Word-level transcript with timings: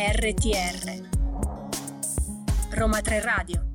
RTR 0.00 1.08
Roma 2.70 3.02
3 3.02 3.20
Radio 3.20 3.69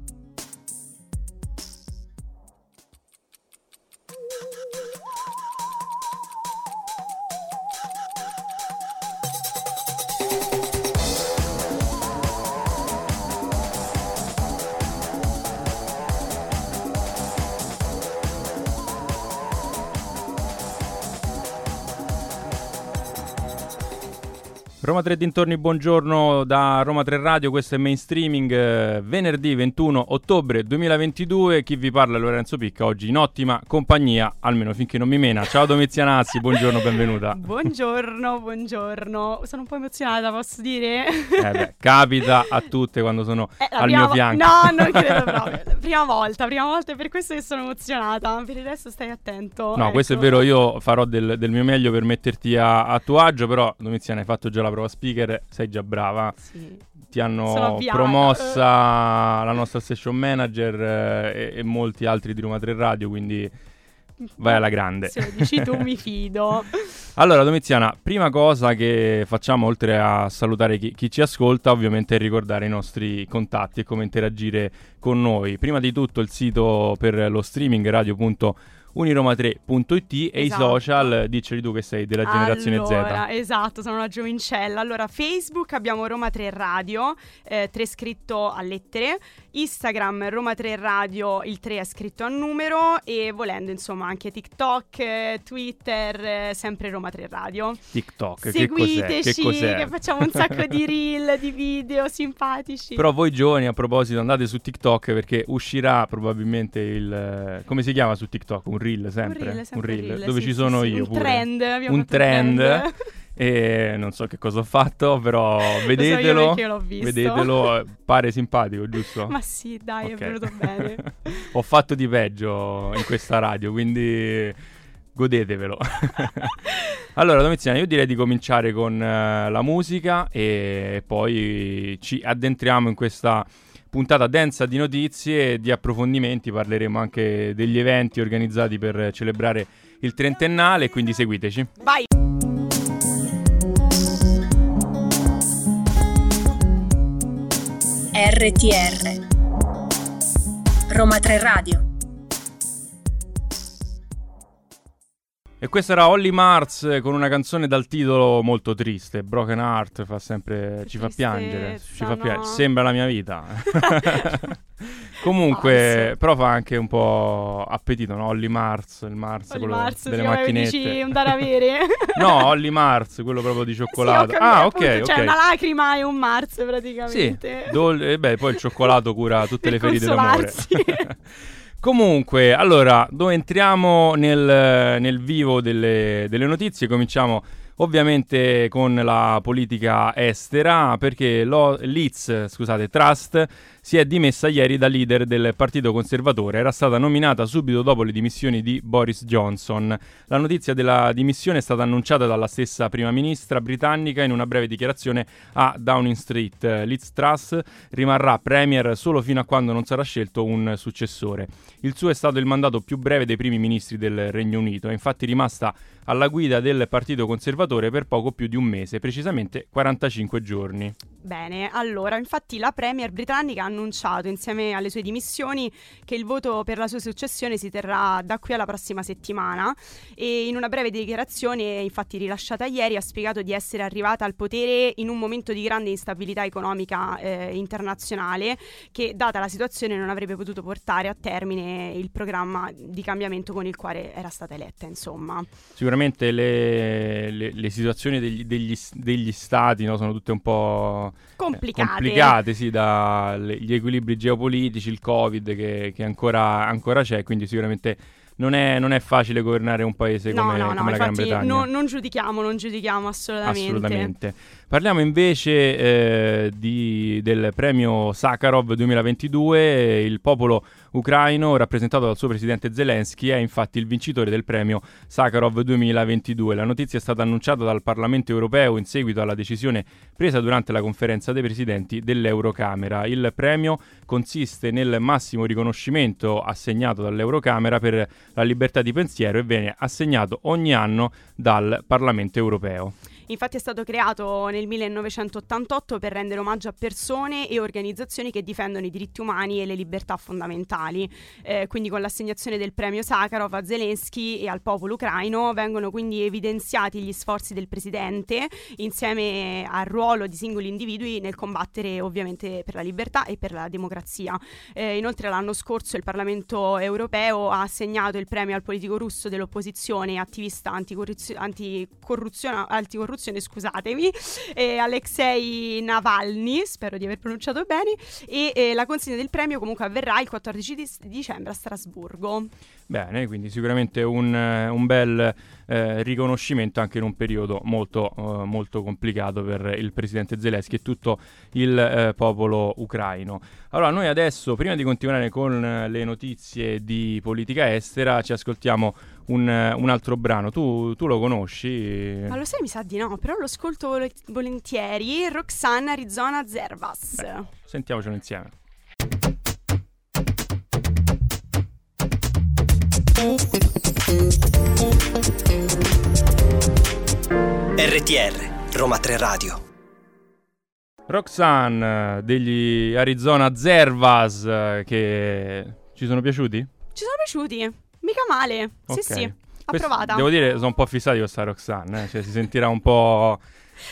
Roma 24.96 25.08
3 25.10 25.18
dintorni, 25.18 25.58
buongiorno 25.58 26.46
da 26.46 26.82
Roma 26.82 27.04
3 27.04 27.18
Radio, 27.18 27.50
questo 27.50 27.76
è 27.76 27.78
Mainstreaming, 27.78 28.50
eh, 28.50 29.02
venerdì 29.04 29.54
21 29.54 30.06
ottobre 30.14 30.64
2022, 30.64 31.64
chi 31.64 31.76
vi 31.76 31.92
parla 31.92 32.16
è 32.16 32.20
Lorenzo 32.22 32.56
Picca, 32.56 32.86
oggi 32.86 33.10
in 33.10 33.18
ottima 33.18 33.60
compagnia, 33.68 34.36
almeno 34.40 34.74
finché 34.74 34.98
non 34.98 35.10
mi 35.10 35.18
mena. 35.18 35.44
Ciao 35.44 35.66
Domizianazzi, 35.66 36.40
buongiorno, 36.40 36.80
benvenuta. 36.80 37.36
Buongiorno, 37.46 38.40
buongiorno, 38.40 39.42
sono 39.44 39.64
un 39.64 39.68
po' 39.68 39.76
emozionata, 39.76 40.32
posso 40.32 40.62
dire? 40.62 41.08
Eh 41.08 41.52
beh, 41.52 41.74
capita 41.78 42.46
a 42.50 42.62
tutte 42.62 43.02
quando 43.02 43.26
sono 43.26 43.50
Eh, 43.58 43.68
al 43.72 43.90
mio 43.90 44.08
vo- 44.08 44.14
fianco. 44.14 44.46
No, 44.46 44.82
non 44.82 44.92
credo 44.92 45.24
proprio. 45.30 45.62
Prima 45.82 46.06
volta, 46.06 46.46
prima 46.46 46.64
volta, 46.64 46.94
è 46.94 46.96
per 46.96 47.10
questo 47.10 47.34
che 47.34 47.42
sono 47.42 47.64
emozionata. 47.64 48.42
Per 48.46 48.56
il 48.56 48.64
resto 48.64 48.90
stai 48.90 49.10
attento. 49.10 49.76
No, 49.76 49.92
questo 49.92 50.14
è 50.14 50.16
ecco. 50.16 50.26
vero, 50.26 50.42
io 50.42 50.80
farò 50.80 51.04
del, 51.04 51.36
del 51.38 51.52
mio 51.52 51.66
meglio 51.66 51.92
per 51.92 52.04
metterti 52.04 52.56
a, 52.56 52.86
a 52.86 53.00
tuo 53.00 53.20
agio, 53.20 53.46
però 53.46 53.76
Domiziana 53.78 54.22
hai 54.22 54.26
fatto 54.26 54.50
già 54.50 54.62
la 54.62 54.72
prova 54.72 54.85
speaker, 54.88 55.44
sei 55.50 55.70
già 55.70 55.84
brava. 55.84 56.34
Sì. 56.38 56.78
Ti 57.10 57.20
hanno 57.22 57.78
promossa 57.92 59.44
la 59.44 59.54
nostra 59.54 59.80
station 59.80 60.16
manager 60.16 60.82
eh, 60.82 61.54
e, 61.54 61.60
e 61.60 61.64
molti 61.64 62.06
altri 62.06 62.34
di 62.34 62.42
Roma 62.42 62.60
3 62.60 62.74
Radio, 62.74 63.08
quindi 63.08 63.50
vai 64.38 64.56
alla 64.56 64.70
grande. 64.70 65.10
Se 65.10 65.22
lo 65.22 65.28
dici 65.36 65.62
tu 65.62 65.76
mi 65.78 65.96
fido. 65.98 66.64
Allora, 67.16 67.44
Domiziana, 67.44 67.96
prima 68.02 68.30
cosa 68.30 68.74
che 68.74 69.24
facciamo, 69.26 69.66
oltre 69.66 69.98
a 69.98 70.30
salutare 70.30 70.78
chi, 70.78 70.94
chi 70.94 71.10
ci 71.10 71.22
ascolta, 71.22 71.72
ovviamente 71.72 72.16
è 72.16 72.20
ricordare 72.20 72.66
i 72.66 72.70
nostri 72.70 73.26
contatti 73.28 73.82
e 73.82 73.84
come 73.84 74.04
interagire 74.04 74.72
con 75.00 75.22
noi. 75.22 75.58
Prima 75.58 75.80
di 75.80 75.92
tutto 75.92 76.22
il 76.22 76.30
sito 76.30 76.96
per 76.98 77.30
lo 77.30 77.42
streaming 77.42 77.88
radio.uniroma3.it 78.96 80.14
e 80.34 80.44
i 80.44 80.46
Esatto. 80.46 80.64
social, 80.64 81.26
diceli 81.28 81.62
tu 81.62 81.74
che 81.74 81.82
sei 81.82 82.06
della 82.06 82.24
generazione 82.26 82.78
allora, 82.78 83.28
Z. 83.28 83.32
Esatto, 83.32 83.82
sono 83.82 83.96
una 83.96 84.08
giovincella. 84.08 84.80
Allora, 84.80 85.08
Facebook 85.08 85.74
abbiamo 85.74 86.08
Roma 86.08 86.30
3 86.30 86.50
Radio, 86.50 87.16
eh, 87.44 87.70
3 87.72 87.86
scritto 87.86 88.50
a 88.52 88.62
lettere. 88.62 89.20
Instagram 89.58 90.30
Roma 90.30 90.54
3 90.54 90.76
Radio, 90.76 91.42
il 91.44 91.60
3 91.60 91.80
è 91.80 91.84
scritto 91.86 92.24
a 92.26 92.28
numero. 92.28 93.02
E 93.04 93.32
volendo, 93.34 93.72
insomma, 93.72 94.06
anche 94.08 94.30
TikTok, 94.32 95.00
eh, 95.00 95.42
Twitter, 95.46 96.26
eh, 96.50 96.52
sempre 96.54 96.90
Roma 96.90 97.10
3 97.10 97.28
Radio. 97.30 97.72
TikTok, 97.92 98.52
che 98.52 98.68
cos'è? 98.68 98.86
Seguiteci, 98.88 99.34
Che 99.34 99.42
cos'è? 99.42 99.76
che 99.78 99.88
facciamo 99.88 100.22
un 100.24 100.32
sacco 100.32 100.66
di 100.66 100.86
reel, 100.86 101.40
di 101.40 101.52
video 101.52 102.08
simpatici. 102.10 102.96
Però 102.96 103.14
voi 103.14 103.32
giovani, 103.32 103.68
a 103.68 103.74
proposito, 103.74 104.20
andate 104.20 104.46
su 104.46 104.58
TikTok 104.58 105.14
perché 105.14 105.46
uscirà 105.48 106.06
probabilmente 106.06 106.80
il... 106.82 107.64
come 107.66 107.82
si 107.82 107.94
chiama 107.94 108.16
su 108.16 108.28
TikTok? 108.28 108.66
Un 108.68 108.78
reel 108.78 109.10
sempre? 109.12 109.40
Un 109.40 109.54
reel, 109.54 109.66
sempre 109.66 109.96
reel, 109.96 110.24
dove 110.26 110.42
sì, 110.42 110.48
ci 110.48 110.54
sono 110.54 110.82
sì, 110.82 110.88
io 110.88 111.04
un 111.04 111.08
pure. 111.08 111.20
trend, 111.20 111.62
Un 111.62 111.94
un 111.94 112.06
trend. 112.06 112.94
E 113.38 113.96
non 113.98 114.12
so 114.14 114.28
che 114.28 114.38
cosa 114.38 114.60
ho 114.60 114.64
fatto, 114.64 115.20
però 115.20 115.60
vedetelo. 115.86 116.48
perché 116.48 116.68
l'ho 116.68 116.80
visto. 116.80 117.06
Vedetelo, 117.06 117.80
eh, 117.80 117.86
pare 118.06 118.32
simpatico, 118.32 118.88
giusto? 118.88 119.28
Ma 119.32 119.42
sì, 119.42 119.78
dai, 119.84 120.06
Ok. 120.06 120.12
è 120.14 120.16
venuto 120.16 120.50
bene. 120.58 120.96
ho 121.52 121.62
fatto 121.62 121.96
di 121.96 122.08
peggio 122.08 122.94
in 122.96 123.04
questa 123.06 123.40
radio, 123.40 123.72
quindi 123.74 124.54
godetevelo. 125.12 125.78
allora, 127.16 127.42
Domiziana, 127.42 127.78
io 127.78 127.86
direi 127.88 128.06
di 128.06 128.16
cominciare 128.16 128.72
con 128.72 129.02
eh, 129.02 129.50
la 129.50 129.62
musica 129.62 130.28
e 130.32 131.04
poi 131.06 131.98
ci 132.02 132.22
addentriamo 132.24 132.88
in 132.90 132.96
questa 132.96 133.46
puntata 133.90 134.28
densa 134.28 134.66
di 134.66 134.78
notizie 134.78 135.54
e 135.54 135.60
di 135.60 135.72
approfondimenti. 135.72 136.52
Parleremo 136.52 137.00
anche 137.00 137.54
degli 137.54 137.78
eventi 137.80 138.22
organizzati 138.22 138.78
per 138.78 139.12
celebrare 139.12 139.66
il 140.02 140.14
trentennale, 140.14 140.90
quindi 140.90 141.12
seguiteci. 141.14 141.66
Vai! 141.84 142.45
RTR 148.18 149.28
Roma 150.88 151.20
3 151.20 151.38
Radio 151.38 151.85
E 155.66 155.68
questa 155.68 155.94
era 155.94 156.08
Holly 156.08 156.30
Mars 156.30 157.00
con 157.02 157.16
una 157.16 157.28
canzone 157.28 157.66
dal 157.68 157.88
titolo 157.88 158.44
molto 158.44 158.76
triste, 158.76 159.24
Broken 159.24 159.58
Heart, 159.58 160.06
fa 160.06 160.20
sempre, 160.20 160.84
ci 160.88 161.00
fa 161.00 161.10
piangere, 161.10 161.80
ci 161.80 162.04
fa 162.04 162.10
no? 162.10 162.18
piangere, 162.18 162.46
sembra 162.46 162.84
la 162.84 162.92
mia 162.92 163.08
vita. 163.08 163.44
Comunque, 165.24 165.72
Falso. 166.04 166.18
però 166.18 166.36
fa 166.36 166.50
anche 166.50 166.76
un 166.78 166.86
po' 166.88 167.66
appetito, 167.68 168.14
no? 168.14 168.28
Holly 168.28 168.48
Mars, 168.48 169.02
il 169.10 169.16
Mars, 169.16 169.50
Olli 169.50 169.60
quello 169.62 169.76
Mars, 169.76 170.08
delle 170.08 170.22
sì, 170.22 170.28
macchinette. 170.28 170.70
dici 170.78 171.02
un 171.02 171.12
da 171.12 171.22
avere. 171.24 171.80
No, 172.20 172.46
Holly 172.46 172.70
Mars, 172.70 173.22
quello 173.24 173.42
proprio 173.42 173.64
di 173.64 173.72
Sì, 173.72 173.78
cioccolato. 173.80 174.34
capito, 174.34 174.44
ah, 174.44 174.62
appunto, 174.66 174.86
ok, 174.86 175.02
Cioè, 175.02 175.16
ok. 175.16 175.22
una 175.24 175.36
lacrima 175.50 175.98
e 175.98 176.04
un 176.04 176.16
Mars, 176.16 176.54
Sì, 176.54 176.64
praticamente. 176.64 177.66
dol- 177.72 178.02
e 178.04 178.20
beh, 178.20 178.38
poi 178.38 178.52
il 178.52 178.58
cioccolato 178.58 179.16
cura 179.16 179.48
tutte 179.48 179.72
le 179.72 179.80
ferite 179.80 180.06
d'amore. 180.06 180.54
Comunque, 181.86 182.56
allora, 182.56 183.08
dove 183.12 183.36
entriamo 183.36 184.16
nel, 184.16 185.00
nel 185.00 185.22
vivo 185.22 185.62
delle, 185.62 186.26
delle 186.28 186.48
notizie, 186.48 186.88
cominciamo 186.88 187.44
ovviamente 187.76 188.68
con 188.70 188.96
la 188.96 189.40
politica 189.44 190.16
estera, 190.16 190.98
perché 190.98 191.44
lo, 191.44 191.78
Liz, 191.82 192.48
scusate, 192.48 192.88
Trust 192.88 193.48
si 193.86 193.98
è 193.98 194.06
dimessa 194.06 194.48
ieri 194.48 194.80
da 194.80 194.88
leader 194.88 195.26
del 195.26 195.54
Partito 195.56 195.94
Conservatore, 195.94 196.58
era 196.58 196.72
stata 196.72 196.98
nominata 196.98 197.46
subito 197.46 197.84
dopo 197.84 198.02
le 198.02 198.12
dimissioni 198.12 198.64
di 198.64 198.82
Boris 198.84 199.26
Johnson. 199.26 199.96
La 200.26 200.38
notizia 200.38 200.74
della 200.74 201.14
dimissione 201.14 201.60
è 201.60 201.62
stata 201.62 201.84
annunciata 201.84 202.26
dalla 202.26 202.48
stessa 202.48 202.90
prima 202.90 203.12
ministra 203.12 203.62
britannica 203.62 204.24
in 204.24 204.32
una 204.32 204.48
breve 204.48 204.66
dichiarazione 204.66 205.28
a 205.54 205.76
Downing 205.78 206.16
Street. 206.16 206.82
Liz 206.86 207.14
Truss 207.14 207.60
rimarrà 207.92 208.40
premier 208.40 208.98
solo 208.98 209.22
fino 209.22 209.40
a 209.40 209.44
quando 209.44 209.72
non 209.72 209.84
sarà 209.84 210.02
scelto 210.02 210.44
un 210.44 210.74
successore. 210.78 211.48
Il 211.82 211.96
suo 211.96 212.10
è 212.10 212.16
stato 212.16 212.40
il 212.40 212.46
mandato 212.48 212.82
più 212.82 212.98
breve 212.98 213.28
dei 213.28 213.38
primi 213.38 213.60
ministri 213.60 214.00
del 214.00 214.32
Regno 214.32 214.58
Unito, 214.58 214.90
è 214.90 214.94
infatti 214.94 215.28
rimasta 215.28 215.72
alla 216.06 216.28
guida 216.28 216.60
del 216.60 216.88
Partito 216.88 217.26
Conservatore 217.26 217.90
per 217.90 218.06
poco 218.06 218.32
più 218.32 218.48
di 218.48 218.56
un 218.56 218.66
mese, 218.66 219.00
precisamente 219.00 219.68
45 219.70 220.42
giorni. 220.42 220.94
Bene, 221.26 221.72
allora, 221.72 222.18
infatti 222.18 222.60
la 222.60 222.72
Premier 222.72 223.12
britannica 223.12 223.64
ha 223.64 223.66
annunciato 223.66 224.28
insieme 224.28 224.74
alle 224.74 224.92
sue 224.92 225.02
dimissioni 225.02 225.72
che 226.04 226.14
il 226.14 226.24
voto 226.24 226.64
per 226.64 226.78
la 226.78 226.88
sua 226.88 227.00
successione 227.00 227.58
si 227.58 227.72
terrà 227.72 228.22
da 228.24 228.38
qui 228.38 228.54
alla 228.54 228.66
prossima 228.66 229.02
settimana 229.02 229.76
e 230.14 230.48
in 230.48 230.56
una 230.56 230.70
breve 230.70 230.92
dichiarazione, 230.92 231.82
infatti 231.82 232.20
rilasciata 232.20 232.66
ieri, 232.66 232.96
ha 232.96 233.02
spiegato 233.02 233.42
di 233.42 233.54
essere 233.54 233.82
arrivata 233.82 234.24
al 234.24 234.36
potere 234.36 234.94
in 234.98 235.10
un 235.10 235.18
momento 235.18 235.52
di 235.52 235.64
grande 235.64 235.90
instabilità 235.90 236.46
economica 236.46 237.18
eh, 237.18 237.56
internazionale 237.56 238.56
che, 238.92 239.14
data 239.16 239.40
la 239.40 239.48
situazione, 239.48 239.98
non 239.98 240.10
avrebbe 240.10 240.36
potuto 240.36 240.62
portare 240.62 241.08
a 241.08 241.16
termine 241.20 241.92
il 241.96 242.12
programma 242.12 242.70
di 242.72 243.02
cambiamento 243.02 243.52
con 243.52 243.66
il 243.66 243.76
quale 243.76 244.14
era 244.14 244.30
stata 244.30 244.54
eletta, 244.54 244.86
insomma. 244.86 245.44
Sicuramente 245.74 245.95
le, 245.96 247.32
le- 247.32 247.52
le 247.54 247.70
situazioni 247.70 248.20
degli, 248.20 248.44
degli- 248.46 248.78
degli 248.94 249.32
stati 249.32 249.84
no, 249.86 249.98
sono 249.98 250.12
tutte 250.12 250.32
un 250.32 250.40
po' 250.42 251.14
eh, 251.16 251.34
Complicate. 251.36 251.88
complicate, 251.90 252.54
sì, 252.54 252.70
dagli 252.70 253.74
equilibri 253.74 254.18
geopolitici, 254.18 254.90
il 254.90 255.00
Covid 255.00 255.56
che, 255.56 255.94
che 255.96 256.04
ancora, 256.04 256.66
ancora 256.68 257.02
c'è, 257.02 257.24
quindi 257.24 257.48
sicuramente 257.48 257.98
non 258.38 258.54
è, 258.54 258.80
non 258.80 258.92
è 258.92 259.00
facile 259.00 259.42
governare 259.42 259.84
un 259.84 259.96
paese 259.96 260.34
No, 260.34 260.42
come, 260.44 260.58
no, 260.58 260.68
no, 260.74 260.76
come 260.76 260.92
la 260.92 260.98
Gran 260.98 261.14
Bretagna. 261.14 261.44
no- 261.46 261.66
non 261.66 261.86
giudichiamo, 261.86 262.42
non 262.42 262.58
giudichiamo 262.58 263.08
assolutamente. 263.08 263.60
Assolutamente. 263.62 264.34
Parliamo 264.76 265.00
invece 265.00 265.78
eh, 265.78 266.52
di- 266.54 267.22
del 267.24 267.54
premio 267.56 268.12
Sakharov 268.12 268.74
2022. 268.74 270.02
Il 270.02 270.20
popolo 270.20 270.66
ucraino, 270.92 271.56
rappresentato 271.56 272.08
dal 272.08 272.18
suo 272.18 272.28
presidente 272.28 272.74
Zelensky, 272.74 273.30
è 273.30 273.38
infatti 273.38 273.80
il 273.80 273.88
vincitore 273.88 274.30
del 274.30 274.44
premio 274.44 274.82
Sakharov 275.08 275.62
2022. 275.62 276.56
La 276.56 276.66
notizia 276.66 277.00
è 277.00 277.02
stata 277.02 277.22
annunciata 277.22 277.64
dal 277.64 277.84
Parlamento 277.84 278.34
europeo 278.34 278.76
in 278.78 278.84
seguito 278.84 279.22
alla 279.22 279.34
decisione 279.34 279.86
presa 280.14 280.42
durante 280.42 280.74
la 280.74 280.82
conferenza 280.82 281.32
dei 281.32 281.42
presidenti 281.42 282.02
dell'Eurocamera. 282.02 283.06
Il 283.06 283.32
premio 283.34 283.80
consiste 284.06 284.72
nel 284.72 284.98
massimo 285.00 285.46
riconoscimento 285.46 286.42
assegnato 286.42 287.02
dall'Eurocamera 287.02 287.80
per 287.80 288.10
la 288.34 288.44
libertà 288.44 288.82
di 288.82 288.92
pensiero 288.92 289.38
e 289.38 289.44
viene 289.44 289.74
assegnato 289.78 290.40
ogni 290.42 290.74
anno 290.74 291.14
dal 291.34 291.82
Parlamento 291.88 292.40
europeo. 292.40 292.92
Infatti 293.28 293.58
è 293.58 293.60
stato 293.60 293.84
creato 293.84 294.48
nel 294.48 294.68
1988 294.68 295.98
per 295.98 296.12
rendere 296.12 296.40
omaggio 296.40 296.70
a 296.70 296.74
persone 296.78 297.50
e 297.50 297.60
organizzazioni 297.60 298.30
che 298.32 298.44
difendono 298.44 298.86
i 298.86 298.90
diritti 298.92 299.22
umani 299.22 299.62
e 299.62 299.66
le 299.66 299.76
libertà 299.76 300.16
fondamentali. 300.18 301.10
Eh, 301.42 301.66
quindi 301.68 301.90
con 301.90 302.02
l'assegnazione 302.02 302.58
del 302.58 302.74
premio 302.74 303.02
Sakharov 303.02 303.54
a 303.54 303.66
Zelensky 303.66 304.38
e 304.40 304.48
al 304.48 304.62
popolo 304.62 304.94
ucraino 304.94 305.54
vengono 305.54 305.90
quindi 305.90 306.22
evidenziati 306.22 307.02
gli 307.02 307.12
sforzi 307.14 307.54
del 307.54 307.68
presidente 307.68 308.48
insieme 308.78 309.66
al 309.68 309.86
ruolo 309.86 310.28
di 310.28 310.36
singoli 310.36 310.68
individui 310.68 311.20
nel 311.20 311.36
combattere 311.36 312.02
ovviamente 312.02 312.62
per 312.64 312.76
la 312.76 312.82
libertà 312.82 313.26
e 313.26 313.38
per 313.38 313.52
la 313.52 313.68
democrazia. 313.70 314.40
Eh, 314.74 314.98
inoltre 314.98 315.30
l'anno 315.30 315.54
scorso 315.54 315.98
il 315.98 316.04
Parlamento 316.04 316.78
europeo 316.78 317.50
ha 317.50 317.62
assegnato 317.62 318.18
il 318.18 318.28
premio 318.28 318.56
al 318.56 318.62
politico 318.62 318.98
russo 318.98 319.30
dell'opposizione 319.30 320.20
attivista 320.20 320.72
anticorruzione, 320.72 321.40
anticorruzione, 321.40 322.66
anticorruzione 323.16 323.40
scusatemi, 323.40 324.12
eh, 324.54 324.78
Alexei 324.78 325.82
Navalny, 325.82 326.66
spero 326.66 326.98
di 326.98 327.06
aver 327.06 327.18
pronunciato 327.18 327.64
bene, 327.64 327.96
e 328.28 328.52
eh, 328.54 328.74
la 328.74 328.86
consegna 328.86 329.16
del 329.16 329.30
premio 329.30 329.60
comunque 329.60 329.86
avverrà 329.86 330.20
il 330.20 330.30
14 330.30 330.76
di- 330.76 330.90
dicembre 331.04 331.52
a 331.52 331.54
Strasburgo. 331.54 332.48
Bene, 332.88 333.26
quindi 333.26 333.50
sicuramente 333.50 334.04
un, 334.04 334.34
un 334.34 334.86
bel 334.86 335.34
eh, 335.68 336.04
riconoscimento 336.04 336.80
anche 336.80 336.98
in 336.98 337.04
un 337.04 337.16
periodo 337.16 337.62
molto, 337.64 338.14
eh, 338.16 338.46
molto 338.46 338.84
complicato 338.84 339.44
per 339.44 339.76
il 339.78 339.94
presidente 339.94 340.40
Zelensky 340.40 340.76
e 340.76 340.82
tutto 340.82 341.20
il 341.54 341.78
eh, 341.78 342.14
popolo 342.16 342.74
ucraino. 342.78 343.40
Allora, 343.70 343.90
noi 343.90 344.08
adesso, 344.08 344.56
prima 344.56 344.76
di 344.76 344.84
continuare 344.84 345.30
con 345.30 345.64
eh, 345.64 345.90
le 345.90 346.04
notizie 346.04 346.84
di 346.84 347.20
politica 347.22 347.74
estera, 347.74 348.22
ci 348.22 348.34
ascoltiamo 348.34 348.96
un, 349.28 349.48
un 349.48 349.90
altro 349.90 350.18
brano. 350.18 350.52
Tu, 350.52 350.94
tu, 350.96 351.08
lo 351.08 351.20
conosci? 351.20 352.26
Ma 352.28 352.38
lo 352.38 352.46
sai, 352.46 352.62
mi 352.62 352.68
sa 352.68 352.84
di 352.84 352.98
no, 352.98 353.18
però 353.18 353.36
lo 353.38 353.46
ascolto 353.46 353.90
vol- 353.90 354.12
volentieri. 354.28 355.28
Roxanne 355.30 355.92
Arizona 355.92 356.46
Zervas. 356.46 357.16
Beh, 357.22 357.44
sentiamocelo 357.66 358.16
insieme. 358.16 358.50
RTR 367.78 368.74
Roma 368.74 368.98
3 369.00 369.18
Radio 369.18 369.62
Roxanne 371.08 372.20
degli 372.26 372.94
Arizona 372.96 373.56
Zervas 373.56 374.44
che 374.86 375.66
ci 375.94 376.06
sono 376.08 376.20
piaciuti? 376.20 376.58
Ci 376.92 377.04
sono 377.04 377.14
piaciuti, 377.24 377.58
mica 378.02 378.22
male. 378.28 378.64
Ok. 378.88 379.02
Sì, 379.02 379.14
sì, 379.14 379.34
Questo- 379.64 379.88
approvata. 379.88 380.16
Devo 380.16 380.30
dire, 380.30 380.52
sono 380.56 380.68
un 380.68 380.74
po' 380.74 380.86
fissato 380.86 381.14
di 381.16 381.22
questa 381.22 381.44
Roxanne, 381.44 382.04
eh, 382.04 382.08
cioè 382.10 382.22
si 382.22 382.32
sentirà 382.32 382.68
un 382.68 382.82
po', 382.82 383.40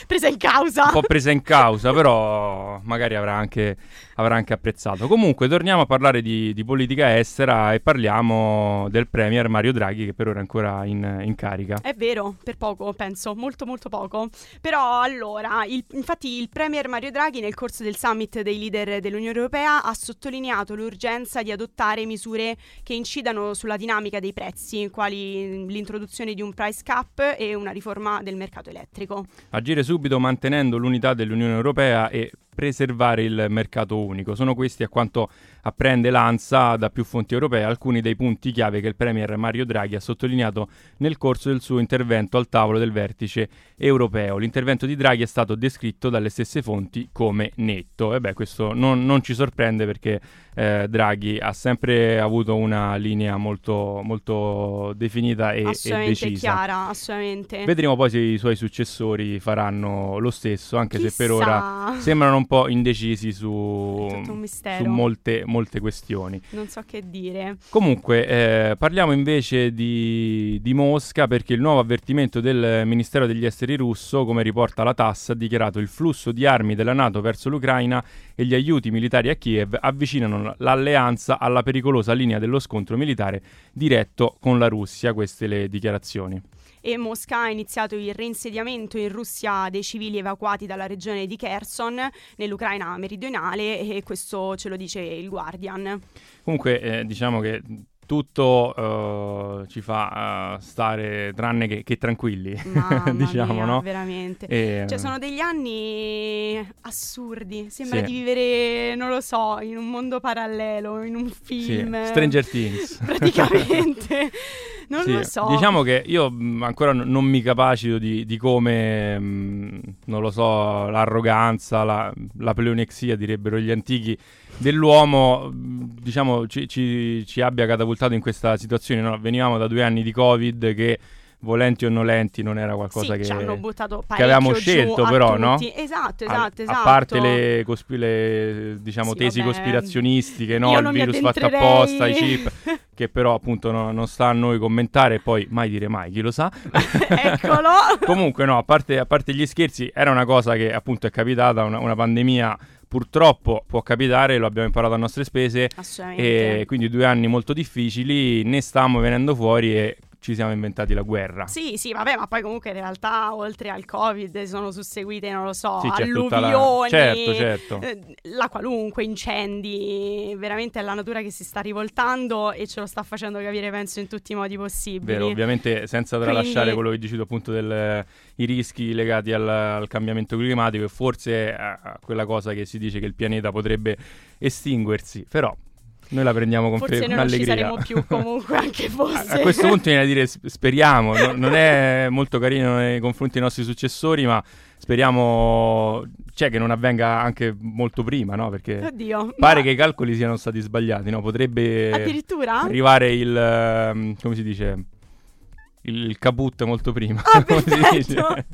Presa 0.06 0.28
in 0.28 0.36
causa. 0.36 0.84
un 0.84 0.90
po' 0.92 1.02
presa 1.02 1.30
in 1.30 1.42
causa, 1.42 1.92
però 1.92 2.80
magari 2.84 3.14
avrà 3.14 3.34
anche, 3.34 3.76
avrà 4.16 4.34
anche 4.36 4.52
apprezzato. 4.52 5.06
Comunque, 5.08 5.48
torniamo 5.48 5.82
a 5.82 5.86
parlare 5.86 6.22
di, 6.22 6.52
di 6.54 6.64
politica 6.64 7.18
estera 7.18 7.72
e 7.74 7.80
parliamo 7.80 8.88
del 8.90 9.08
Premier 9.08 9.48
Mario 9.48 9.72
Draghi, 9.72 10.06
che 10.06 10.14
per 10.14 10.28
ora 10.28 10.38
è 10.38 10.40
ancora 10.40 10.84
in, 10.84 11.20
in 11.24 11.34
carica. 11.34 11.78
È 11.80 11.94
vero, 11.94 12.36
per 12.42 12.56
poco, 12.56 12.92
penso, 12.92 13.34
molto 13.34 13.66
molto 13.66 13.88
poco. 13.88 14.28
Però 14.60 15.00
allora, 15.00 15.64
il- 15.66 15.84
infatti 15.92 16.40
il 16.40 16.48
Premier 16.48 16.88
Mario 16.88 17.10
Draghi 17.10 17.40
nel 17.40 17.54
corso 17.54 17.82
del 17.82 17.96
summit 17.96 18.40
dei 18.40 18.58
leader 18.58 19.00
dell'Unione 19.00 19.36
Europea 19.36 19.82
ha 19.82 19.94
sottolineato 19.94 20.74
l'urgenza 20.74 21.42
di 21.42 21.50
adottare 21.50 22.04
misure 22.06 22.56
che 22.82 22.94
incidano 22.94 23.54
sulla 23.54 23.76
dinamica 23.76 24.20
dei 24.20 24.32
prezzi, 24.32 24.88
quali 24.90 25.66
l'introduzione 25.66 26.34
di 26.34 26.42
un 26.42 26.52
price 26.52 26.80
cap 26.82 27.34
e 27.36 27.54
una 27.54 27.70
riforma 27.70 28.22
del 28.22 28.36
mercato 28.36 28.70
elettrico. 28.70 29.24
Agire 29.50 29.73
subito 29.82 30.18
mantenendo 30.18 30.76
l'unità 30.76 31.14
dell'Unione 31.14 31.54
Europea 31.54 32.08
e 32.08 32.30
preservare 32.54 33.24
il 33.24 33.46
mercato 33.48 33.98
unico. 33.98 34.34
Sono 34.34 34.54
questi, 34.54 34.84
a 34.84 34.88
quanto 34.88 35.28
apprende 35.62 36.10
l'ANSA 36.10 36.76
da 36.76 36.88
più 36.88 37.04
fonti 37.04 37.34
europee, 37.34 37.64
alcuni 37.64 38.00
dei 38.00 38.14
punti 38.14 38.52
chiave 38.52 38.80
che 38.80 38.86
il 38.86 38.96
Premier 38.96 39.36
Mario 39.36 39.64
Draghi 39.64 39.96
ha 39.96 40.00
sottolineato 40.00 40.68
nel 40.98 41.18
corso 41.18 41.48
del 41.48 41.60
suo 41.60 41.80
intervento 41.80 42.38
al 42.38 42.48
tavolo 42.48 42.78
del 42.78 42.92
vertice 42.92 43.48
europeo. 43.76 44.38
L'intervento 44.38 44.86
di 44.86 44.94
Draghi 44.94 45.22
è 45.22 45.26
stato 45.26 45.54
descritto 45.56 46.08
dalle 46.08 46.28
stesse 46.28 46.62
fonti 46.62 47.08
come 47.12 47.50
netto. 47.56 48.14
E 48.14 48.20
beh, 48.20 48.34
questo 48.34 48.72
non, 48.72 49.04
non 49.04 49.22
ci 49.22 49.34
sorprende 49.34 49.84
perché 49.84 50.20
eh, 50.54 50.86
Draghi 50.88 51.38
ha 51.38 51.52
sempre 51.52 52.20
avuto 52.20 52.56
una 52.56 52.96
linea 52.96 53.36
molto, 53.36 54.00
molto 54.02 54.92
definita 54.96 55.52
e, 55.52 55.62
e 55.62 56.06
decisa. 56.06 56.28
chiara, 56.38 56.88
assolutamente. 56.88 57.64
Vedremo 57.64 57.96
poi 57.96 58.10
se 58.10 58.18
i 58.18 58.38
suoi 58.38 58.56
successori 58.56 59.40
faranno 59.40 60.18
lo 60.18 60.30
stesso, 60.30 60.76
anche 60.76 60.98
se 60.98 61.12
per 61.16 61.30
Chissà. 61.30 61.34
ora 61.34 62.00
sembrano 62.00 62.36
un 62.36 62.46
po' 62.46 62.68
indecisi 62.68 63.32
su, 63.32 64.08
su 64.24 64.84
molte, 64.84 65.42
molte 65.44 65.80
questioni. 65.80 66.40
Non 66.50 66.68
so 66.68 66.82
che 66.86 67.02
dire. 67.04 67.56
Comunque, 67.68 68.26
eh, 68.26 68.76
parliamo 68.76 69.12
invece 69.12 69.72
di, 69.72 70.58
di 70.62 70.74
Mosca 70.74 71.26
perché 71.26 71.54
il 71.54 71.60
nuovo 71.60 71.80
avvertimento 71.80 72.40
del 72.40 72.86
Ministero 72.86 73.26
degli 73.26 73.44
Esteri 73.44 73.76
russo, 73.76 74.24
come 74.24 74.42
riporta 74.42 74.82
la 74.82 74.94
TASS, 74.94 75.30
ha 75.30 75.34
dichiarato 75.34 75.78
il 75.78 75.88
flusso 75.88 76.32
di 76.32 76.46
armi 76.46 76.74
della 76.74 76.92
Nato 76.92 77.20
verso 77.20 77.48
l'Ucraina 77.48 78.02
e 78.34 78.44
gli 78.44 78.54
aiuti 78.54 78.90
militari 78.90 79.30
a 79.30 79.34
Kiev 79.34 79.76
avvicinano 79.80 80.43
l'alleanza 80.58 81.38
alla 81.38 81.62
pericolosa 81.62 82.12
linea 82.12 82.38
dello 82.38 82.58
scontro 82.58 82.96
militare 82.96 83.42
diretto 83.72 84.36
con 84.40 84.58
la 84.58 84.68
Russia. 84.68 85.12
Queste 85.12 85.46
le 85.46 85.68
dichiarazioni. 85.68 86.40
E 86.80 86.98
Mosca 86.98 87.44
ha 87.44 87.48
iniziato 87.48 87.94
il 87.94 88.12
reinsediamento 88.12 88.98
in 88.98 89.08
Russia 89.08 89.68
dei 89.70 89.82
civili 89.82 90.18
evacuati 90.18 90.66
dalla 90.66 90.86
regione 90.86 91.26
di 91.26 91.36
Kherson, 91.36 91.98
nell'Ucraina 92.36 92.98
meridionale, 92.98 93.80
e 93.80 94.02
questo 94.02 94.54
ce 94.56 94.68
lo 94.68 94.76
dice 94.76 95.00
il 95.00 95.30
Guardian. 95.30 95.98
Comunque, 96.42 96.80
eh, 96.80 97.04
diciamo 97.06 97.40
che 97.40 97.62
tutto 98.06 99.62
eh, 99.62 99.68
ci 99.68 99.80
fa 99.80 100.56
eh, 100.56 100.60
stare 100.60 101.32
tranne 101.34 101.66
che, 101.66 101.82
che 101.82 101.96
tranquilli, 101.96 102.50
diciamo, 103.14 103.52
mia, 103.52 103.64
no? 103.64 103.80
veramente. 103.80 104.46
E, 104.46 104.84
Cioè, 104.88 104.98
sono 104.98 105.18
degli 105.18 105.40
anni 105.40 106.66
assurdi. 106.82 107.68
Sembra 107.70 107.98
Sì. 108.00 108.04
di 108.06 108.12
vivere, 108.12 108.94
non 108.94 109.08
lo 109.08 109.20
so, 109.20 109.58
in 109.60 109.76
un 109.76 109.88
mondo 109.90 110.20
parallelo, 110.20 111.02
in 111.02 111.14
un 111.14 111.30
sì, 111.30 111.40
film. 111.42 112.04
Stranger 112.04 112.46
Things. 112.48 112.98
Praticamente. 113.04 114.30
non 114.88 115.02
Sì, 115.04 115.12
lo 115.12 115.22
so. 115.24 115.46
Diciamo 115.48 115.82
che 115.82 116.02
io 116.06 116.30
mh, 116.30 116.62
ancora 116.62 116.92
n- 116.92 117.04
non 117.06 117.24
mi 117.24 117.40
capacito 117.42 117.98
di, 117.98 118.24
di 118.24 118.36
come, 118.36 119.18
mh, 119.18 119.80
non 120.06 120.20
lo 120.20 120.30
so, 120.30 120.88
l'arroganza, 120.88 121.84
la, 121.84 122.12
la 122.38 122.54
pleonexia, 122.54 123.16
direbbero 123.16 123.58
gli 123.58 123.70
antichi, 123.70 124.16
dell'uomo, 124.56 125.50
diciamo, 125.52 126.46
ci, 126.46 126.68
ci- 126.68 127.24
ci 127.26 127.40
abbia 127.40 127.66
catapultato 127.66 128.14
in 128.14 128.20
questa 128.20 128.56
situazione. 128.56 129.00
no? 129.00 129.18
Venivamo 129.18 129.58
da 129.58 129.66
due 129.66 129.82
anni 129.82 130.02
di 130.02 130.12
Covid 130.12 130.74
che, 130.74 130.98
volenti 131.40 131.84
o 131.84 131.90
nolenti, 131.90 132.42
non 132.42 132.58
era 132.58 132.74
qualcosa 132.74 133.12
sì, 133.14 133.20
che... 133.20 133.26
che 133.26 134.22
avevamo 134.22 134.54
scelto, 134.54 135.04
però, 135.04 135.36
no? 135.36 135.56
tutti. 135.56 135.72
Esatto, 135.76 136.24
A- 136.24 136.32
esatto, 136.32 136.62
esatto. 136.62 136.78
A 136.78 136.82
parte 136.82 137.20
le, 137.20 137.62
cospi- 137.66 137.98
le, 137.98 138.76
diciamo, 138.80 139.10
Sì, 139.10 139.16
tesi 139.16 139.40
vabbè. 139.40 139.50
cospirazionistiche, 139.52 140.58
no? 140.58 140.78
Il 140.78 140.88
virus 140.88 141.20
fatto 141.20 141.44
apposta, 141.44 142.06
i 142.08 142.14
chip, 142.14 142.50
che 142.94 143.08
però 143.10 143.34
appunto 143.34 143.70
no- 143.72 143.92
non 143.92 144.06
sta 144.06 144.28
a 144.28 144.32
noi 144.32 144.58
commentare 144.58 145.16
e 145.16 145.20
poi 145.20 145.46
mai 145.50 145.68
dire 145.68 145.86
mai, 145.88 146.10
chi 146.10 146.22
lo 146.22 146.30
sa. 146.30 146.50
Eccolo. 147.08 147.68
Comunque 148.06 148.46
no, 148.46 148.56
a 148.56 148.62
parte, 148.62 148.98
a 148.98 149.04
parte 149.04 149.34
gli 149.34 149.44
scherzi, 149.44 149.90
era 149.92 150.10
una 150.10 150.24
cosa 150.24 150.54
che 150.54 150.72
appunto 150.72 151.06
è 151.06 151.10
capitata, 151.10 151.62
una, 151.64 151.78
una 151.78 151.94
pandemia 151.94 152.56
purtroppo 152.94 153.64
può 153.66 153.82
capitare, 153.82 154.38
lo 154.38 154.46
abbiamo 154.46 154.68
imparato 154.68 154.94
a 154.94 154.96
nostre 154.96 155.24
spese 155.24 155.68
e 156.16 156.62
quindi 156.64 156.88
due 156.88 157.04
anni 157.04 157.26
molto 157.26 157.52
difficili, 157.52 158.44
ne 158.44 158.60
stavamo 158.60 159.00
venendo 159.00 159.34
fuori 159.34 159.76
e 159.76 159.96
ci 160.24 160.34
siamo 160.34 160.52
inventati 160.52 160.94
la 160.94 161.02
guerra. 161.02 161.46
Sì, 161.46 161.76
sì, 161.76 161.92
vabbè, 161.92 162.16
ma 162.16 162.26
poi 162.26 162.40
comunque 162.40 162.70
in 162.70 162.76
realtà 162.76 163.34
oltre 163.34 163.68
al 163.68 163.84
Covid 163.84 164.42
sono 164.44 164.70
susseguite, 164.70 165.30
non 165.30 165.44
lo 165.44 165.52
so, 165.52 165.80
Sì, 165.80 165.88
tutta 165.88 166.40
la- 166.40 166.46
alluvioni, 166.46 166.88
certo, 166.88 167.34
certo. 167.34 167.80
eh, 167.82 167.98
la 168.34 168.48
qualunque, 168.48 169.04
incendi, 169.04 170.34
veramente 170.38 170.80
è 170.80 170.82
la 170.82 170.94
natura 170.94 171.20
che 171.20 171.30
si 171.30 171.44
sta 171.44 171.60
rivoltando 171.60 172.52
e 172.52 172.66
ce 172.66 172.80
lo 172.80 172.86
sta 172.86 173.02
facendo 173.02 173.38
capire, 173.40 173.70
penso, 173.70 174.00
in 174.00 174.06
tutti 174.08 174.32
i 174.32 174.34
modi 174.34 174.56
possibili. 174.56 175.12
Vero, 175.12 175.26
ovviamente 175.26 175.86
senza 175.86 176.16
Quindi- 176.16 176.34
tralasciare 176.36 176.72
quello 176.72 176.88
che 176.88 176.96
dici 176.98 177.16
tu 177.16 177.20
appunto 177.20 177.52
del, 177.52 178.02
i 178.36 178.44
rischi 178.46 178.94
legati 178.94 179.30
al, 179.30 179.46
al 179.46 179.88
cambiamento 179.88 180.38
climatico 180.38 180.84
e 180.84 180.88
forse 180.88 181.54
a, 181.54 181.78
a 181.82 181.98
quella 182.02 182.24
cosa 182.24 182.54
che 182.54 182.64
si 182.64 182.78
dice 182.78 182.98
che 182.98 183.04
il 183.04 183.14
pianeta 183.14 183.52
potrebbe 183.52 183.94
estinguersi, 184.38 185.26
però 185.28 185.54
noi 186.10 186.24
la 186.24 186.32
prendiamo 186.32 186.68
con, 186.70 186.78
Forse 186.78 186.96
fe- 187.00 187.06
con 187.06 187.14
non 187.14 187.28
ci 187.28 187.34
allegria. 187.34 187.54
saremo 187.56 187.76
più 187.82 188.04
comunque, 188.06 188.56
anche 188.56 188.86
A, 188.86 188.90
fosse. 188.90 189.32
a 189.32 189.38
questo 189.40 189.66
punto 189.68 189.84
viene 189.84 190.00
da 190.00 190.06
dire 190.06 190.26
speriamo, 190.26 191.16
no- 191.16 191.32
non 191.32 191.54
è 191.54 192.08
molto 192.10 192.38
carino 192.38 192.76
nei 192.76 193.00
confronti 193.00 193.34
dei 193.34 193.42
nostri 193.42 193.64
successori, 193.64 194.26
ma 194.26 194.42
speriamo 194.76 196.04
cioè, 196.34 196.50
che 196.50 196.58
non 196.58 196.70
avvenga 196.70 197.20
anche 197.20 197.54
molto 197.58 198.02
prima, 198.02 198.34
no? 198.34 198.50
Perché 198.50 198.80
Oddio. 198.86 199.34
pare 199.38 199.60
ma 199.60 199.62
che 199.62 199.70
i 199.70 199.76
calcoli 199.76 200.14
siano 200.14 200.36
stati 200.36 200.60
sbagliati, 200.60 201.10
no? 201.10 201.20
Potrebbe 201.20 201.90
Addirittura? 201.92 202.62
arrivare 202.62 203.12
il... 203.12 203.36
ehm, 203.36 204.16
come 204.20 204.34
si 204.34 204.42
dice? 204.42 204.84
il, 205.86 206.18
caput 206.18 206.62
molto 206.64 206.92
prima. 206.92 207.22
Ah. 207.24 207.44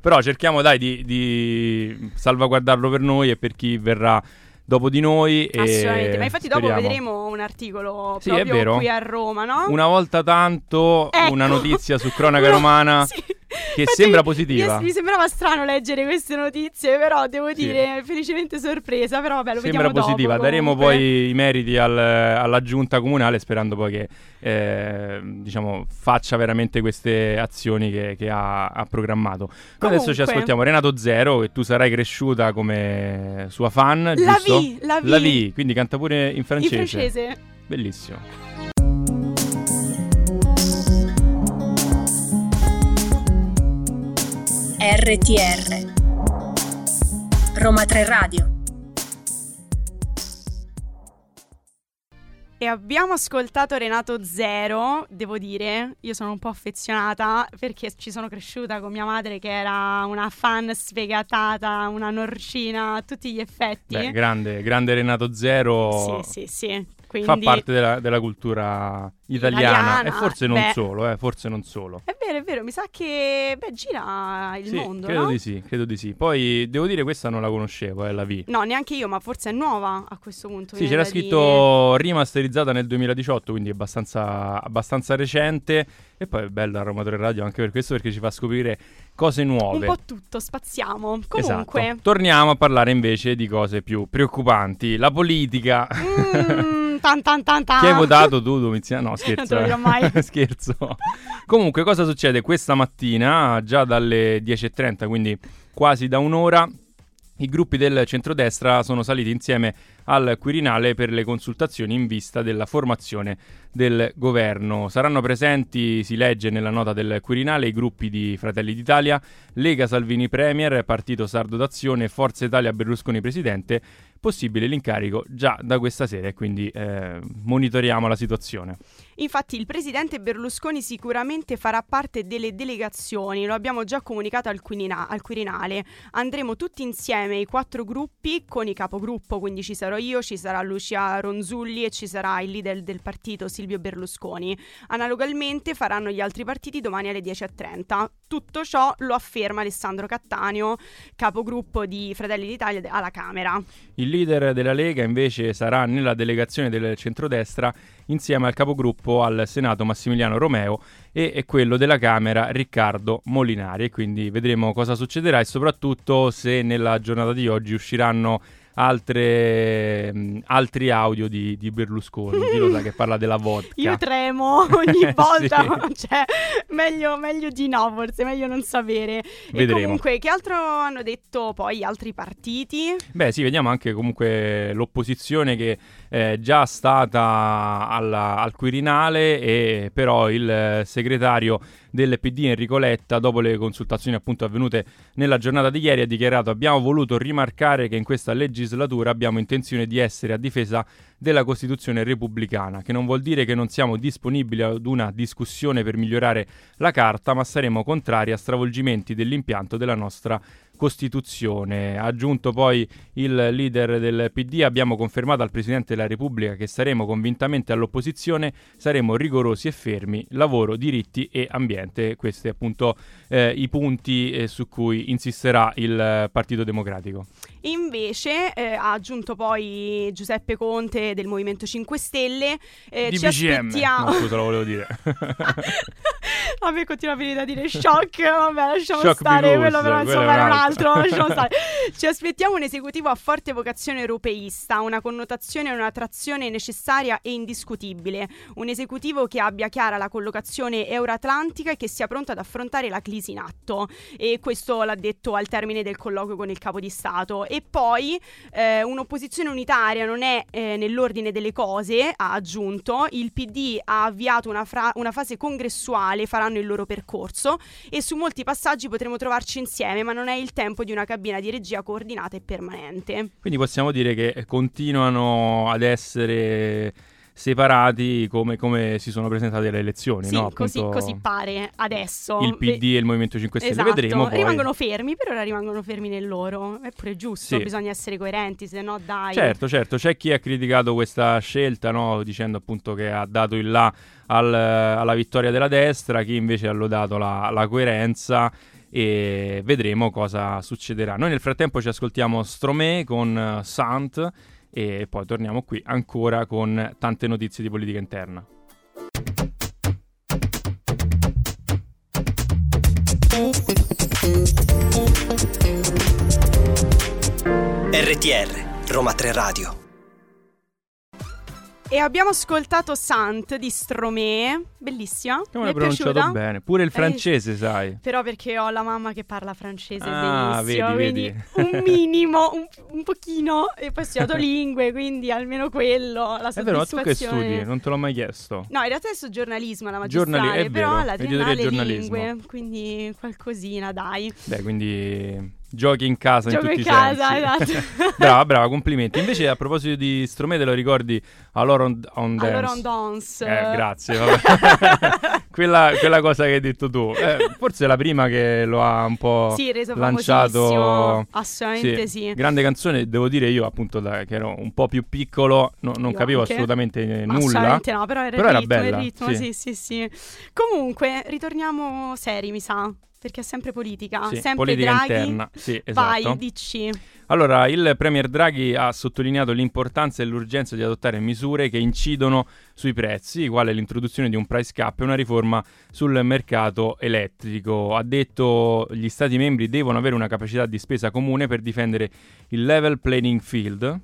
Però 0.00 0.22
cerchiamo 0.22 0.62
dai 0.62 0.78
di, 0.78 1.02
di 1.04 2.10
salvaguardarlo 2.14 2.90
per 2.90 3.00
noi 3.00 3.30
e 3.30 3.36
per 3.36 3.54
chi 3.54 3.76
verrà 3.76 4.22
dopo 4.66 4.90
di 4.90 5.00
noi. 5.00 5.46
e 5.46 5.58
Assolutamente, 5.60 6.18
ma 6.18 6.24
infatti 6.24 6.48
dopo 6.48 6.66
speriamo. 6.66 6.82
vedremo 6.88 7.26
un 7.26 7.40
articolo 7.40 8.18
Sì, 8.20 8.30
proprio 8.30 8.74
qui 8.76 8.88
a 8.88 8.98
Roma, 8.98 9.44
no? 9.46 9.64
Una 9.68 9.86
volta 9.86 10.22
tanto 10.22 11.10
Ecco. 11.12 11.32
una 11.32 11.46
notizia 11.46 11.96
su 11.96 12.10
cronaca 12.10 12.50
romana 12.50 13.06
sì. 13.06 13.24
Che 13.46 13.80
Infatti 13.82 14.00
sembra 14.02 14.22
positiva. 14.22 14.78
Mi, 14.78 14.84
mi 14.86 14.90
sembrava 14.90 15.28
strano 15.28 15.64
leggere 15.64 16.04
queste 16.04 16.34
notizie, 16.36 16.98
però 16.98 17.26
devo 17.28 17.48
Sì. 17.48 17.54
dire 17.66 18.02
felicemente 18.04 18.58
sorpresa, 18.58 19.20
però 19.20 19.36
vabbè, 19.36 19.54
lo 19.54 19.60
Sembra 19.60 19.90
positiva, 19.90 20.32
dopo, 20.34 20.44
daremo 20.44 20.70
comunque. 20.74 20.94
poi 20.96 21.28
i 21.28 21.34
meriti 21.34 21.76
al- 21.76 21.96
alla 21.98 22.60
giunta 22.60 23.00
comunale 23.00 23.38
sperando 23.38 23.76
poi 23.76 23.92
che 23.92 24.08
eh, 24.40 25.20
diciamo, 25.22 25.86
faccia 25.88 26.36
veramente 26.36 26.80
queste 26.80 27.38
azioni 27.38 27.90
che, 27.90 28.16
che 28.18 28.28
ha, 28.30 28.66
ha 28.66 28.84
programmato. 28.84 29.46
Noi 29.48 29.90
adesso 29.90 30.06
ci 30.06 30.10
Comunque. 30.10 30.24
ascoltiamo 30.32 30.62
Renato 30.62 30.96
Zero 30.96 31.42
e 31.42 31.52
tu 31.52 31.62
sarai 31.62 31.90
cresciuta 31.90 32.52
come 32.52 33.46
sua 33.48 33.70
fan, 33.70 34.12
giusto? 34.16 34.58
vi, 34.60 34.78
la 34.82 35.00
vi. 35.00 35.08
La 35.08 35.18
vi, 35.18 35.52
quindi 35.52 35.72
canta 35.74 35.96
pure 35.96 36.30
in 36.30 36.44
francese. 36.44 36.76
In 36.76 36.86
francese. 36.86 37.36
Bellissimo. 37.66 38.45
RTR 45.08 45.92
Roma 47.54 47.84
3 47.84 48.04
Radio 48.06 48.56
E 52.58 52.66
abbiamo 52.66 53.12
ascoltato 53.12 53.76
Renato 53.76 54.24
Zero, 54.24 55.06
devo 55.08 55.38
dire, 55.38 55.98
io 56.00 56.12
sono 56.12 56.32
un 56.32 56.40
po' 56.40 56.48
affezionata 56.48 57.46
perché 57.56 57.92
ci 57.94 58.10
sono 58.10 58.28
cresciuta 58.28 58.80
con 58.80 58.90
mia 58.90 59.04
madre 59.04 59.38
che 59.38 59.50
era 59.50 60.04
una 60.06 60.28
fan 60.28 60.74
sfegatata, 60.74 61.86
una 61.88 62.10
norcina 62.10 62.94
a 62.94 63.02
tutti 63.02 63.32
gli 63.32 63.38
effetti. 63.38 63.94
Beh, 63.94 64.10
grande, 64.10 64.60
grande 64.62 64.94
Renato 64.94 65.32
Zero. 65.32 66.22
Sì, 66.24 66.46
sì, 66.46 66.46
sì. 66.48 66.86
Quindi... 67.06 67.28
Fa 67.28 67.38
parte 67.38 67.72
della, 67.72 68.00
della 68.00 68.18
cultura 68.18 69.12
italiana, 69.26 69.68
Italiana, 70.00 70.08
e 70.08 70.12
forse 70.12 70.46
non 70.46 70.60
beh. 70.60 70.70
solo, 70.72 71.10
eh, 71.10 71.16
forse 71.16 71.48
non 71.48 71.62
solo. 71.62 72.00
È 72.04 72.16
vero, 72.18 72.38
è 72.38 72.42
vero, 72.42 72.62
mi 72.62 72.70
sa 72.70 72.84
che 72.90 73.56
beh, 73.58 73.72
gira 73.72 74.56
il 74.58 74.66
sì, 74.68 74.74
mondo, 74.76 75.06
credo 75.06 75.22
no? 75.22 75.30
di 75.30 75.38
sì, 75.38 75.62
credo 75.66 75.84
di 75.84 75.96
sì. 75.96 76.14
Poi 76.14 76.68
devo 76.70 76.86
dire 76.86 77.02
questa 77.02 77.28
non 77.28 77.40
la 77.40 77.48
conoscevo, 77.48 78.06
eh, 78.06 78.12
la 78.12 78.24
V. 78.24 78.44
No, 78.46 78.62
neanche 78.62 78.94
io, 78.94 79.08
ma 79.08 79.18
forse 79.20 79.50
è 79.50 79.52
nuova 79.52 80.04
a 80.08 80.16
questo 80.18 80.48
punto. 80.48 80.76
Sì, 80.76 80.86
c'era 80.86 81.04
scritto 81.04 81.96
rimasterizzata 81.96 82.72
nel 82.72 82.86
2018, 82.86 83.52
quindi 83.52 83.70
abbastanza, 83.70 84.62
abbastanza 84.62 85.16
recente. 85.16 85.86
E 86.18 86.26
poi 86.26 86.44
è 86.44 86.48
bella 86.48 86.80
Roma 86.82 87.02
3 87.02 87.16
Radio 87.18 87.44
anche 87.44 87.60
per 87.60 87.70
questo, 87.70 87.92
perché 87.92 88.10
ci 88.10 88.20
fa 88.20 88.30
scoprire 88.30 88.78
cose 89.14 89.42
Un 89.42 89.48
nuove. 89.48 89.86
po' 89.86 89.98
tutto, 90.06 90.40
spaziamo. 90.40 91.20
Comunque, 91.28 91.38
Esatto. 91.40 91.98
Torniamo 92.00 92.52
a 92.52 92.54
parlare 92.56 92.90
invece 92.90 93.34
di 93.36 93.46
cose 93.46 93.82
più 93.82 94.06
preoccupanti. 94.08 94.96
La 94.96 95.10
politica. 95.10 95.86
mm, 95.94 96.96
tan 97.00 97.20
tan 97.20 97.42
tan 97.42 97.64
tan. 97.64 97.80
Chi 97.80 97.86
hai 97.86 97.94
votato 97.94 98.40
tu, 98.42 98.58
Domiziano? 98.60 99.10
No, 99.10 99.15
scherzo. 99.16 99.54
Non 99.54 99.64
te 99.64 99.70
lo 99.70 99.76
eh. 99.76 99.78
mai. 99.78 100.10
scherzo. 100.22 100.76
Comunque, 101.46 101.82
cosa 101.82 102.04
succede 102.04 102.40
questa 102.40 102.74
mattina, 102.74 103.60
già 103.62 103.84
dalle 103.84 104.42
10.30, 104.42 105.06
quindi 105.06 105.38
quasi 105.72 106.08
da 106.08 106.18
un'ora? 106.18 106.68
I 107.38 107.46
gruppi 107.48 107.76
del 107.76 108.04
centrodestra 108.06 108.82
sono 108.82 109.02
saliti 109.02 109.30
insieme 109.30 109.74
al 110.06 110.36
Quirinale 110.38 110.94
per 110.94 111.10
le 111.10 111.22
consultazioni 111.22 111.94
in 111.94 112.06
vista 112.06 112.42
della 112.42 112.66
formazione 112.66 113.38
del 113.72 114.12
governo. 114.16 114.88
Saranno 114.88 115.20
presenti, 115.20 116.02
si 116.02 116.16
legge 116.16 116.50
nella 116.50 116.70
nota 116.70 116.92
del 116.92 117.20
Quirinale, 117.20 117.68
i 117.68 117.72
gruppi 117.72 118.08
di 118.10 118.36
Fratelli 118.36 118.74
d'Italia, 118.74 119.20
Lega 119.54 119.86
Salvini 119.86 120.28
Premier, 120.28 120.82
Partito 120.84 121.26
Sardo 121.26 121.56
d'Azione, 121.56 122.08
Forza 122.08 122.44
Italia 122.44 122.72
Berlusconi 122.72 123.20
Presidente. 123.20 123.82
Possibile 124.18 124.66
l'incarico 124.66 125.24
già 125.28 125.58
da 125.60 125.78
questa 125.78 126.06
sera 126.06 126.28
e 126.28 126.34
quindi 126.34 126.68
eh, 126.68 127.20
monitoriamo 127.44 128.08
la 128.08 128.16
situazione. 128.16 128.76
Infatti, 129.16 129.56
il 129.56 129.66
presidente 129.66 130.18
Berlusconi 130.18 130.82
sicuramente 130.82 131.56
farà 131.56 131.82
parte 131.82 132.26
delle 132.26 132.54
delegazioni, 132.54 133.46
lo 133.46 133.54
abbiamo 133.54 133.84
già 133.84 134.00
comunicato 134.00 134.48
al, 134.48 134.62
Quirina- 134.62 135.06
al 135.06 135.20
Quirinale. 135.20 135.84
Andremo 136.12 136.56
tutti 136.56 136.82
insieme, 136.82 137.38
i 137.38 137.44
quattro 137.44 137.84
gruppi, 137.84 138.44
con 138.48 138.66
i 138.66 138.74
capogruppo, 138.74 139.38
quindi 139.38 139.62
ci 139.62 139.74
sarò 139.96 139.98
io, 139.98 140.22
ci 140.22 140.36
sarà 140.36 140.62
Lucia 140.62 141.18
Ronzulli 141.20 141.84
e 141.84 141.90
ci 141.90 142.06
sarà 142.06 142.40
il 142.40 142.50
leader 142.50 142.82
del 142.82 143.00
partito 143.02 143.48
Silvio 143.48 143.78
Berlusconi. 143.78 144.56
Analogamente 144.88 145.74
faranno 145.74 146.10
gli 146.10 146.20
altri 146.20 146.44
partiti 146.44 146.80
domani 146.80 147.08
alle 147.08 147.20
10.30. 147.20 148.06
Tutto 148.28 148.64
ciò 148.64 148.92
lo 148.98 149.14
afferma 149.14 149.60
Alessandro 149.60 150.06
Cattaneo, 150.06 150.76
capogruppo 151.14 151.86
di 151.86 152.12
Fratelli 152.14 152.46
d'Italia 152.46 152.82
alla 152.90 153.10
Camera. 153.10 153.62
Il 153.94 154.08
leader 154.08 154.52
della 154.52 154.72
Lega 154.72 155.02
invece 155.02 155.52
sarà 155.52 155.86
nella 155.86 156.14
delegazione 156.14 156.68
del 156.68 156.96
centrodestra 156.96 157.72
insieme 158.06 158.46
al 158.46 158.54
capogruppo 158.54 159.22
al 159.22 159.44
Senato 159.46 159.84
Massimiliano 159.84 160.38
Romeo 160.38 160.80
e, 161.12 161.44
quello 161.46 161.76
della 161.76 161.98
Camera 161.98 162.50
Riccardo 162.50 163.22
Molinari 163.24 163.90
quindi 163.90 164.30
vedremo 164.30 164.72
cosa 164.72 164.94
succederà 164.94 165.40
e 165.40 165.44
soprattutto 165.44 166.30
se 166.30 166.62
nella 166.62 167.00
giornata 167.00 167.32
di 167.32 167.48
oggi 167.48 167.74
usciranno 167.74 168.40
altre, 168.78 170.12
mh, 170.12 170.38
altri 170.46 170.90
audio 170.90 171.28
di, 171.28 171.56
di 171.56 171.70
Berlusconi, 171.70 172.38
chi 172.50 172.58
lo 172.58 172.70
sa 172.70 172.80
che 172.82 172.92
parla 172.92 173.16
della 173.16 173.36
vodka. 173.36 173.72
Io 173.76 173.96
tremo 173.96 174.66
ogni 174.70 175.12
volta, 175.14 175.88
Sì. 175.88 176.06
cioè 176.08 176.24
meglio, 176.68 177.16
meglio 177.18 177.48
di 177.50 177.68
no, 177.68 177.92
forse 177.94 178.24
meglio 178.24 178.46
non 178.46 178.62
sapere. 178.62 179.18
E 179.18 179.24
Vedremo. 179.52 179.80
comunque, 179.82 180.18
che 180.18 180.28
altro 180.28 180.54
hanno 180.54 181.02
detto 181.02 181.52
poi 181.54 181.82
altri 181.84 182.12
partiti? 182.12 182.94
Beh, 183.12 183.32
sì, 183.32 183.42
vediamo 183.42 183.68
anche 183.68 183.92
comunque 183.92 184.72
l'opposizione 184.72 185.56
che 185.56 185.78
è 186.08 186.36
già 186.40 186.64
stata 186.66 187.86
alla- 187.88 188.36
al 188.36 188.52
Quirinale 188.52 189.40
e 189.40 189.90
però 189.92 190.30
il 190.30 190.48
eh, 190.48 190.82
segretario 190.84 191.60
del 191.90 192.18
PD 192.20 192.44
Enrico 192.44 192.78
Letta, 192.78 193.18
dopo 193.18 193.40
le 193.40 193.56
consultazioni 193.56 194.16
appunto 194.16 194.44
avvenute 194.44 194.84
nella 195.14 195.38
giornata 195.38 195.70
di 195.70 195.80
ieri, 195.80 196.02
ha 196.02 196.06
dichiarato 196.06 196.50
abbiamo 196.50 196.80
voluto 196.80 197.18
rimarcare 197.18 197.88
che 197.88 197.96
in 197.96 198.04
questa 198.04 198.32
legislatura 198.32 199.10
abbiamo 199.10 199.38
intenzione 199.38 199.86
di 199.86 199.98
essere 199.98 200.32
a 200.32 200.36
difesa 200.36 200.86
della 201.18 201.44
Costituzione 201.44 202.04
repubblicana, 202.04 202.82
che 202.82 202.92
non 202.92 203.06
vuol 203.06 203.22
dire 203.22 203.44
che 203.44 203.54
non 203.54 203.68
siamo 203.68 203.96
disponibili 203.96 204.62
ad 204.62 204.84
una 204.86 205.10
discussione 205.10 205.82
per 205.82 205.96
migliorare 205.96 206.46
la 206.76 206.90
Carta, 206.90 207.34
ma 207.34 207.44
saremo 207.44 207.84
contrari 207.84 208.32
a 208.32 208.36
stravolgimenti 208.36 209.14
dell'impianto 209.14 209.76
della 209.76 209.94
nostra 209.94 210.36
Costituzione. 210.36 210.65
Ha 211.98 212.04
aggiunto 212.04 212.52
poi 212.52 212.88
il 213.14 213.34
leader 213.34 213.98
del 213.98 214.30
PD, 214.32 214.62
abbiamo 214.62 214.96
confermato 214.96 215.42
al 215.42 215.50
Presidente 215.50 215.94
della 215.94 216.06
Repubblica 216.06 216.54
che 216.54 216.66
saremo 216.66 217.06
convintamente 217.06 217.72
all'opposizione, 217.72 218.52
saremo 218.76 219.16
rigorosi 219.16 219.68
e 219.68 219.72
fermi, 219.72 220.26
lavoro, 220.30 220.76
diritti 220.76 221.28
e 221.32 221.48
ambiente. 221.50 222.16
Questi 222.16 222.48
appunto 222.48 222.96
eh, 223.28 223.52
i 223.56 223.68
punti 223.68 224.30
eh, 224.30 224.46
su 224.46 224.68
cui 224.68 225.10
insisterà 225.10 225.72
il 225.76 226.28
Partito 226.30 226.64
Democratico. 226.64 227.26
Invece 227.62 228.52
eh, 228.52 228.74
ha 228.74 228.92
aggiunto 228.92 229.34
poi 229.34 230.10
Giuseppe 230.12 230.56
Conte 230.56 231.14
del 231.14 231.26
Movimento 231.26 231.66
5 231.66 231.98
Stelle. 231.98 232.58
Eh, 232.90 233.08
Di 233.10 233.18
ci 233.18 233.26
BGM. 233.26 233.66
aspettiamo. 233.66 234.04
No, 234.06 234.12
scusa, 234.12 234.36
lo 234.36 234.42
volevo 234.44 234.64
dire. 234.64 234.86
Me 236.72 236.84
continua 236.84 237.14
a 237.14 237.16
venire 237.16 237.36
da 237.36 237.44
dire 237.44 237.68
shock, 237.68 238.22
vabbè 238.22 238.76
lasciamo 238.76 239.00
Shock 239.00 239.20
stare, 239.20 239.56
quello 239.56 239.80
però 239.80 240.02
insomma 240.02 240.34
era 240.34 240.44
un 240.44 240.50
altro. 240.50 240.65
Altro, 240.66 240.94
lasciamo 240.94 241.30
stare. 241.30 241.50
Ci 241.96 242.06
aspettiamo 242.06 242.56
un 242.56 242.62
esecutivo 242.62 243.08
a 243.08 243.14
forte 243.14 243.52
vocazione 243.52 244.00
europeista, 244.00 244.80
una 244.80 245.00
connotazione 245.00 245.70
e 245.70 245.74
una 245.74 245.90
trazione 245.90 246.50
necessaria 246.50 247.20
e 247.22 247.32
indiscutibile, 247.32 248.28
un 248.56 248.68
esecutivo 248.68 249.26
che 249.26 249.40
abbia 249.40 249.68
chiara 249.68 249.96
la 249.96 250.08
collocazione 250.08 250.88
euroatlantica 250.88 251.70
e 251.70 251.76
che 251.76 251.88
sia 251.88 252.06
pronto 252.06 252.32
ad 252.32 252.38
affrontare 252.38 252.88
la 252.88 253.00
crisi 253.00 253.32
in 253.32 253.38
atto. 253.38 253.88
E 254.16 254.40
questo 254.40 254.82
l'ha 254.82 254.94
detto 254.94 255.34
al 255.34 255.48
termine 255.48 255.82
del 255.82 255.96
colloquio 255.96 256.36
con 256.36 256.50
il 256.50 256.58
capo 256.58 256.80
di 256.80 256.90
Stato. 256.90 257.46
E 257.46 257.62
poi 257.68 258.20
eh, 258.52 258.82
un'opposizione 258.82 259.48
unitaria 259.48 260.04
non 260.04 260.22
è 260.22 260.44
eh, 260.50 260.76
nell'ordine 260.76 261.30
delle 261.32 261.52
cose, 261.52 262.12
ha 262.14 262.32
aggiunto, 262.32 263.06
il 263.10 263.32
PD 263.32 263.78
ha 263.82 264.04
avviato 264.04 264.48
una, 264.48 264.64
fra- 264.64 264.92
una 264.96 265.12
fase 265.12 265.36
congressuale, 265.36 266.26
faranno 266.26 266.58
il 266.58 266.66
loro 266.66 266.86
percorso. 266.86 267.58
E 267.88 268.02
su 268.02 268.16
molti 268.16 268.44
passaggi 268.44 268.88
potremo 268.88 269.16
trovarci 269.16 269.58
insieme, 269.58 270.02
ma 270.02 270.12
non 270.12 270.28
è 270.28 270.34
il 270.34 270.52
tempo 270.56 270.84
di 270.84 270.90
una 270.92 271.04
cabina 271.04 271.38
di 271.38 271.50
regia 271.50 271.82
coordinata 271.82 272.34
e 272.34 272.40
permanente. 272.40 273.28
Quindi 273.42 273.58
possiamo 273.58 273.92
dire 273.92 274.14
che 274.14 274.44
continuano 274.46 275.70
ad 275.70 275.82
essere 275.82 276.94
separati 277.34 278.26
come, 278.30 278.56
come 278.56 278.96
si 278.98 279.10
sono 279.10 279.28
presentati 279.28 279.66
alle 279.66 279.80
elezioni. 279.80 280.26
Sì, 280.26 280.34
no? 280.34 280.50
così, 280.54 280.78
Appunto, 280.78 280.98
così 280.98 281.18
pare 281.20 281.70
adesso. 281.76 282.38
Il 282.40 282.56
PD 282.56 282.94
e 282.94 282.96
il 282.96 283.04
Movimento 283.04 283.38
5 283.38 283.60
Stelle, 283.60 283.74
esatto, 283.74 283.92
vedremo 283.92 284.26
poi. 284.26 284.36
rimangono 284.38 284.72
fermi, 284.72 285.14
per 285.16 285.32
ora 285.32 285.42
rimangono 285.42 285.82
fermi 285.82 286.08
nel 286.08 286.26
loro. 286.26 286.80
È 286.80 286.88
pure 286.96 287.14
giusto, 287.14 287.58
Sì. 287.58 287.62
bisogna 287.62 287.90
essere 287.90 288.16
coerenti, 288.16 288.66
se 288.66 288.80
no 288.80 288.98
dai. 289.04 289.34
Certo, 289.34 289.68
certo, 289.68 289.96
c'è 289.96 290.16
chi 290.16 290.32
ha 290.32 290.38
criticato 290.38 290.94
questa 290.94 291.38
scelta, 291.38 291.90
no? 291.90 292.22
dicendo 292.22 292.56
appunto 292.56 292.94
che 292.94 293.10
ha 293.10 293.26
dato 293.26 293.54
il 293.54 293.70
là 293.70 293.92
al- 294.28 294.54
alla 294.54 295.14
vittoria 295.14 295.50
della 295.50 295.68
destra, 295.68 296.22
chi 296.22 296.36
invece 296.36 296.68
ha 296.68 296.72
lodato 296.72 297.18
la, 297.18 297.50
la 297.52 297.68
coerenza 297.68 298.50
e 298.96 299.60
vedremo 299.62 300.10
cosa 300.10 300.62
succederà. 300.62 301.16
Noi 301.16 301.28
nel 301.28 301.40
frattempo 301.40 301.82
ci 301.82 301.88
ascoltiamo 301.88 302.42
Stromé 302.42 303.04
con 303.04 303.36
eh, 303.36 303.62
Sant 303.62 304.26
e 304.70 305.06
poi 305.06 305.26
torniamo 305.26 305.60
qui 305.64 305.82
ancora 305.84 306.46
con 306.46 306.94
tante 306.98 307.26
notizie 307.26 307.62
di 307.62 307.68
politica 307.68 307.98
interna. 307.98 308.42
RTR, 317.92 318.92
Roma 318.92 319.12
3 319.12 319.32
Radio. 319.32 319.85
E 321.88 321.98
abbiamo 321.98 322.30
ascoltato 322.30 322.96
Sant 322.96 323.54
di 323.58 323.70
Stromé, 323.70 324.60
bellissima. 324.76 325.40
Come 325.52 325.66
l'hai 325.66 325.72
pronunciato 325.74 326.10
piaciuta? 326.12 326.32
bene? 326.32 326.60
Pure 326.60 326.82
il 326.82 326.88
Eh, 326.88 326.92
francese, 326.92 327.56
sai. 327.56 327.96
Però 328.02 328.24
perché 328.24 328.58
ho 328.58 328.70
la 328.70 328.82
mamma 328.82 329.12
che 329.12 329.22
parla 329.22 329.54
francese 329.54 330.02
Ah, 330.04 330.60
benissimo, 330.62 330.94
vedi, 330.96 331.12
quindi 331.22 331.42
vedi. 331.54 331.76
un 331.76 331.82
minimo, 331.86 332.50
un, 332.54 332.66
un 332.90 333.02
pochino, 333.04 333.72
e 333.76 333.92
poi 333.92 334.02
ho 334.02 334.06
studiato 334.06 334.34
lingue, 334.36 334.90
quindi 334.90 335.30
almeno 335.30 335.70
quello, 335.70 336.36
la 336.40 336.50
È 336.52 336.62
vero, 336.64 336.84
tu 336.84 337.00
che 337.02 337.14
studi? 337.14 337.62
Non 337.62 337.78
te 337.78 337.88
l'ho 337.88 337.96
mai 337.96 338.12
chiesto. 338.12 338.66
No, 338.68 338.82
in 338.82 338.88
realtà 338.88 339.06
adesso 339.06 339.30
giornalismo 339.30 339.88
alla 339.88 340.04
Giornali- 340.08 340.42
magistrale, 340.42 340.66
è 340.66 340.70
però 340.70 340.90
vero, 340.96 341.04
la 341.04 341.14
editoria 341.14 341.54
triennale 341.54 341.84
lingue, 341.98 342.36
quindi 342.48 343.14
qualcosina, 343.20 343.92
dai. 343.92 344.32
Beh, 344.44 344.62
quindi 344.62 345.55
giochi 345.70 346.06
in 346.06 346.16
casa 346.16 346.50
Gioco 346.50 346.66
in 346.70 346.76
tutti 346.76 346.88
in 346.88 346.94
casa, 346.94 347.36
i 347.36 347.42
sensi. 347.58 347.72
esatto. 347.72 348.14
brava, 348.18 348.44
brava, 348.44 348.68
complimenti. 348.68 349.18
Invece, 349.18 349.48
a 349.48 349.56
proposito 349.56 349.96
di 349.96 350.26
Stromé, 350.26 350.58
te 350.58 350.64
lo 350.64 350.72
ricordi 350.72 351.20
allora 351.52 351.84
on, 351.84 352.00
on 352.14 352.36
Dance? 352.36 352.52
Allora 352.52 352.70
on 352.70 352.80
dance. 352.80 353.44
Eh, 353.44 353.72
grazie. 353.72 354.18
quella, 355.50 355.92
quella 355.98 356.20
cosa 356.20 356.44
che 356.44 356.54
hai 356.54 356.60
detto 356.60 356.88
tu. 356.90 357.12
Eh, 357.16 357.54
forse 357.58 357.84
è 357.84 357.86
la 357.88 357.96
prima 357.96 358.28
che 358.28 358.64
lo 358.64 358.82
ha 358.82 359.04
un 359.04 359.16
po' 359.16 359.54
Sì, 359.56 359.72
reso 359.72 359.94
lanciato. 359.94 361.26
Assolutamente 361.30 362.06
sì. 362.06 362.32
Grande 362.34 362.62
canzone, 362.62 363.08
devo 363.08 363.28
dire 363.28 363.48
io, 363.48 363.64
appunto, 363.64 364.00
da- 364.00 364.24
che 364.24 364.34
ero 364.34 364.54
un 364.58 364.72
po' 364.72 364.88
più 364.88 365.04
piccolo, 365.08 365.72
no- 365.80 365.92
non 365.96 366.10
Io 366.12 366.16
capivo 366.16 366.40
anche. 366.40 366.52
assolutamente 366.52 367.04
nulla. 367.26 367.38
Assolutamente 367.38 367.92
no, 367.92 368.06
però 368.06 368.20
era 368.20 368.36
Però 368.36 368.42
il 368.42 368.48
era 368.50 368.58
ritmo, 368.58 368.76
bella, 368.76 368.96
il 368.98 369.02
ritmo, 369.02 369.28
sì. 369.28 369.34
sì. 369.36 369.52
sì, 369.52 369.74
sì, 369.74 370.10
Comunque, 370.52 371.22
ritorniamo 371.26 372.14
seri, 372.16 372.50
mi 372.50 372.60
sa, 372.60 372.92
perché 373.26 373.40
è 373.40 373.44
sempre 373.44 373.72
politica, 373.72 374.28
Sì, 374.28 374.36
sempre 374.36 374.64
politica 374.64 374.92
Draghi. 374.92 375.12
interna. 375.12 375.50
Sì, 375.52 375.80
esatto. 375.84 376.22
Vai, 376.22 376.36
dici. 376.38 376.90
Allora, 377.26 377.66
il 377.66 377.94
Premier 377.98 378.28
Draghi 378.28 378.74
ha 378.76 378.92
sottolineato 378.92 379.50
l'importanza 379.50 380.22
e 380.22 380.26
l'urgenza 380.26 380.76
di 380.76 380.82
adottare 380.82 381.18
misure 381.18 381.68
che 381.68 381.78
incidono 381.78 382.46
sui 382.72 382.92
prezzi, 382.92 383.48
quale 383.48 383.72
l'introduzione 383.72 384.28
di 384.28 384.36
un 384.36 384.46
price 384.46 384.70
cap 384.72 385.00
e 385.00 385.04
una 385.04 385.16
riforma 385.16 385.62
sul 385.90 386.22
mercato 386.22 386.98
elettrico. 387.00 387.96
Ha 387.96 388.04
detto 388.04 388.86
gli 388.92 389.08
Stati 389.08 389.36
membri 389.38 389.68
devono 389.68 389.98
avere 389.98 390.14
una 390.14 390.28
capacità 390.28 390.66
di 390.66 390.78
spesa 390.78 391.10
comune 391.10 391.48
per 391.48 391.60
difendere 391.60 392.08
il 392.48 392.64
level 392.64 393.00
playing 393.00 393.40
field. 393.40 394.00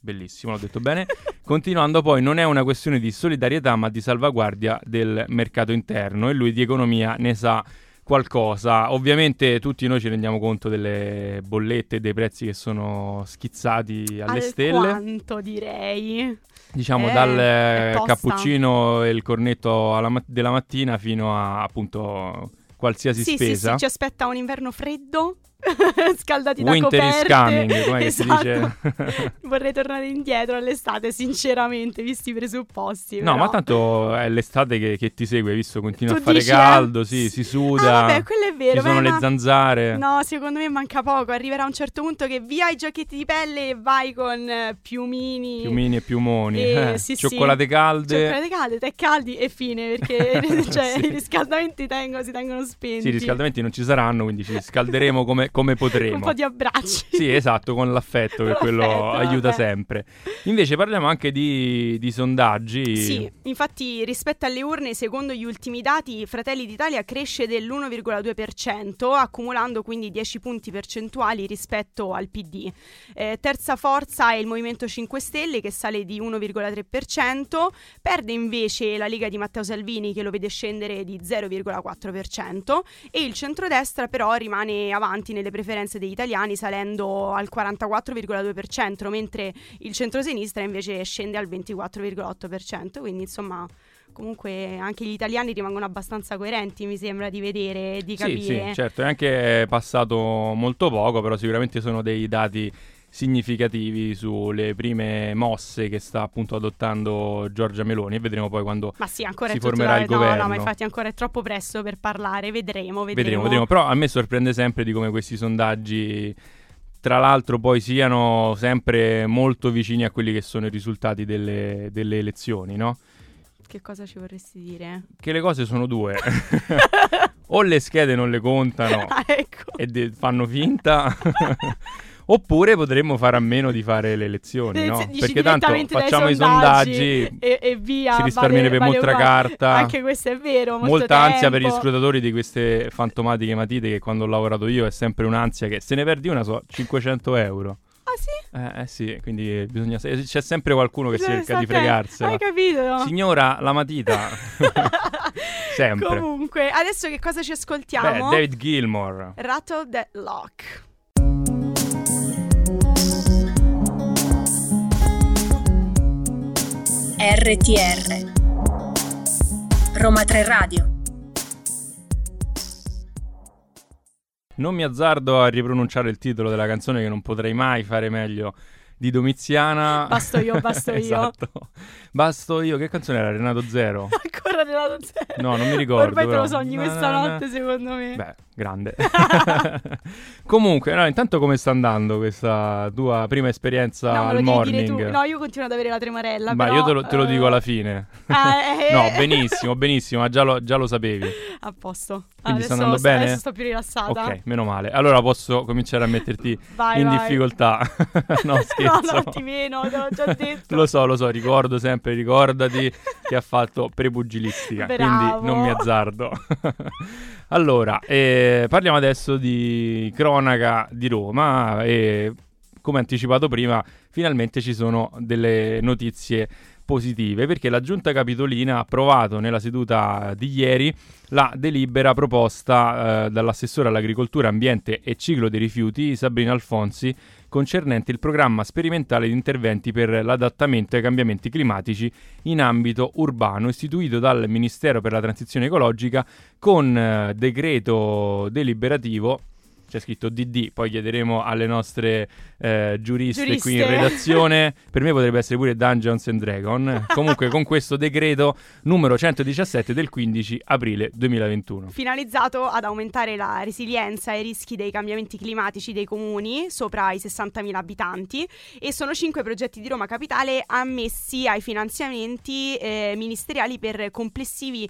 Bellissimo, 0.00 0.52
l'ho 0.52 0.58
detto 0.58 0.80
bene. 0.80 1.04
Continuando 1.44 2.00
poi, 2.00 2.22
non 2.22 2.38
è 2.38 2.44
una 2.44 2.62
questione 2.64 2.98
di 2.98 3.10
solidarietà 3.10 3.76
ma 3.76 3.90
di 3.90 4.00
salvaguardia 4.00 4.80
del 4.84 5.24
mercato 5.28 5.72
interno 5.72 6.30
e 6.30 6.32
lui 6.32 6.52
di 6.52 6.62
economia 6.62 7.16
ne 7.18 7.34
sa 7.34 7.62
qualcosa. 8.06 8.92
Ovviamente 8.92 9.58
tutti 9.58 9.88
noi 9.88 9.98
ci 9.98 10.08
rendiamo 10.08 10.38
conto 10.38 10.68
delle 10.68 11.40
bollette 11.44 11.96
e 11.96 12.00
dei 12.00 12.14
prezzi 12.14 12.46
che 12.46 12.52
sono 12.54 13.24
schizzati 13.26 14.22
alle 14.24 14.40
stelle. 14.42 14.76
Alquanto, 14.76 15.40
direi. 15.40 16.38
Diciamo 16.72 17.08
Eh, 17.08 17.12
dal 17.12 17.38
eh, 17.38 18.02
cappuccino 18.06 19.02
e 19.02 19.10
il 19.10 19.22
cornetto 19.22 19.96
alla 19.96 20.08
ma- 20.08 20.22
della 20.24 20.50
mattina 20.52 20.98
fino 20.98 21.36
a 21.36 21.64
appunto 21.64 22.50
qualsiasi 22.76 23.24
Sì, 23.24 23.30
sì, 23.30 23.36
spesa. 23.36 23.72
sì, 23.72 23.78
ci 23.78 23.84
aspetta 23.86 24.26
un 24.28 24.36
inverno 24.36 24.70
freddo, 24.70 25.38
scaldati 26.18 26.62
Winter 26.62 27.00
da 27.00 27.08
is 27.08 27.14
coperte. 27.22 27.32
coming, 27.34 27.84
com'è 27.84 27.98
che 28.00 28.10
si 28.10 28.22
Esatto. 28.22 28.42
dice? 28.42 29.32
Vorrei 29.42 29.72
tornare 29.72 30.06
indietro 30.06 30.56
all'estate, 30.56 31.12
sinceramente, 31.12 32.02
visti 32.02 32.30
i 32.30 32.34
presupposti. 32.34 33.16
No, 33.20 33.32
però. 33.32 33.36
ma 33.44 33.48
tanto 33.50 34.14
è 34.16 34.28
l'estate 34.28 34.78
che, 34.78 34.96
che 34.96 35.14
ti 35.14 35.26
segue, 35.26 35.54
visto 35.54 35.80
continua 35.80 36.14
Tu 36.14 36.20
a 36.20 36.22
fare 36.24 36.38
dici, 36.38 36.50
eh? 36.50 36.52
caldo, 36.52 37.04
sì, 37.04 37.28
si 37.30 37.44
suda. 37.44 37.98
Ah, 37.98 38.06
vabbè, 38.06 38.22
quello 38.22 38.46
è 38.46 38.54
vero. 38.56 38.74
Ci 38.80 38.80
sono 38.86 38.94
beh, 38.94 39.00
le 39.02 39.10
ma- 39.10 39.18
zanzare. 39.18 39.96
No, 39.96 40.20
secondo 40.22 40.58
me 40.58 40.68
manca 40.68 41.02
poco. 41.02 41.32
Arriverà 41.32 41.64
un 41.64 41.72
certo 41.72 42.02
punto 42.02 42.26
che 42.26 42.40
via 42.40 42.68
i 42.70 42.76
giochetti 42.76 43.16
di 43.16 43.24
pelle 43.24 43.70
e 43.70 43.76
vai 43.80 44.12
con 44.12 44.48
eh, 44.48 44.76
piumini. 44.80 45.60
Piumini 45.62 45.96
e 45.96 46.00
piumoni, 46.00 46.58
Eh, 46.62 46.92
eh, 46.92 46.98
sì, 46.98 47.14
sì. 47.16 47.28
cioccolate 47.28 47.66
calde. 47.66 48.18
Cioccolate 48.26 48.48
calde, 48.48 48.78
tè 48.78 48.92
caldi 48.94 49.36
e 49.36 49.48
fine 49.48 49.96
perché 49.96 50.42
cioè, 50.70 50.92
Sì. 50.96 51.06
i 51.06 51.08
riscaldamenti 51.08 51.86
tengo- 51.86 52.22
si 52.22 52.32
tengono 52.32 52.64
spenti. 52.64 53.02
Sì, 53.02 53.08
i 53.08 53.10
riscaldamenti 53.12 53.60
non 53.60 53.72
ci 53.72 53.82
saranno, 53.84 54.24
quindi 54.24 54.44
ci 54.44 54.58
scalderemo 54.60 55.24
come, 55.24 55.50
come 55.56 55.74
potremo. 55.74 56.16
Un 56.16 56.20
po' 56.20 56.34
di 56.34 56.42
abbracci. 56.42 57.06
Sì, 57.12 57.34
esatto, 57.34 57.74
con 57.74 57.90
l'affetto, 57.90 58.44
che 58.44 58.52
quello 58.52 58.82
l'affetto, 58.82 59.10
aiuta 59.12 59.48
vabbè. 59.48 59.62
sempre. 59.62 60.04
Invece 60.44 60.76
parliamo 60.76 61.06
anche 61.06 61.32
di, 61.32 61.96
di 61.98 62.12
sondaggi. 62.12 62.94
Sì, 62.94 63.32
infatti 63.44 64.04
rispetto 64.04 64.44
alle 64.44 64.62
urne, 64.62 64.92
secondo 64.92 65.32
gli 65.32 65.44
ultimi 65.44 65.80
dati, 65.80 66.26
Fratelli 66.26 66.66
d'Italia 66.66 67.02
cresce 67.04 67.46
dell'1,2%, 67.46 69.14
accumulando 69.14 69.80
quindi 69.82 70.10
10 70.10 70.40
punti 70.40 70.70
percentuali 70.70 71.46
rispetto 71.46 72.12
al 72.12 72.28
PD. 72.28 72.70
Eh, 73.14 73.38
terza 73.40 73.76
forza 73.76 74.32
è 74.32 74.36
il 74.36 74.46
Movimento 74.46 74.86
5 74.86 75.18
Stelle 75.20 75.62
che 75.62 75.70
sale 75.70 76.04
di 76.04 76.20
1,3%, 76.20 77.68
perde 78.02 78.32
invece 78.32 78.98
la 78.98 79.06
Lega 79.08 79.30
di 79.30 79.38
Matteo 79.38 79.62
Salvini 79.62 80.12
che 80.12 80.22
lo 80.22 80.28
vede 80.28 80.48
scendere 80.48 81.02
di 81.02 81.18
0,4% 81.18 82.80
e 83.10 83.24
il 83.24 83.32
centrodestra 83.32 84.06
però 84.08 84.34
rimane 84.34 84.92
avanti 84.92 85.32
nelle 85.46 85.50
preferenze 85.50 85.98
degli 85.98 86.10
italiani 86.10 86.56
salendo 86.56 87.32
al 87.32 87.48
44,2%, 87.54 89.08
mentre 89.08 89.52
il 89.80 89.92
centrosinistra 89.92 90.62
invece 90.62 91.02
scende 91.04 91.36
al 91.36 91.46
24,8%, 91.48 93.00
quindi 93.00 93.22
insomma 93.22 93.66
comunque 94.12 94.78
anche 94.78 95.04
gli 95.04 95.10
italiani 95.12 95.52
rimangono 95.52 95.84
abbastanza 95.84 96.36
coerenti, 96.36 96.86
mi 96.86 96.96
sembra 96.96 97.28
di 97.28 97.40
vedere 97.40 97.98
e 97.98 98.02
di 98.02 98.16
Sì, 98.16 98.22
capire. 98.22 98.68
sì, 98.68 98.74
certo, 98.74 99.02
è 99.02 99.04
anche 99.04 99.66
passato 99.68 100.16
molto 100.16 100.88
poco, 100.88 101.20
però 101.20 101.36
sicuramente 101.36 101.80
sono 101.80 102.00
dei 102.02 102.26
dati 102.26 102.72
significativi 103.16 104.14
sulle 104.14 104.74
prime 104.74 105.32
mosse 105.32 105.88
che 105.88 105.98
sta 105.98 106.20
appunto 106.20 106.54
adottando 106.54 107.48
Giorgia 107.50 107.82
Meloni 107.82 108.16
e 108.16 108.20
vedremo 108.20 108.50
poi 108.50 108.62
quando 108.62 108.92
sì, 109.06 109.26
si 109.48 109.58
formerà 109.58 109.96
il 109.96 110.06
no, 110.06 110.18
governo. 110.18 110.42
no, 110.42 110.48
ma 110.48 110.54
infatti 110.54 110.82
ancora 110.82 111.08
è 111.08 111.14
troppo 111.14 111.40
presto 111.40 111.82
per 111.82 111.96
parlare, 111.96 112.50
vedremo, 112.50 113.04
vedremo. 113.04 113.14
vedremo, 113.14 113.42
vedremo. 113.44 113.66
Però 113.66 113.86
a 113.86 113.94
me 113.94 114.06
sorprende 114.06 114.52
sempre 114.52 114.84
di 114.84 114.92
come 114.92 115.08
questi 115.08 115.38
sondaggi 115.38 116.34
tra 117.00 117.18
l'altro 117.18 117.58
poi 117.58 117.80
siano 117.80 118.54
sempre 118.54 119.26
molto 119.26 119.70
vicini 119.70 120.04
a 120.04 120.10
quelli 120.10 120.34
che 120.34 120.42
sono 120.42 120.66
i 120.66 120.70
risultati 120.70 121.24
delle, 121.24 121.88
delle 121.92 122.18
elezioni, 122.18 122.76
no? 122.76 122.98
Che 123.66 123.80
cosa 123.80 124.04
ci 124.04 124.18
vorresti 124.18 124.60
dire? 124.60 125.04
Che 125.18 125.32
le 125.32 125.40
cose 125.40 125.64
sono 125.64 125.86
due. 125.86 126.16
o 127.48 127.62
le 127.62 127.80
schede 127.80 128.14
non 128.14 128.28
le 128.28 128.40
contano 128.40 129.06
Ah, 129.08 129.24
ecco. 129.26 129.78
e 129.78 129.86
de- 129.86 130.10
fanno 130.10 130.46
finta. 130.46 131.16
Oppure 132.28 132.74
potremmo 132.74 133.16
fare 133.16 133.36
a 133.36 133.40
meno 133.40 133.70
di 133.70 133.82
fare 133.82 134.16
le 134.16 134.24
elezioni, 134.24 134.84
no? 134.86 135.08
Perché 135.18 135.42
tanto 135.42 135.68
facciamo 135.86 136.28
i 136.28 136.34
sondaggi 136.34 137.24
sondaggi, 137.24 137.38
e, 137.38 137.58
e 137.62 137.76
via. 137.76 138.14
si 138.14 138.22
risparmierebbe 138.22 138.78
vale- 138.78 138.90
vale 138.90 139.06
molta 139.06 139.16
carta, 139.16 139.74
Anche 139.74 140.00
questo 140.00 140.30
è 140.30 140.36
vero. 140.36 140.72
molto 140.72 140.86
molta 140.86 141.20
ansia 141.20 141.50
per 141.50 141.60
gli 141.60 141.64
tempo. 141.64 141.78
scrutatori 141.78 142.20
di 142.20 142.32
queste 142.32 142.88
fantomatiche 142.90 143.54
matite 143.54 143.88
che 143.88 143.98
quando 144.00 144.24
ho 144.24 144.26
lavorato 144.26 144.66
io 144.66 144.86
è 144.86 144.90
sempre 144.90 145.24
un'ansia 145.26 145.68
che 145.68 145.80
se 145.80 145.94
ne 145.94 146.02
perdi 146.02 146.28
una 146.28 146.42
so 146.42 146.62
500 146.66 147.36
euro. 147.36 147.78
Ah 148.02 148.14
sì? 148.16 148.56
Eh, 148.56 148.82
eh 148.82 148.86
sì, 148.86 149.18
quindi 149.22 149.66
bisogna... 149.70 149.98
c'è 149.98 150.40
sempre 150.40 150.74
qualcuno 150.74 151.10
che 151.10 151.18
cerca 151.18 151.58
di 151.58 151.66
fregarsela. 151.66 152.30
Hai 152.30 152.38
capito? 152.38 152.98
Signora, 153.04 153.58
la 153.60 153.72
matita. 153.72 154.28
Sempre. 155.74 156.20
Comunque, 156.20 156.70
adesso 156.70 157.08
che 157.08 157.18
cosa 157.18 157.42
ci 157.42 157.48
Beh, 157.50 157.54
ascoltiamo? 157.54 158.30
David 158.30 158.56
Gilmore. 158.56 159.32
Rattle 159.36 159.86
that 159.90 160.08
lock. 160.12 160.84
RTR 167.28 168.32
Roma 169.94 170.22
3 170.22 170.44
Radio. 170.44 170.90
Non 174.58 174.72
mi 174.72 174.84
azzardo 174.84 175.42
a 175.42 175.48
ripronunciare 175.48 176.08
il 176.08 176.18
titolo 176.18 176.50
della 176.50 176.68
canzone 176.68 177.02
che 177.02 177.08
non 177.08 177.22
potrei 177.22 177.52
mai 177.52 177.82
fare 177.82 178.10
meglio 178.10 178.54
di 178.96 179.10
Domiziana. 179.10 180.06
Basto 180.08 180.38
io, 180.38 180.58
basto 180.60 180.90
io. 180.92 180.98
esatto. 180.98 181.50
Basto 182.10 182.62
io. 182.62 182.78
Che 182.78 182.88
canzone 182.88 183.18
era? 183.18 183.30
Renato 183.30 183.60
Zero? 183.62 184.08
Ancora 184.10 184.62
Renato 184.62 184.98
Zero. 185.04 185.34
No, 185.38 185.56
non 185.56 185.68
mi 185.68 185.76
ricordo. 185.76 186.04
Ormai 186.06 186.24
te 186.24 186.30
però. 186.30 186.42
lo 186.42 186.48
sogni 186.48 186.76
Na, 186.76 186.82
questa 186.82 187.10
na, 187.10 187.20
na. 187.20 187.28
notte, 187.28 187.48
secondo 187.48 187.92
me. 187.92 188.14
Beh, 188.16 188.34
grande. 188.54 188.94
Comunque, 190.46 190.94
no, 190.94 191.06
intanto 191.06 191.38
come 191.38 191.56
sta 191.56 191.70
andando 191.70 192.16
questa 192.18 192.90
tua 192.94 193.26
prima 193.28 193.48
esperienza 193.48 194.12
no, 194.12 194.28
al 194.28 194.42
morning? 194.42 195.10
No, 195.10 195.22
io 195.24 195.38
continuo 195.38 195.66
ad 195.66 195.72
avere 195.72 195.90
la 195.90 195.98
tremarella. 195.98 196.54
Ma 196.54 196.64
però, 196.64 196.76
io 196.76 196.84
te 196.84 196.92
lo, 196.92 197.06
te 197.06 197.16
lo 197.16 197.24
dico 197.24 197.44
eh, 197.44 197.46
alla 197.48 197.60
fine. 197.60 198.06
ah, 198.26 198.54
eh, 198.80 198.92
no, 198.92 199.10
benissimo, 199.18 199.74
benissimo, 199.74 200.22
ma 200.22 200.28
già 200.28 200.42
lo, 200.42 200.62
già 200.62 200.76
lo 200.76 200.86
sapevi. 200.86 201.28
A 201.60 201.74
posto. 201.78 202.26
Quindi 202.42 202.62
sta 202.62 202.74
adesso, 202.74 202.84
andando 202.84 202.96
sto, 202.98 203.08
bene? 203.08 203.22
adesso 203.24 203.38
sto 203.40 203.52
più 203.52 203.62
rilassata. 203.64 204.24
Ok, 204.24 204.40
meno 204.44 204.64
male. 204.64 204.90
Allora 204.90 205.20
posso 205.20 205.64
cominciare 205.64 206.04
a 206.04 206.06
metterti 206.06 206.58
Vai, 206.76 207.00
in 207.00 207.08
vai. 207.08 207.18
difficoltà. 207.18 207.80
No, 208.44 208.60
scherzo. 208.62 208.85
No, 208.86 209.24
ti 209.24 209.42
meno, 209.42 209.82
te 209.82 209.96
l'ho 209.96 210.08
già 210.10 210.32
detto. 210.34 210.74
Lo 210.74 210.86
so, 210.86 211.06
lo 211.06 211.16
so, 211.16 211.28
ricordo 211.28 211.78
sempre, 211.78 212.14
ricordati 212.14 212.92
che 213.28 213.36
ha 213.36 213.40
fatto 213.40 213.90
prepugilistica, 213.94 214.86
Bravo. 214.86 215.40
quindi 215.40 215.46
non 215.46 215.62
mi 215.62 215.70
azzardo. 215.70 216.30
allora, 217.48 217.98
eh, 218.00 218.66
parliamo 218.68 218.96
adesso 218.96 219.36
di 219.36 220.12
cronaca 220.14 220.88
di 220.90 221.08
Roma 221.08 221.82
e 221.84 222.32
come 222.80 223.00
anticipato 223.00 223.48
prima, 223.48 223.84
finalmente 224.10 224.60
ci 224.60 224.72
sono 224.72 225.10
delle 225.18 225.80
notizie 225.82 226.48
positive 226.86 227.46
perché 227.46 227.68
la 227.68 227.80
giunta 227.80 228.12
capitolina 228.12 228.76
ha 228.76 228.78
approvato 228.78 229.40
nella 229.40 229.58
seduta 229.58 230.32
di 230.34 230.48
ieri 230.50 230.94
la 231.30 231.52
delibera 231.54 232.14
proposta 232.14 233.26
eh, 233.26 233.30
dall'assessore 233.30 233.88
all'agricoltura, 233.88 234.48
ambiente 234.48 235.00
e 235.02 235.16
ciclo 235.16 235.50
dei 235.50 235.60
rifiuti 235.60 236.16
Sabrina 236.16 236.52
Alfonsi 236.52 237.14
concernente 237.48 238.12
il 238.12 238.18
programma 238.18 238.64
sperimentale 238.64 239.26
di 239.26 239.32
interventi 239.32 239.92
per 239.92 240.24
l'adattamento 240.24 240.96
ai 240.96 241.02
cambiamenti 241.02 241.50
climatici 241.50 242.10
in 242.42 242.62
ambito 242.62 243.10
urbano 243.14 243.68
istituito 243.68 244.18
dal 244.18 244.48
Ministero 244.48 245.00
per 245.00 245.12
la 245.12 245.20
transizione 245.20 245.66
ecologica 245.66 246.24
con 246.58 246.96
eh, 246.96 247.34
decreto 247.34 248.48
deliberativo 248.50 249.40
c'è 249.88 250.00
scritto 250.00 250.28
DD, 250.28 250.72
poi 250.72 250.90
chiederemo 250.90 251.42
alle 251.42 251.66
nostre 251.66 252.28
eh, 252.58 252.98
giuriste, 253.00 253.44
qui 253.58 253.72
in 253.72 253.78
Giuriste. 253.78 253.86
redazione. 253.86 254.74
per 254.90 255.02
me 255.02 255.12
potrebbe 255.12 255.38
essere 255.38 255.56
pure 255.56 255.76
Dungeons 255.76 256.26
and 256.28 256.40
Dragon. 256.40 257.06
Comunque, 257.08 257.48
con 257.48 257.64
questo 257.64 257.96
decreto 257.96 258.56
numero 258.82 259.16
117 259.16 259.94
del 259.94 260.08
15 260.08 260.62
aprile 260.64 261.10
2021. 261.12 261.88
Finalizzato 261.90 262.64
ad 262.66 262.84
aumentare 262.84 263.36
la 263.36 263.62
resilienza 263.62 264.32
ai 264.32 264.42
rischi 264.42 264.76
dei 264.76 264.90
cambiamenti 264.90 265.38
climatici 265.38 265.92
dei 265.92 266.04
comuni 266.04 266.70
sopra 266.70 267.12
i 267.12 267.16
60.000 267.16 267.74
abitanti 267.74 268.46
e 268.78 268.92
sono 268.92 269.14
cinque 269.14 269.42
progetti 269.42 269.80
di 269.80 269.88
Roma 269.88 270.06
Capitale 270.06 270.62
ammessi 270.66 271.46
ai 271.46 271.60
finanziamenti 271.60 272.76
eh, 272.76 273.14
ministeriali 273.16 273.78
per 273.78 274.10
complessivi 274.10 274.88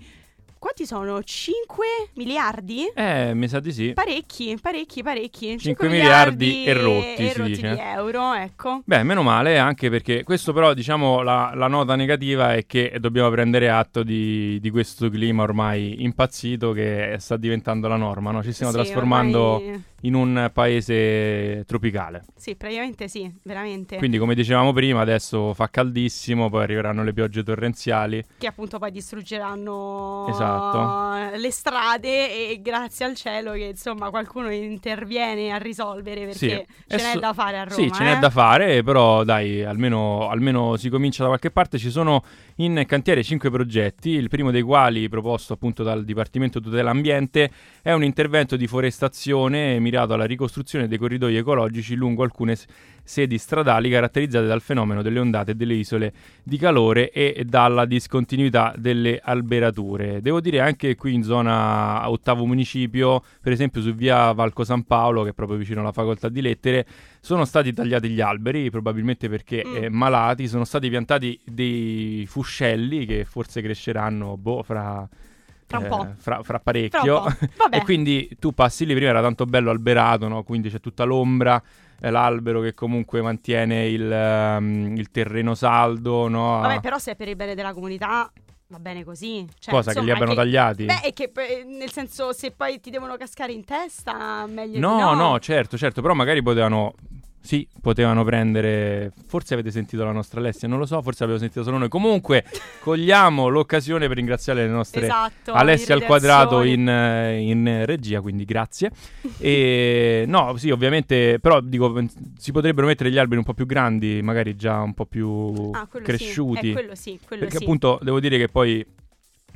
quanti 0.67 0.85
sono? 0.85 1.23
5 1.23 1.87
miliardi? 2.15 2.91
Eh, 2.93 3.35
mi 3.35 3.47
sa 3.47 3.61
di 3.61 3.73
sì. 3.73 3.93
Parecchi, 3.93 4.59
parecchi, 4.61 5.01
parecchi. 5.01 5.57
5 5.57 5.89
miliardi 5.89 6.65
e 6.65 6.73
rotti, 6.73 7.23
e 7.23 7.29
si 7.31 7.39
rotti 7.39 7.51
dice. 7.53 7.71
di 7.71 7.81
euro, 7.81 8.35
ecco. 8.35 8.83
Beh, 8.85 9.05
meno 9.05 9.23
male, 9.23 9.59
anche 9.59 9.89
perché 9.91 10.25
questo 10.25 10.53
però, 10.53 10.75
diciamo, 10.75 11.23
la, 11.23 11.53
la 11.55 11.69
nota 11.69 11.95
negativa 11.95 12.55
è 12.55 12.67
che 12.67 12.97
dobbiamo 12.99 13.31
prendere 13.31 13.71
atto 13.71 14.03
di, 14.03 14.59
di 14.61 14.71
questo 14.71 15.09
clima 15.09 15.45
ormai 15.45 16.03
impazzito 16.03 16.73
che 16.73 17.15
sta 17.21 17.37
diventando 17.37 17.87
la 17.87 17.97
norma, 17.97 18.33
no? 18.33 18.43
Ci 18.43 18.51
stiamo 18.53 18.73
Sì, 18.73 18.79
trasformando 18.79 19.39
ormai- 19.55 19.83
in 20.03 20.15
un 20.15 20.51
paese 20.53 21.65
tropicale. 21.67 22.25
Sì, 22.37 22.55
praticamente 22.57 23.09
sì, 23.09 23.33
veramente. 23.43 23.97
Quindi, 23.97 24.19
come 24.19 24.35
dicevamo 24.35 24.73
prima, 24.73 25.01
adesso 25.01 25.55
fa 25.55 25.69
caldissimo, 25.71 26.49
poi 26.51 26.63
arriveranno 26.65 27.03
le 27.03 27.13
piogge 27.13 27.43
torrenziali. 27.43 28.25
che 28.39 28.47
appunto 28.47 28.79
poi 28.79 28.91
distruggeranno 28.91 30.27
Esatto. 30.29 31.37
le 31.37 31.51
strade 31.51 32.51
e 32.51 32.61
grazie 32.61 33.05
al 33.07 33.15
cielo 33.15 33.53
che 33.53 33.65
insomma 33.65 34.11
qualcuno 34.11 34.51
interviene 34.51 35.51
a 35.53 35.57
risolvere 35.57 36.21
perché 36.27 36.35
Sì, 36.39 36.49
ce 36.49 36.67
e 36.87 36.97
n'è 36.97 37.13
so- 37.13 37.19
da 37.19 37.33
fare 37.33 37.59
a 37.59 37.65
Roma. 37.65 37.75
Sì, 37.75 37.91
ce 37.93 38.05
n'è 38.05 38.17
eh? 38.17 38.19
da 38.19 38.31
fare, 38.31 38.83
però 38.83 39.25
dai, 39.25 39.65
almeno, 39.65 40.29
almeno 40.29 40.77
si 40.77 40.89
comincia 40.89 41.23
da 41.23 41.29
qualche 41.29 41.51
parte. 41.51 41.79
Ci 41.79 41.91
sono 41.91 42.23
in 42.57 42.85
cantiere 42.87 43.23
cinque 43.23 43.51
progetti, 43.51 44.11
il 44.11 44.29
primo 44.29 44.51
dei 44.51 44.63
quali, 44.63 45.09
proposto 45.09 45.53
appunto 45.53 45.83
dal 45.83 46.05
Dipartimento 46.05 46.61
Tutela 46.61 46.91
Ambiente, 46.91 47.51
è 47.83 47.93
un 47.93 48.03
intervento 48.03 48.57
di 48.57 48.67
forestazione 48.67 49.79
mirato 49.79 50.15
alla 50.15 50.25
ricostruzione 50.25 50.89
dei 50.89 50.97
corridoi 50.97 51.37
ecologici 51.37 51.95
lungo 51.95 52.23
alcune 52.23 52.57
sedi 53.07 53.39
stradali 53.39 53.89
caratterizzate 53.89 54.47
dal 54.47 54.61
fenomeno 54.61 55.01
delle 55.01 55.21
ondate 55.21 55.53
e 55.53 55.55
delle 55.55 55.75
isole 55.75 56.13
di 56.43 56.59
calore 56.59 57.11
e 57.11 57.45
dalla 57.47 57.85
discontinuità 57.87 58.75
delle 58.77 59.21
alberature. 59.23 60.21
Devo 60.21 60.41
dire 60.41 60.61
anche 60.61 60.97
qui 60.97 61.15
in 61.15 61.23
zona 61.23 62.11
ottavo 62.11 62.45
municipio, 62.45 63.23
per 63.41 63.53
esempio 63.53 63.81
su 63.81 63.93
via 63.95 64.33
Valco 64.33 64.65
San 64.65 64.83
Paolo, 64.85 65.23
che 65.23 65.31
è 65.31 65.33
proprio 65.35 65.57
vicino 65.57 65.81
alla 65.81 65.93
facoltà 65.93 66.29
di 66.29 66.41
lettere, 66.41 66.85
sono 67.21 67.45
stati 67.45 67.73
tagliati 67.73 68.09
gli 68.09 68.21
alberi, 68.21 68.71
probabilmente 68.71 69.29
perché 69.29 69.63
Mm. 69.67 69.77
eh, 69.85 69.89
malati, 69.89 70.49
sono 70.49 70.65
stati 70.65 70.89
piantati 70.89 71.39
dei 71.45 72.25
fuscelli 72.29 73.07
che 73.07 73.25
forse 73.25 73.63
cresceranno 73.63 74.37
boh, 74.37 74.63
fra, 74.63 75.09
Fra 75.67 75.79
un 75.79 75.85
eh, 75.85 75.89
po'. 75.89 75.97
fra, 75.97 76.15
fra 76.17 76.43
Fra 76.43 76.59
parecchio. 76.61 77.25
un 77.25 77.37
po'. 77.57 77.67
E 77.77 77.83
quindi 77.83 78.29
tu 78.39 78.53
passi 78.53 78.85
lì, 78.87 78.95
prima 78.95 79.11
era 79.11 79.21
tanto 79.23 79.45
bello 79.47 79.71
alberato, 79.71 80.29
no? 80.29 80.43
quindi 80.45 80.69
c'è 80.71 80.79
tutta 80.81 81.05
l'ombra, 81.05 81.57
eh, 81.61 81.63
l'albero 82.01 82.61
che 82.61 82.75
comunque 82.75 83.23
mantiene 83.23 83.87
il, 83.89 84.11
ehm, 84.11 84.97
il 84.97 85.11
terreno 85.11 85.55
saldo. 85.55 86.29
No? 86.29 86.61
Vabbè, 86.61 86.81
però 86.81 86.99
se 86.99 87.13
è 87.13 87.17
per 87.17 87.29
il 87.29 87.37
bene 87.37 87.55
della 87.55 87.73
comunità 87.73 88.31
va 88.69 88.79
bene 88.79 89.05
così. 89.05 89.47
Cioè, 89.59 89.73
Cosa 89.73 89.93
che 89.93 90.01
li 90.01 90.07
insomma, 90.07 90.25
abbiano 90.25 90.41
tagliati? 90.41 90.85
Beh, 90.85 91.01
è 91.01 91.13
che 91.13 91.29
poi, 91.29 91.65
nel 91.67 91.91
senso 91.91 92.33
se 92.33 92.51
poi 92.51 92.81
ti 92.81 92.91
devono 92.91 93.17
cascare 93.17 93.53
in 93.53 93.65
testa 93.65 94.47
meglio 94.47 94.75
di 94.75 94.81
No, 94.81 94.99
no. 94.99 95.15
no, 95.15 95.39
certo, 95.39 95.77
certo, 95.77 96.03
però 96.03 96.15
magari 96.15 96.43
potevano. 96.43 96.95
Sì, 97.47 97.65
potevano 97.81 98.25
prendere. 98.25 99.13
Forse 99.29 99.55
avete 99.55 99.71
sentito 99.71 100.03
la 100.03 100.11
nostra 100.11 100.41
Alessia, 100.41 100.67
non 100.67 100.81
lo 100.81 100.85
so, 100.85 101.01
forse 101.01 101.23
abbiamo 101.23 101.41
sentito 101.41 101.63
solo 101.63 101.79
noi. 101.79 101.89
Comunque, 101.89 102.45
cogliamo 102.83 103.47
l'occasione 103.47 104.09
per 104.09 104.17
ringraziare 104.17 104.67
le 104.67 104.73
nostre 104.73 105.03
Esatto, 105.03 105.53
Alessia 105.53 105.95
al 105.95 106.03
quadrato 106.03 106.65
in, 106.65 106.81
in 106.81 107.85
regia, 107.87 108.21
quindi 108.21 108.45
grazie. 108.45 108.91
E 109.39 110.25
no, 110.27 110.57
sì, 110.57 110.71
ovviamente, 110.71 111.39
però 111.39 111.61
dico, 111.61 112.03
si 112.37 112.51
potrebbero 112.51 112.89
mettere 112.89 113.13
gli 113.13 113.19
alberi 113.19 113.39
un 113.39 113.45
po' 113.45 113.55
più 113.55 113.67
grandi, 113.67 114.21
magari 114.23 114.57
già 114.57 114.81
un 114.81 114.95
po' 114.95 115.07
più 115.07 115.71
Ah, 115.73 115.87
quello 115.87 116.05
cresciuti. 116.05 116.61
Sì. 116.61 116.71
Eh, 116.71 116.73
quello 116.73 116.95
sì, 116.97 117.21
quello 117.25 117.43
perché 117.45 117.59
sì. 117.59 117.63
appunto 117.63 118.01
devo 118.03 118.19
dire 118.19 118.39
che 118.39 118.49
poi 118.49 118.85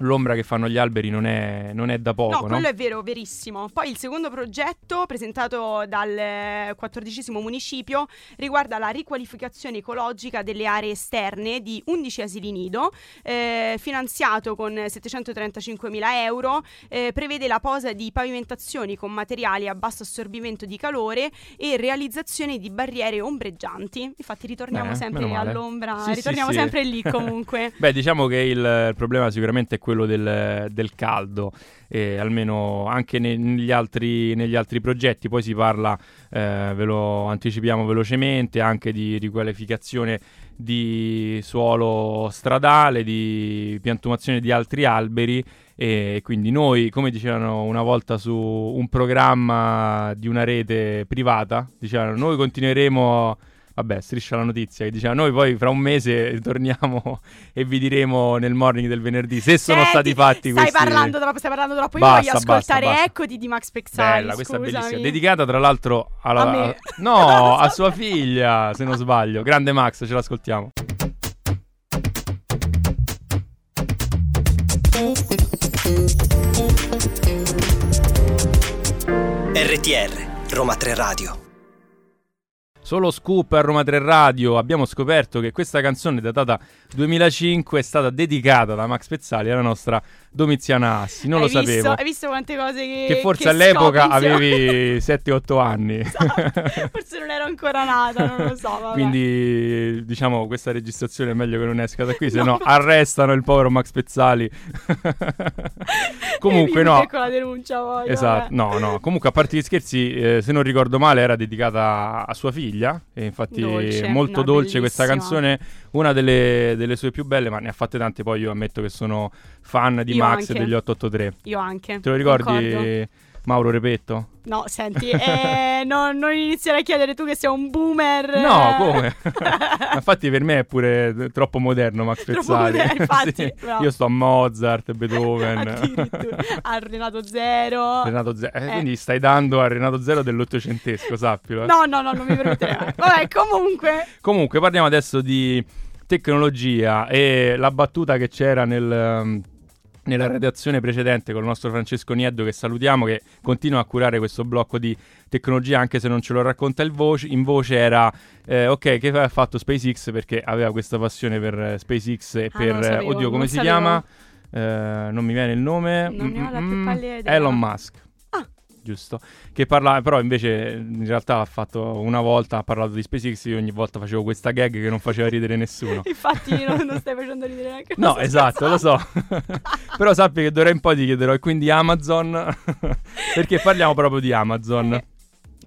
l'ombra 0.01 0.35
che 0.35 0.43
fanno 0.43 0.69
gli 0.69 0.77
alberi 0.77 1.11
non 1.11 1.27
è, 1.27 1.71
non 1.73 1.91
è 1.91 1.99
da 1.99 2.15
poco, 2.15 2.35
No, 2.35 2.41
no? 2.43 2.47
quello 2.49 2.69
è 2.69 2.75
vero, 2.75 3.03
verissimo. 3.03 3.69
Poi 3.73 3.91
il 3.91 3.97
secondo 3.97 4.31
progetto, 4.31 5.05
presentato 5.07 5.85
dal 5.89 6.17
eh, 6.17 6.75
quattordicesimo 6.77 7.41
municipio, 7.41 8.07
riguarda 8.37 8.79
la 8.79 8.89
riqualificazione 8.89 9.79
ecologica 9.79 10.43
delle 10.43 10.67
aree 10.67 10.93
esterne 10.93 11.61
di 11.61 11.83
11 11.87 12.23
asili 12.23 12.53
nido, 12.53 12.93
eh, 13.23 13.77
finanziato 13.79 14.55
con 14.55 14.73
735.000 14.75 16.25
euro, 16.25 16.63
eh, 16.89 17.11
prevede 17.13 17.47
la 17.47 17.61
posa 17.61 17.93
di 17.93 18.11
pavimentazioni 18.13 18.97
con 18.97 19.13
materiali 19.13 19.69
a 19.69 19.75
basso 19.75 20.03
assorbimento 20.03 20.67
di 20.67 20.77
calore 20.77 21.31
e 21.57 21.77
realizzazione 21.77 22.59
di 22.59 22.71
barriere 22.71 23.21
ombreggianti. 23.21 24.13
Infatti 24.17 24.47
ritorniamo 24.47 24.93
Bene, 24.93 24.97
sempre 24.97 25.35
all'ombra, 25.35 25.99
Sì, 26.01 26.15
ritorniamo 26.15 26.51
sì. 26.51 26.59
sempre 26.59 26.85
lì 26.85 27.03
comunque. 27.03 27.73
Beh, 27.79 27.93
diciamo 27.93 28.27
che 28.27 28.37
il, 28.37 28.59
il 28.59 28.95
problema 28.97 29.31
sicuramente 29.31 29.77
è 29.77 29.79
quello 29.79 29.89
del, 30.07 30.68
del 30.70 30.94
caldo, 30.94 31.53
eh, 31.88 32.18
almeno 32.18 32.87
anche 32.87 33.18
ne- 33.18 33.37
negli, 33.37 33.70
altri, 33.72 34.35
negli 34.35 34.55
altri 34.55 34.81
progetti. 34.81 35.29
Poi 35.29 35.42
si 35.42 35.55
parla, 35.55 35.98
eh, 36.31 36.72
ve 36.74 36.85
lo 36.85 37.26
anticipiamo 37.26 37.85
velocemente, 37.85 38.61
anche 38.61 38.92
di 38.92 39.18
riqualificazione 39.18 40.20
di 40.57 41.40
suolo 41.42 42.29
stradale, 42.31 43.03
di 43.03 43.79
piantumazione 43.83 44.40
di 44.40 44.53
altri 44.53 44.85
alberi. 44.85 45.42
E 45.74 46.20
quindi 46.22 46.50
noi, 46.50 46.90
come 46.90 47.11
dicevano 47.11 47.62
una 47.62 47.83
volta 47.83 48.18
su 48.18 48.35
un 48.35 48.88
programma 48.88 50.12
di 50.14 50.29
una 50.29 50.44
rete 50.44 51.07
privata, 51.09 51.66
dicevano 51.79 52.14
noi 52.16 52.37
continueremo 52.37 53.38
Vabbè, 53.81 54.01
striscia 54.03 54.37
la 54.37 54.43
notizia 54.43 54.85
che 54.85 54.90
diceva 54.90 55.14
noi 55.14 55.33
poi 55.33 55.57
fra 55.57 55.71
un 55.71 55.79
mese 55.79 56.38
torniamo 56.45 57.21
e 57.55 57.64
vi 57.64 57.79
diremo 57.79 58.37
nel 58.37 58.53
morning 58.53 58.88
del 58.88 59.01
venerdì 59.01 59.40
se 59.40 59.57
sono 59.57 59.79
Senti, 59.79 59.90
stati 59.90 60.14
fatti 60.14 60.51
stai 60.51 60.64
questi 60.64 60.85
parlando 60.85 61.19
troppo, 61.19 61.38
stai 61.38 61.51
parlando 61.51 61.77
troppo. 61.77 61.97
Io 61.97 62.05
Basta, 62.05 62.19
voglio 62.19 62.31
ascoltare 62.37 62.81
basta, 62.81 62.87
basta. 62.87 63.05
Eccoti 63.05 63.38
di 63.38 63.49
Max 63.49 63.71
Pezzali. 63.71 64.21
Bella, 64.21 64.35
questa 64.35 64.57
è 64.57 64.59
scusami. 64.59 64.79
bellissima. 64.79 65.03
Dedicata 65.03 65.47
tra 65.47 65.59
l'altro 65.59 66.11
alla 66.23 66.43
A 66.43 66.51
me. 66.51 66.77
No, 66.99 67.57
a 67.57 67.69
sua 67.71 67.90
figlia, 67.90 68.73
se 68.75 68.85
non 68.85 68.97
sbaglio. 68.97 69.43
Grande 69.43 69.73
Max, 69.73 70.05
ce 70.07 70.12
l'ascoltiamo. 70.12 70.73
RTR, 79.55 80.55
Roma 80.55 80.75
3 80.77 80.95
Radio. 80.95 81.50
Solo 82.90 83.12
scoop 83.12 83.53
a 83.53 83.61
Roma 83.61 83.85
3 83.85 84.00
Radio. 84.00 84.59
Abbiamo 84.59 84.85
scoperto 84.85 85.38
che 85.38 85.53
questa 85.53 85.81
canzone 85.81 86.20
datata 86.20 86.59
2005 86.92 87.79
è 87.79 87.83
stata 87.83 88.11
dedicata 88.11 88.74
da 88.74 88.88
Max 88.88 89.07
Pezzali 89.07 89.48
alla 89.48 89.61
nostra 89.61 90.03
Domiziana 90.33 91.01
Assi. 91.01 91.27
Non 91.29 91.43
hai 91.43 91.53
lo 91.53 91.61
visto, 91.61 91.75
sapevo. 91.75 91.95
Hai 91.99 92.05
visto 92.05 92.27
quante 92.29 92.57
cose 92.57 92.87
che. 92.87 93.05
Che 93.09 93.21
forse 93.21 93.43
che 93.43 93.49
all'epoca 93.49 94.05
insieme? 94.05 94.35
avevi 94.35 94.97
7-8 95.03 95.61
anni. 95.61 95.99
Esatto. 95.99 96.88
Forse 96.93 97.19
non 97.19 97.31
ero 97.31 97.45
ancora 97.45 97.85
nata, 97.85 98.27
non 98.27 98.47
lo 98.49 98.55
so. 98.57 98.69
Vabbè. 98.81 98.93
Quindi 98.93 100.05
diciamo 100.05 100.47
questa 100.47 100.71
registrazione 100.71 101.33
è 101.33 101.35
meglio 101.35 101.59
che 101.59 101.64
non 101.64 101.81
esca 101.81 102.05
da 102.05 102.14
qui, 102.14 102.31
se 102.31 102.43
No, 102.43 102.59
ma- 102.64 102.73
arrestano 102.73 103.33
il 103.33 103.43
povero 103.43 103.71
Max 103.71 103.90
Pezzali. 103.90 104.49
Comunque 106.38 106.83
no. 106.83 107.05
con 107.11 107.21
la 107.21 107.29
denuncia 107.29 107.81
poi. 107.81 108.09
Esatto, 108.09 108.55
vabbè. 108.55 108.55
no, 108.55 108.79
no. 108.79 109.01
Comunque, 109.01 109.29
a 109.29 109.33
parte 109.33 109.57
gli 109.57 109.62
scherzi, 109.62 110.12
eh, 110.14 110.43
se 110.43 110.53
non 110.53 110.62
ricordo 110.62 110.99
male, 110.99 111.21
era 111.21 111.37
dedicata 111.37 112.25
a 112.27 112.35
sua 112.35 112.53
figlia. 112.53 113.01
E 113.12 113.25
infatti, 113.25 113.61
Dolce, 113.61 114.09
molto 114.09 114.38
no, 114.40 114.45
dolce 114.45 114.79
questa 114.79 115.05
bellissima. 115.05 115.40
canzone. 115.40 115.61
Una 115.93 116.12
delle, 116.12 116.75
delle 116.77 116.95
sue 116.97 117.11
più 117.11 117.25
belle, 117.25 117.51
ma 117.51 117.59
ne 117.59 117.69
ha 117.69 117.73
fatte 117.73 117.99
tante. 117.99 118.23
Poi 118.23 118.40
io 118.40 118.51
ammetto 118.53 118.81
che 118.81 118.88
sono 118.88 119.33
fan 119.61 120.03
di 120.05 120.12
Max 120.20 120.48
anche. 120.48 120.52
degli 120.54 120.72
883. 120.74 121.35
Io 121.44 121.59
anche. 121.59 122.00
Te 122.00 122.09
lo 122.09 122.14
ricordi, 122.16 122.42
concordo. 122.70 123.06
Mauro 123.44 123.70
Repetto? 123.70 124.28
No, 124.44 124.64
senti, 124.66 125.09
eh, 125.11 125.83
no- 125.87 126.12
non 126.12 126.33
iniziare 126.35 126.80
a 126.80 126.83
chiedere 126.83 127.14
tu 127.14 127.24
che 127.24 127.35
sei 127.35 127.50
un 127.50 127.70
boomer. 127.70 128.37
No, 128.38 128.74
come? 128.78 129.16
Infatti, 129.94 130.28
per 130.30 130.44
me 130.44 130.59
è 130.61 130.64
pure 130.64 131.30
troppo 131.33 131.59
moderno 131.59 132.04
Max 132.04 132.24
Troppo 132.24 132.40
Pezzali. 132.40 132.72
moderno, 132.72 133.00
infatti, 133.00 133.33
Sì. 133.35 133.52
Io 133.80 133.90
sto 133.90 134.04
a 134.04 134.09
Mozart, 134.09 134.92
Beethoven. 134.92 135.74
A 136.62 136.78
Renato 136.80 137.24
Zero. 137.24 138.04
Renato 138.04 138.35
Zero. 138.37 138.52
Eh, 138.52 138.66
Eh. 138.66 138.70
Quindi 138.72 138.96
stai 138.96 139.18
dando 139.18 139.61
a 139.62 139.68
Renato 139.68 140.00
Zero 140.02 140.22
dell'ottocentesco, 140.22 141.16
sappilo. 141.16 141.62
eh. 141.62 141.66
No, 141.66 141.85
no, 141.87 142.02
no, 142.02 142.12
non 142.12 142.26
mi 142.26 142.37
permetterei 142.37 142.76
mai. 142.78 142.92
Vabbè, 142.94 143.28
comunque. 143.28 144.06
Comunque 144.20 144.61
parliamo 144.61 144.87
adesso 144.87 145.22
di 145.22 145.64
tecnologia 146.06 147.06
e 147.09 147.54
la 147.56 147.70
battuta 147.70 148.16
che 148.18 148.28
c'era 148.28 148.64
nel, 148.66 149.40
nella 150.05 150.27
redazione 150.27 150.81
precedente 150.81 151.33
con 151.33 151.43
il 151.43 151.49
nostro 151.49 151.71
Francesco 151.71 152.15
Nieddo 152.15 152.45
che 152.45 152.53
salutiamo 152.53 153.05
che 153.07 153.23
continua 153.43 153.81
a 153.81 153.85
curare 153.85 154.19
questo 154.19 154.45
blocco 154.45 154.79
di 154.79 154.97
tecnologia 155.29 155.79
anche 155.79 156.01
se 156.01 156.09
non 156.09 156.21
ce 156.21 156.33
lo 156.33 156.43
racconta 156.43 156.83
il 156.83 156.91
voce, 156.91 157.27
in 157.27 157.43
voce 157.43 157.77
era 157.77 158.13
eh, 158.47 158.67
ok 158.67 158.99
che 158.99 159.09
ha 159.11 159.29
fatto 159.29 159.59
SpaceX 159.59 160.11
perché 160.11 160.41
aveva 160.41 160.71
questa 160.73 160.99
passione 160.99 161.39
per 161.39 161.59
eh, 161.61 161.79
SpaceX 161.79 162.35
e 162.37 162.51
Ah, 162.53 162.59
per 162.59 162.85
sapevo, 162.85 163.11
oddio 163.15 163.31
come 163.31 163.47
si 163.47 163.57
sapevo. 163.57 163.73
chiama 163.73 164.05
Eh, 164.53 165.09
non 165.13 165.25
mi 165.25 165.33
viene 165.33 165.53
il 165.53 165.59
nome 165.61 166.09
Mm. 166.11 166.89
Elon 167.25 167.57
Musk. 167.59 168.03
Giusto 168.83 169.21
che 169.53 169.66
parla 169.66 170.01
però 170.03 170.21
invece 170.21 170.79
in 170.81 171.07
realtà 171.07 171.40
ha 171.40 171.45
fatto 171.45 172.01
una 172.01 172.21
volta 172.21 172.59
ha 172.59 172.62
parlato 172.62 172.93
di 172.93 173.03
SpaceX 173.03 173.45
io 173.47 173.57
ogni 173.57 173.71
volta 173.71 173.99
facevo 173.99 174.23
questa 174.23 174.51
gag 174.51 174.73
che 174.73 174.88
non 174.88 174.99
faceva 174.99 175.29
ridere 175.29 175.57
nessuno 175.57 176.03
Infatti, 176.21 176.64
non, 176.64 176.85
non 176.87 176.99
stai 177.01 177.14
facendo 177.14 177.47
ridere 177.47 177.69
neanche 177.69 177.95
No, 177.97 178.19
esatto, 178.19 178.69
lo 178.69 178.79
so. 178.79 178.99
Però 179.97 180.12
sappi 180.14 180.43
che 180.43 180.51
d'ora 180.51 180.71
in 180.71 180.81
poi 180.81 180.97
ti 180.97 181.05
chiederò 181.05 181.33
e 181.33 181.38
quindi 181.38 181.71
Amazon 181.71 182.57
perché 183.35 183.59
parliamo 183.59 183.95
proprio 183.95 184.21
di 184.21 184.33
Amazon. 184.33 185.01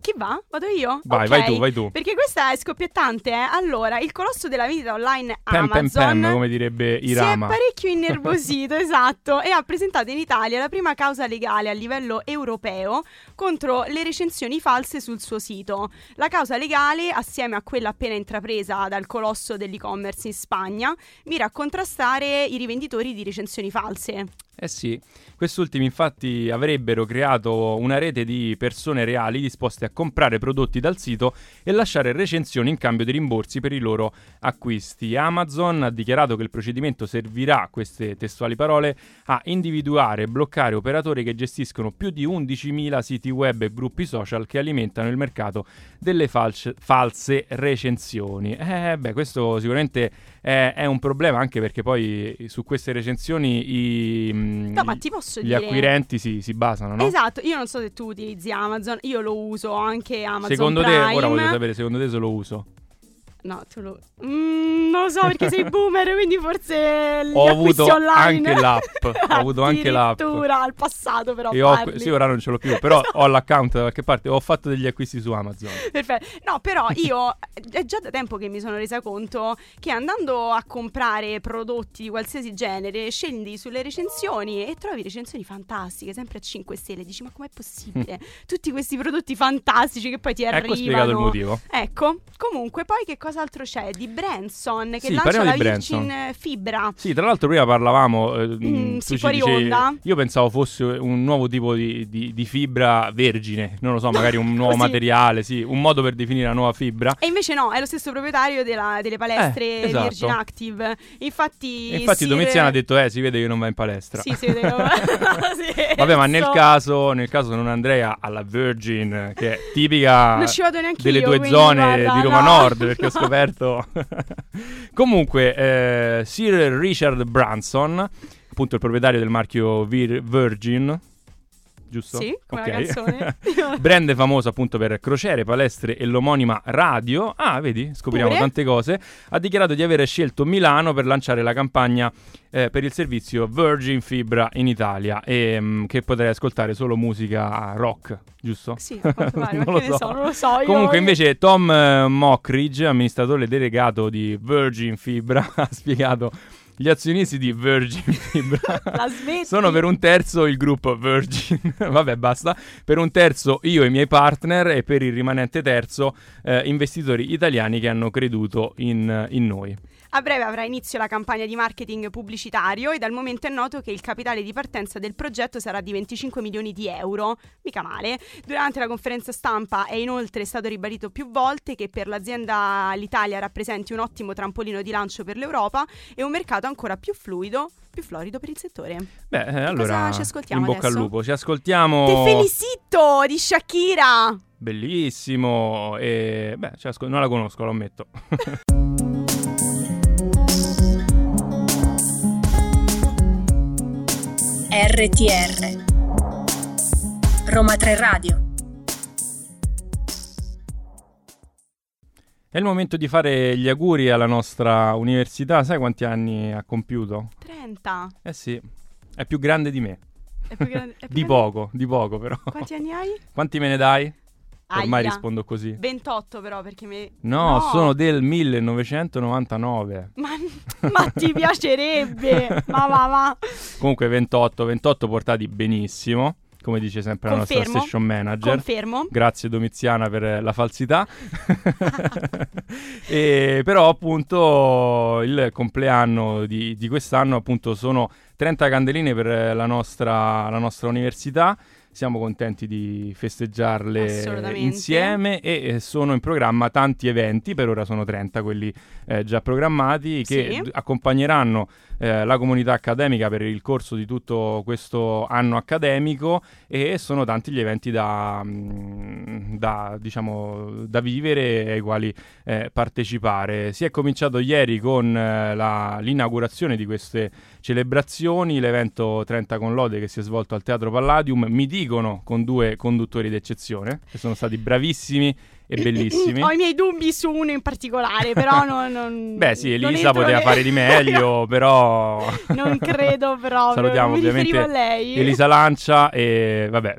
Chi 0.03 0.11
va? 0.17 0.37
Vado 0.49 0.65
io? 0.67 0.99
Vai, 1.05 1.21
Ok. 1.23 1.29
vai 1.29 1.45
tu, 1.45 1.57
vai 1.59 1.71
tu. 1.71 1.89
Perché 1.89 2.13
questa 2.13 2.51
è 2.51 2.57
scoppiettante, 2.57 3.29
eh. 3.29 3.33
Allora, 3.33 3.99
il 3.99 4.11
colosso 4.11 4.49
della 4.49 4.67
vendita 4.67 4.91
online 4.91 5.39
pam 5.41 5.69
Amazon 5.71 6.19
pam, 6.19 6.31
come 6.33 6.49
direbbe 6.49 6.99
si 7.01 7.07
è 7.07 7.11
Irama. 7.11 7.47
parecchio 7.47 7.87
innervosito, 7.89 8.75
esatto, 8.75 9.39
e 9.41 9.51
ha 9.51 9.61
presentato 9.63 10.11
in 10.11 10.17
Italia 10.17 10.59
la 10.59 10.67
prima 10.67 10.93
causa 10.93 11.25
legale 11.25 11.69
a 11.69 11.73
livello 11.73 12.21
europeo 12.25 13.03
contro 13.33 13.83
le 13.87 14.03
recensioni 14.03 14.59
false 14.59 14.99
sul 14.99 15.21
suo 15.21 15.39
sito. 15.39 15.89
La 16.15 16.27
causa 16.27 16.57
legale, 16.57 17.09
assieme 17.09 17.55
a 17.55 17.61
quella 17.61 17.89
appena 17.89 18.13
intrapresa 18.13 18.89
dal 18.89 19.05
colosso 19.07 19.55
dell'e-commerce 19.55 20.27
in 20.27 20.33
Spagna, 20.33 20.93
mira 21.27 21.45
a 21.45 21.49
contrastare 21.49 22.43
i 22.43 22.57
rivenditori 22.57 23.13
di 23.13 23.23
recensioni 23.23 23.71
false. 23.71 24.25
Eh 24.63 24.69
sì, 24.69 24.97
quest'ultimi 25.35 25.83
infatti 25.83 26.49
avrebbero 26.49 27.03
creato 27.03 27.75
una 27.75 27.97
rete 27.97 28.23
di 28.23 28.55
persone 28.57 29.03
reali 29.03 29.41
disposte 29.41 29.83
a 29.83 29.89
comprare 29.89 30.39
prodotti 30.39 30.79
dal 30.79 30.97
sito 30.97 31.35
e 31.63 31.73
lasciare 31.73 32.13
recensioni 32.13 32.69
in 32.69 32.77
cambio 32.77 33.03
di 33.03 33.11
rimborsi 33.11 33.59
per 33.59 33.73
i 33.73 33.79
loro 33.79 34.13
acquisti. 34.39 35.17
Amazon 35.17 35.83
ha 35.83 35.89
dichiarato 35.89 36.37
che 36.37 36.43
il 36.43 36.49
procedimento 36.49 37.05
servirà, 37.05 37.67
queste 37.69 38.15
testuali 38.15 38.55
parole, 38.55 38.95
a 39.25 39.41
individuare 39.43 40.21
e 40.23 40.27
bloccare 40.27 40.75
operatori 40.75 41.25
che 41.25 41.35
gestiscono 41.35 41.91
più 41.91 42.09
di 42.09 42.25
11.000 42.25 42.99
siti 42.99 43.29
web 43.31 43.63
e 43.63 43.73
gruppi 43.73 44.05
social 44.05 44.47
che 44.47 44.59
alimentano 44.59 45.09
il 45.09 45.17
mercato 45.17 45.65
delle 45.99 46.29
falce- 46.29 46.73
false 46.79 47.43
recensioni. 47.49 48.55
Eh 48.55 48.95
beh, 48.97 49.11
questo 49.11 49.59
sicuramente 49.59 50.09
è, 50.39 50.71
è 50.73 50.85
un 50.85 50.99
problema 50.99 51.39
anche 51.39 51.59
perché 51.59 51.83
poi 51.83 52.45
su 52.47 52.63
queste 52.63 52.93
recensioni 52.93 53.69
i, 53.69 54.51
mm, 54.53 54.73
No, 54.73 54.83
ma 54.83 54.95
ti 54.95 55.09
posso 55.09 55.39
gli 55.41 55.45
dire... 55.45 55.55
acquirenti 55.57 56.17
si, 56.17 56.41
si 56.41 56.53
basano, 56.53 56.95
no? 56.95 57.05
Esatto, 57.05 57.41
io 57.43 57.55
non 57.57 57.67
so 57.67 57.79
se 57.79 57.93
tu 57.93 58.07
utilizzi 58.07 58.51
Amazon, 58.51 58.97
io 59.01 59.21
lo 59.21 59.35
uso 59.37 59.73
anche 59.73 60.23
Amazon 60.23 60.55
Secondo 60.55 60.81
Prime. 60.81 61.09
te, 61.09 61.15
ora 61.15 61.27
voglio 61.27 61.47
sapere, 61.47 61.73
secondo 61.73 61.97
te 61.97 62.09
se 62.09 62.17
lo 62.17 62.31
uso? 62.31 62.65
No, 63.43 63.61
tu 63.67 63.81
lo... 63.81 63.99
Mm, 64.25 64.89
non 64.89 65.03
lo 65.03 65.09
so 65.09 65.21
perché 65.21 65.49
sei 65.49 65.63
boomer, 65.69 66.13
quindi 66.13 66.37
forse 66.37 67.29
Ho 67.33 67.49
avuto 67.49 67.83
online. 67.83 68.11
anche 68.49 68.53
l'app, 68.53 69.03
ho 69.03 69.11
avuto 69.27 69.63
anche 69.63 69.89
l'app. 69.91 70.19
Addirittura, 70.21 70.61
al 70.61 70.73
passato 70.73 71.33
però 71.35 71.49
ho- 71.49 71.97
sì, 71.97 72.09
ora 72.09 72.25
non 72.25 72.39
ce 72.39 72.51
l'ho 72.51 72.57
più, 72.57 72.79
però 72.79 73.01
ho 73.13 73.27
l'account 73.27 73.73
da 73.73 73.79
qualche 73.81 74.03
parte, 74.03 74.29
ho 74.29 74.39
fatto 74.39 74.69
degli 74.69 74.87
acquisti 74.87 75.19
su 75.19 75.31
Amazon. 75.33 75.69
Perfetto. 75.91 76.25
No, 76.45 76.59
però 76.61 76.87
io 76.95 77.37
è 77.69 77.83
già 77.83 77.99
da 77.99 78.09
tempo 78.11 78.37
che 78.37 78.47
mi 78.47 78.61
sono 78.61 78.77
resa 78.77 79.01
conto 79.01 79.55
che 79.77 79.91
andando 79.91 80.51
a 80.51 80.63
comprare 80.65 81.41
prodotti 81.41 82.03
di 82.03 82.09
qualsiasi 82.09 82.53
genere, 82.53 83.11
scendi 83.11 83.57
sulle 83.57 83.81
recensioni 83.81 84.65
e 84.65 84.75
trovi 84.75 85.03
recensioni 85.03 85.43
fantastiche, 85.43 86.13
sempre 86.13 86.37
a 86.37 86.41
5 86.41 86.77
stelle. 86.77 87.03
Dici, 87.03 87.23
ma 87.23 87.29
com'è 87.31 87.49
possibile? 87.53 88.19
Tutti 88.45 88.71
questi 88.71 88.95
prodotti 88.95 89.35
fantastici 89.35 90.09
che 90.09 90.19
poi 90.19 90.33
ti 90.33 90.45
arrivano. 90.45 90.65
Ecco 90.65 90.75
spiegato 90.75 91.09
il 91.09 91.17
motivo. 91.17 91.59
Ecco, 91.69 92.19
comunque 92.37 92.85
poi 92.85 93.03
che 93.05 93.17
cos'altro 93.33 93.63
c'è? 93.63 93.89
Di 93.91 94.07
Branson 94.07 94.91
che 94.91 94.99
Sì, 95.07 95.13
lancia 95.13 95.43
la 95.43 95.51
Virgin. 95.53 96.13
Fibra. 96.37 96.93
Sì, 96.95 97.13
tra 97.13 97.25
l'altro 97.25 97.47
prima 97.47 97.65
parlavamo, 97.65 98.35
eh, 98.35 98.47
Mm, 98.47 98.97
sì, 98.99 99.17
fuori 99.17 99.37
dicevi- 99.37 99.63
onda. 99.63 99.95
io 100.03 100.15
pensavo 100.15 100.49
fosse 100.49 100.83
un 100.83 101.23
nuovo 101.23 101.47
tipo 101.47 101.73
di, 101.73 102.07
di- 102.07 102.31
di 102.33 102.45
fibra 102.45 103.09
vergine, 103.13 103.77
non 103.81 103.93
lo 103.93 103.99
so, 103.99 104.11
magari 104.11 104.37
un 104.37 104.53
nuovo 104.53 104.75
materiale, 104.75 105.41
sì, 105.43 105.61
un 105.63 105.81
modo 105.81 106.01
per 106.03 106.13
definire 106.13 106.47
la 106.47 106.53
nuova 106.53 106.73
fibra. 106.73 107.15
E 107.19 107.25
invece 107.27 107.53
no, 107.55 107.71
è 107.71 107.79
lo 107.79 107.85
stesso 107.87 108.11
proprietario 108.11 108.63
della- 108.63 108.99
delle 109.01 109.17
palestre 109.17 109.81
Eh, 109.81 109.85
esatto. 109.87 110.03
Virgin 110.03 110.29
Active. 110.29 110.97
Infatti, 111.19 111.93
infatti 111.95 112.27
Domiziano 112.27 112.67
ha 112.67 112.71
detto, 112.71 112.97
eh, 112.97 113.09
si 113.09 113.19
vede 113.21 113.41
che 113.41 113.47
non 113.47 113.57
va 113.59 113.67
in 113.67 113.73
palestra. 113.73 114.21
Sì, 114.21 114.33
si 114.37 114.45
vede. 114.47 114.61
Sì, 115.53 115.93
Vabbè, 115.95 116.15
ma 116.15 116.25
nel 116.25 116.43
so. 116.43 116.51
caso, 116.51 117.11
nel 117.13 117.29
caso 117.29 117.55
non 117.55 117.67
andrei 117.67 118.01
alla 118.19 118.43
Virgin, 118.43 119.31
che 119.35 119.53
è 119.53 119.59
tipica 119.73 120.43
delle 120.97 121.19
io, 121.19 121.25
due 121.25 121.45
zone 121.47 121.81
guarda, 121.83 122.13
di 122.13 122.21
Roma 122.21 122.41
no. 122.41 122.57
Nord, 122.57 122.77
perché 122.85 123.05
ho 123.05 123.09
scoperto. 123.23 123.85
Comunque, 124.93 125.55
eh, 125.55 126.25
Sir 126.25 126.53
Richard 126.77 127.23
Branson, 127.23 127.99
appunto 127.99 128.75
il 128.75 128.81
proprietario 128.81 129.19
del 129.19 129.29
marchio 129.29 129.85
Vir- 129.85 130.21
Virgin, 130.21 130.99
giusto? 131.93 132.17
Sì, 132.17 132.35
come 132.47 132.61
Ok. 132.61 132.67
la 132.67 132.73
canzone. 132.73 133.37
Brand 133.79 134.15
famoso 134.15 134.49
appunto 134.49 134.77
per 134.79 134.99
crociere, 134.99 135.43
palestre 135.43 135.95
e 135.95 136.05
l'omonima 136.05 136.59
radio. 136.65 137.33
Ah, 137.37 137.59
vedi, 137.61 137.91
scopriamo 137.93 138.29
Pure? 138.29 138.39
tante 138.39 138.63
cose. 138.63 138.99
Ha 139.29 139.37
dichiarato 139.39 139.75
di 139.75 139.83
aver 139.83 140.05
scelto 140.07 140.43
Milano 140.45 140.93
per 140.93 141.05
lanciare 141.05 141.43
la 141.43 141.53
campagna 141.53 142.11
eh, 142.49 142.69
per 142.71 142.83
il 142.83 142.91
servizio 142.91 143.45
Virgin 143.45 144.01
Fibra 144.01 144.49
in 144.53 144.67
Italia 144.67 145.21
e 145.23 145.57
mm, 145.59 145.85
che 145.85 146.01
potrei 146.01 146.29
ascoltare 146.29 146.73
solo 146.73 146.95
musica 146.97 147.73
rock, 147.75 148.17
giusto? 148.41 148.75
Sì, 148.77 148.95
pare, 149.01 149.31
Non 149.63 149.73
lo 149.73 149.79
so. 149.81 149.97
so, 149.97 150.11
non 150.11 150.23
lo 150.23 150.31
so. 150.33 150.59
io- 150.59 150.65
Comunque 150.65 150.97
invece 150.97 151.37
Tom 151.37 151.69
eh, 151.69 152.07
Mockridge, 152.07 152.85
amministratore 152.87 153.47
delegato 153.47 154.09
di 154.09 154.37
Virgin 154.41 154.97
Fibra, 154.97 155.47
ha 155.55 155.67
spiegato 155.71 156.31
gli 156.75 156.89
azionisti 156.89 157.37
di 157.37 157.53
Virgin 157.53 158.01
Fibra 158.13 158.79
sono 159.43 159.71
per 159.71 159.83
un 159.83 159.99
terzo 159.99 160.45
il 160.45 160.57
gruppo 160.57 160.95
Virgin, 160.95 161.59
vabbè 161.77 162.15
basta, 162.15 162.55
per 162.83 162.97
un 162.97 163.11
terzo 163.11 163.59
io 163.63 163.83
e 163.83 163.87
i 163.87 163.89
miei 163.89 164.07
partner 164.07 164.67
e 164.67 164.83
per 164.83 165.01
il 165.01 165.13
rimanente 165.13 165.61
terzo 165.61 166.15
eh, 166.43 166.61
investitori 166.65 167.31
italiani 167.33 167.79
che 167.79 167.87
hanno 167.87 168.09
creduto 168.09 168.73
in, 168.77 169.27
in 169.29 169.47
noi. 169.47 169.75
A 170.15 170.21
breve 170.21 170.43
avrà 170.43 170.63
inizio 170.63 170.99
la 170.99 171.07
campagna 171.07 171.47
di 171.47 171.55
marketing 171.55 172.11
pubblicitario 172.11 172.91
e 172.91 172.99
dal 172.99 173.09
momento 173.09 173.47
è 173.47 173.49
noto 173.49 173.81
che 173.81 173.89
il 173.89 173.99
capitale 173.99 174.43
di 174.43 174.53
partenza 174.53 174.99
del 174.99 175.15
progetto 175.15 175.59
sarà 175.59 175.81
di 175.81 175.91
25 175.91 176.39
milioni 176.39 176.71
di 176.71 176.87
euro, 176.87 177.37
mica 177.63 177.81
male. 177.81 178.19
Durante 178.45 178.77
la 178.77 178.85
conferenza 178.85 179.31
stampa 179.31 179.87
è 179.87 179.95
inoltre 179.95 180.45
stato 180.45 180.67
ribadito 180.67 181.09
più 181.09 181.31
volte 181.31 181.73
che 181.73 181.89
per 181.89 182.07
l'azienda 182.07 182.93
l'Italia 182.95 183.39
rappresenti 183.39 183.93
un 183.93 183.99
ottimo 183.99 184.33
trampolino 184.33 184.83
di 184.83 184.91
lancio 184.91 185.23
per 185.23 185.35
l'Europa 185.35 185.83
e 186.13 186.21
un 186.21 186.29
mercato 186.29 186.67
ancora 186.67 186.95
più 186.95 187.15
fluido, 187.15 187.71
più 187.89 188.03
florido 188.03 188.37
per 188.37 188.49
il 188.49 188.57
settore. 188.59 188.97
Beh, 189.29 189.45
eh, 189.45 189.63
allora 189.63 190.11
ci 190.11 190.21
ascoltiamo 190.21 190.61
in 190.61 190.67
bocca 190.67 190.85
adesso? 190.85 190.95
al 190.95 191.03
lupo, 191.03 191.23
ci 191.23 191.31
ascoltiamo 191.31 192.05
Te 192.05 192.31
felicito 192.31 193.23
di 193.25 193.39
Shakira! 193.39 194.39
Bellissimo. 194.57 195.97
E 195.97 196.53
beh, 196.55 196.73
ascol- 196.83 197.09
non 197.09 197.19
la 197.19 197.27
conosco, 197.27 197.63
lo 197.63 197.71
ammetto. 197.71 198.05
RTR 204.75 205.83
Roma 207.45 207.75
3 207.75 207.95
Radio 207.95 208.53
È 212.49 212.57
il 212.57 212.63
momento 212.63 212.97
di 212.97 213.07
fare 213.07 213.55
gli 213.55 213.69
auguri 213.69 214.09
alla 214.09 214.25
nostra 214.25 214.95
università. 214.95 215.63
Sai 215.63 215.77
quanti 215.77 216.05
anni 216.05 216.51
ha 216.53 216.63
compiuto? 216.63 217.29
30. 217.37 218.09
Eh 218.23 218.33
sì, 218.33 218.59
è 219.15 219.27
più 219.27 219.37
grande 219.37 219.69
di 219.69 219.79
me. 219.79 219.99
È 220.47 220.55
più 220.55 220.65
grande- 220.67 220.95
è 220.95 221.05
più 221.05 221.07
Di 221.07 221.23
grande- 221.23 221.27
poco, 221.27 221.69
di 221.71 221.85
poco 221.85 222.17
però. 222.17 222.35
Quanti 222.43 222.73
anni 222.73 222.91
hai? 222.91 223.09
Quanti 223.31 223.59
me 223.59 223.67
ne 223.67 223.77
dai? 223.77 224.11
Ormai 224.81 225.01
Aia. 225.01 225.09
rispondo 225.09 225.43
così. 225.43 225.75
28 225.77 226.41
però 226.41 226.61
perché 226.61 226.85
mi... 226.85 227.09
No, 227.21 227.59
sono 227.71 227.93
del 227.93 228.21
1999. 228.21 230.11
Ma, 230.15 230.29
ma 230.91 231.09
ti 231.13 231.31
piacerebbe? 231.33 232.63
ma 232.67 232.87
va 232.87 233.07
va. 233.07 233.37
Comunque 233.79 234.07
28, 234.07 234.65
28 234.65 235.07
portati 235.07 235.47
benissimo, 235.47 236.35
come 236.61 236.79
dice 236.79 237.01
sempre 237.01 237.29
la 237.29 237.37
nostra 237.37 237.55
Confermo. 237.55 237.79
station 237.79 238.03
manager. 238.03 238.53
Confermo. 238.53 239.05
Grazie 239.09 239.49
Domiziana 239.49 240.09
per 240.09 240.41
la 240.41 240.53
falsità. 240.53 241.05
e, 243.07 243.61
però 243.63 243.89
appunto 243.89 245.21
il 245.23 245.49
compleanno 245.51 246.45
di, 246.45 246.75
di 246.75 246.87
quest'anno 246.87 247.35
appunto 247.35 247.75
sono 247.75 248.09
30 248.35 248.69
candeline 248.69 249.13
per 249.13 249.55
la 249.55 249.65
nostra, 249.65 250.49
la 250.49 250.59
nostra 250.59 250.87
università. 250.87 251.57
Siamo 251.93 252.17
contenti 252.17 252.65
di 252.65 253.13
festeggiarle 253.15 253.99
insieme 254.65 255.39
e 255.41 255.61
eh, 255.75 255.79
sono 255.79 256.13
in 256.13 256.19
programma 256.21 256.71
tanti 256.71 257.07
eventi, 257.07 257.53
per 257.53 257.69
ora 257.69 257.85
sono 257.85 258.03
30 258.03 258.41
quelli 258.41 258.73
eh, 259.05 259.23
già 259.23 259.41
programmati, 259.41 260.23
che 260.25 260.59
Sì. 260.63 260.69
accompagneranno 260.71 261.67
eh, 261.99 262.25
la 262.25 262.37
comunità 262.39 262.73
accademica 262.73 263.29
per 263.29 263.43
il 263.43 263.61
corso 263.61 263.95
di 263.95 264.07
tutto 264.07 264.63
questo 264.65 265.27
anno 265.27 265.55
accademico 265.55 266.41
e 266.67 266.97
sono 266.97 267.25
tanti 267.25 267.51
gli 267.51 267.59
eventi 267.59 267.91
da, 267.91 268.41
mm, 268.43 269.55
da, 269.57 269.95
diciamo, 270.01 270.85
da 270.87 270.99
vivere 270.99 271.73
ai 271.73 271.79
quali 271.79 272.11
eh, 272.43 272.71
partecipare. 272.73 273.71
Si 273.71 273.85
è 273.85 273.91
cominciato 273.91 274.39
ieri 274.39 274.79
con 274.79 275.15
eh, 275.15 275.53
la- 275.53 275.99
l'inaugurazione 276.01 276.75
di 276.75 276.85
queste 276.85 277.29
celebrazioni, 277.63 278.59
l'evento 278.59 279.23
30 279.25 279.57
con 279.57 279.73
lode 279.73 280.01
che 280.01 280.09
si 280.09 280.19
è 280.19 280.21
svolto 280.21 280.53
al 280.53 280.63
Teatro 280.63 280.91
Palladium, 280.91 281.45
mi 281.47 281.65
dicono 281.65 282.19
con 282.25 282.43
due 282.43 282.75
conduttori 282.75 283.29
d'eccezione, 283.29 284.01
che 284.11 284.17
sono 284.17 284.33
stati 284.33 284.57
bravissimi 284.57 285.33
e 285.65 285.81
bellissimi. 285.81 286.41
Ho 286.41 286.51
i 286.51 286.57
miei 286.57 286.75
dubbi 286.75 287.13
su 287.13 287.31
uno 287.31 287.51
in 287.51 287.61
particolare, 287.61 288.33
però 288.35 288.65
non... 288.65 288.91
non 288.91 289.37
Beh 289.37 289.55
sì, 289.55 289.71
Elisa 289.71 290.11
poteva 290.11 290.39
ne- 290.39 290.43
fare 290.43 290.61
di 290.61 290.71
meglio, 290.71 291.45
però... 291.47 292.29
non 292.49 292.77
credo 292.79 293.37
proprio. 293.39 293.73
Salutiamo 293.75 294.11
mi 294.11 294.17
ovviamente 294.17 294.57
a 294.57 294.67
lei. 294.67 295.15
Elisa 295.15 295.47
Lancia 295.47 296.09
e 296.09 296.67
vabbè, 296.69 296.97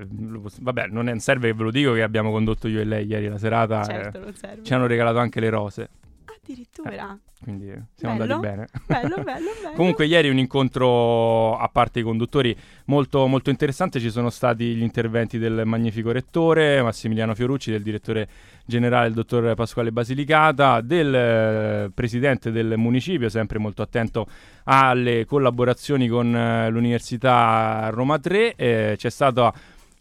vabbè, 0.60 0.86
non 0.86 1.10
è- 1.10 1.18
serve 1.18 1.48
che 1.48 1.54
ve 1.54 1.62
lo 1.62 1.70
dico 1.70 1.92
che 1.92 2.02
abbiamo 2.02 2.30
condotto 2.30 2.68
io 2.68 2.80
e 2.80 2.84
lei 2.84 3.04
ieri 3.06 3.28
la 3.28 3.36
serata. 3.36 3.84
Certo, 3.84 4.24
eh, 4.24 4.62
ci 4.62 4.72
hanno 4.72 4.86
regalato 4.86 5.18
anche 5.18 5.40
le 5.40 5.50
rose, 5.50 5.90
Addirittura. 6.24 7.18
Quindi 7.44 7.70
siamo 7.94 8.16
Bello. 8.16 8.34
andati 8.36 8.54
bene. 8.54 8.68
Bello, 8.86 9.22
bello, 9.22 9.50
bello. 9.62 9.76
Comunque 9.76 10.06
ieri 10.06 10.30
un 10.30 10.38
incontro, 10.38 11.56
a 11.58 11.68
parte 11.68 12.00
i 12.00 12.02
conduttori, 12.02 12.56
molto, 12.86 13.26
molto 13.26 13.50
interessante. 13.50 14.00
Ci 14.00 14.10
sono 14.10 14.30
stati 14.30 14.74
gli 14.74 14.82
interventi 14.82 15.38
del 15.38 15.62
magnifico 15.66 16.10
rettore 16.10 16.82
Massimiliano 16.82 17.34
Fiorucci, 17.34 17.70
del 17.70 17.82
direttore 17.82 18.28
generale, 18.64 19.08
il 19.08 19.14
dottor 19.14 19.54
Pasquale 19.54 19.92
Basilicata, 19.92 20.80
del 20.80 21.14
eh, 21.14 21.90
presidente 21.92 22.50
del 22.50 22.78
municipio, 22.78 23.28
sempre 23.28 23.58
molto 23.58 23.82
attento 23.82 24.26
alle 24.64 25.26
collaborazioni 25.26 26.08
con 26.08 26.34
eh, 26.34 26.70
l'Università 26.70 27.90
Roma 27.92 28.18
3. 28.18 28.54
Eh, 28.54 28.94
c'è 28.96 29.10
stata 29.10 29.52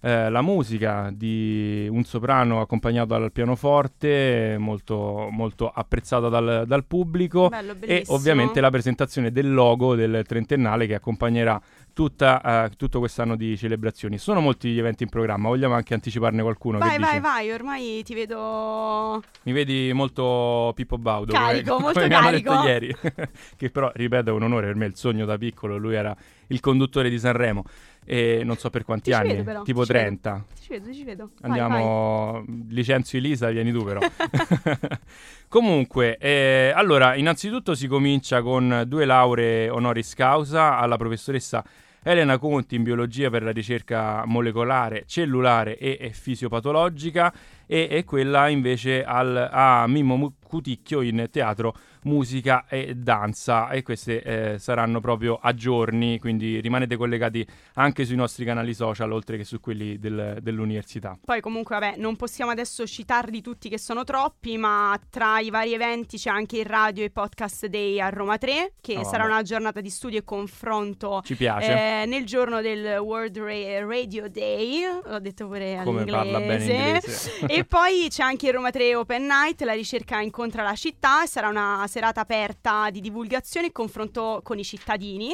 eh, 0.05 0.29
la 0.29 0.41
musica 0.41 1.11
di 1.13 1.87
un 1.89 2.03
soprano 2.03 2.59
accompagnato 2.59 3.17
dal 3.17 3.31
pianoforte, 3.31 4.57
molto, 4.59 5.29
molto 5.31 5.71
apprezzata 5.73 6.27
dal, 6.27 6.65
dal 6.67 6.83
pubblico 6.83 7.47
Bello, 7.47 7.73
e 7.79 8.03
ovviamente 8.07 8.59
la 8.59 8.69
presentazione 8.69 9.31
del 9.31 9.53
logo 9.53 9.95
del 9.95 10.25
trentennale 10.27 10.87
che 10.87 10.95
accompagnerà 10.95 11.61
tutta, 11.93 12.65
eh, 12.65 12.71
tutto 12.75 12.99
quest'anno 12.99 13.37
di 13.37 13.55
celebrazioni. 13.55 14.17
Sono 14.17 14.41
molti 14.41 14.71
gli 14.71 14.79
eventi 14.79 15.03
in 15.03 15.09
programma, 15.09 15.47
vogliamo 15.47 15.73
anche 15.73 15.93
anticiparne 15.93 16.41
qualcuno? 16.41 16.79
Vai, 16.79 16.99
vai, 16.99 17.09
dici? 17.11 17.21
vai, 17.21 17.51
ormai 17.51 18.03
ti 18.03 18.13
vedo... 18.13 19.23
Mi 19.43 19.53
vedi 19.53 19.89
molto 19.93 20.73
Pippo 20.75 20.97
Baudo, 20.97 21.31
Carico, 21.31 21.75
come, 21.79 21.83
molto 21.85 22.01
come 22.01 22.13
carico. 22.13 22.53
ieri, 22.63 22.93
che 23.55 23.69
però, 23.69 23.89
ripeto, 23.93 24.31
è 24.31 24.33
un 24.33 24.43
onore 24.43 24.65
per 24.65 24.75
me, 24.75 24.85
il 24.87 24.97
sogno 24.97 25.23
da 25.23 25.37
piccolo, 25.37 25.77
lui 25.77 25.95
era 25.95 26.13
il 26.47 26.59
conduttore 26.59 27.09
di 27.09 27.17
Sanremo 27.17 27.63
e 28.05 28.41
non 28.43 28.57
so 28.57 28.69
per 28.69 28.83
quanti 28.83 29.11
Ti 29.11 29.13
anni, 29.13 29.43
tipo 29.63 29.63
ti 29.63 29.65
ci 29.65 29.73
vedo. 29.73 29.85
30. 29.85 30.45
Ti 30.55 30.61
ci 30.61 30.69
vedo, 30.69 30.93
ci 30.93 31.03
vedo. 31.03 31.29
Vai, 31.39 31.49
vai. 31.49 31.59
Andiamo, 31.59 32.45
licenzio 32.69 33.17
Elisa, 33.17 33.49
vieni 33.49 33.71
tu 33.71 33.83
però. 33.83 33.99
Comunque, 35.47 36.17
eh, 36.17 36.71
allora, 36.75 37.15
innanzitutto 37.15 37.75
si 37.75 37.87
comincia 37.87 38.41
con 38.41 38.83
due 38.87 39.05
lauree 39.05 39.69
honoris 39.69 40.15
causa 40.15 40.77
alla 40.77 40.97
professoressa 40.97 41.63
Elena 42.03 42.37
Conti 42.37 42.75
in 42.75 42.83
biologia 42.83 43.29
per 43.29 43.43
la 43.43 43.51
ricerca 43.51 44.23
molecolare, 44.25 45.05
cellulare 45.07 45.77
e, 45.77 45.97
e 45.99 46.09
fisiopatologica 46.09 47.33
e, 47.65 47.87
e 47.89 48.03
quella 48.03 48.49
invece 48.49 49.03
al, 49.03 49.49
a 49.51 49.87
Mimmo 49.87 50.33
Cuticchio 50.57 51.01
in 51.01 51.29
teatro, 51.31 51.73
musica 52.03 52.65
e 52.69 52.93
danza 52.93 53.69
e 53.69 53.81
queste 53.81 54.21
eh, 54.21 54.59
saranno 54.59 54.99
proprio 54.99 55.39
a 55.41 55.51
giorni, 55.55 56.19
quindi 56.19 56.59
rimanete 56.59 56.95
collegati 56.95 57.43
anche 57.75 58.05
sui 58.05 58.15
nostri 58.15 58.45
canali 58.45 58.75
social 58.75 59.11
oltre 59.11 59.35
che 59.37 59.45
su 59.45 59.59
quelli 59.59 59.97
del- 59.97 60.37
dell'università. 60.41 61.17
Poi 61.25 61.41
comunque, 61.41 61.79
vabbè, 61.79 61.97
non 61.97 62.15
possiamo 62.17 62.51
adesso 62.51 62.85
citarli 62.85 63.41
tutti 63.41 63.67
che 63.67 63.79
sono 63.79 64.03
troppi, 64.03 64.57
ma 64.57 64.95
tra 65.09 65.39
i 65.39 65.49
vari 65.49 65.73
eventi 65.73 66.17
c'è 66.17 66.29
anche 66.29 66.59
il 66.59 66.65
Radio 66.65 67.03
e 67.03 67.09
Podcast 67.09 67.65
Day 67.65 67.99
a 67.99 68.09
Roma 68.09 68.37
3, 68.37 68.73
che 68.79 68.97
Oh, 68.99 69.03
sarà 69.03 69.23
vabbè. 69.23 69.31
una 69.33 69.41
giornata 69.41 69.81
di 69.81 69.89
studio 69.89 70.19
e 70.19 70.23
confronto 70.23 71.21
Ci 71.25 71.35
piace. 71.35 72.01
eh, 72.03 72.05
nel 72.05 72.25
giorno 72.27 72.61
del 72.61 72.99
World 72.99 73.39
Ra- 73.39 73.85
Radio 73.87 74.29
Day, 74.29 74.81
l'ho 75.03 75.19
detto 75.19 75.47
pure 75.47 75.81
Come 75.83 76.01
all'inglese. 76.03 76.11
parla 76.11 76.37
bene 76.39 76.63
inglese. 76.63 77.31
e 77.47 77.63
poi 77.65 78.05
c'è 78.09 78.21
anche 78.21 78.47
il 78.47 78.53
Roma 78.53 78.69
3 78.69 78.93
Open 78.93 79.25
Night, 79.25 79.61
la 79.63 79.73
ricerca 79.73 80.19
incontra 80.43 80.63
la 80.63 80.75
città, 80.75 81.23
e 81.23 81.27
sarà 81.27 81.47
una 81.47 81.85
serata 81.87 82.21
aperta 82.21 82.89
di 82.89 82.99
divulgazione 82.99 83.67
e 83.67 83.71
confronto 83.71 84.41
con 84.43 84.59
i 84.59 84.63
cittadini. 84.63 85.33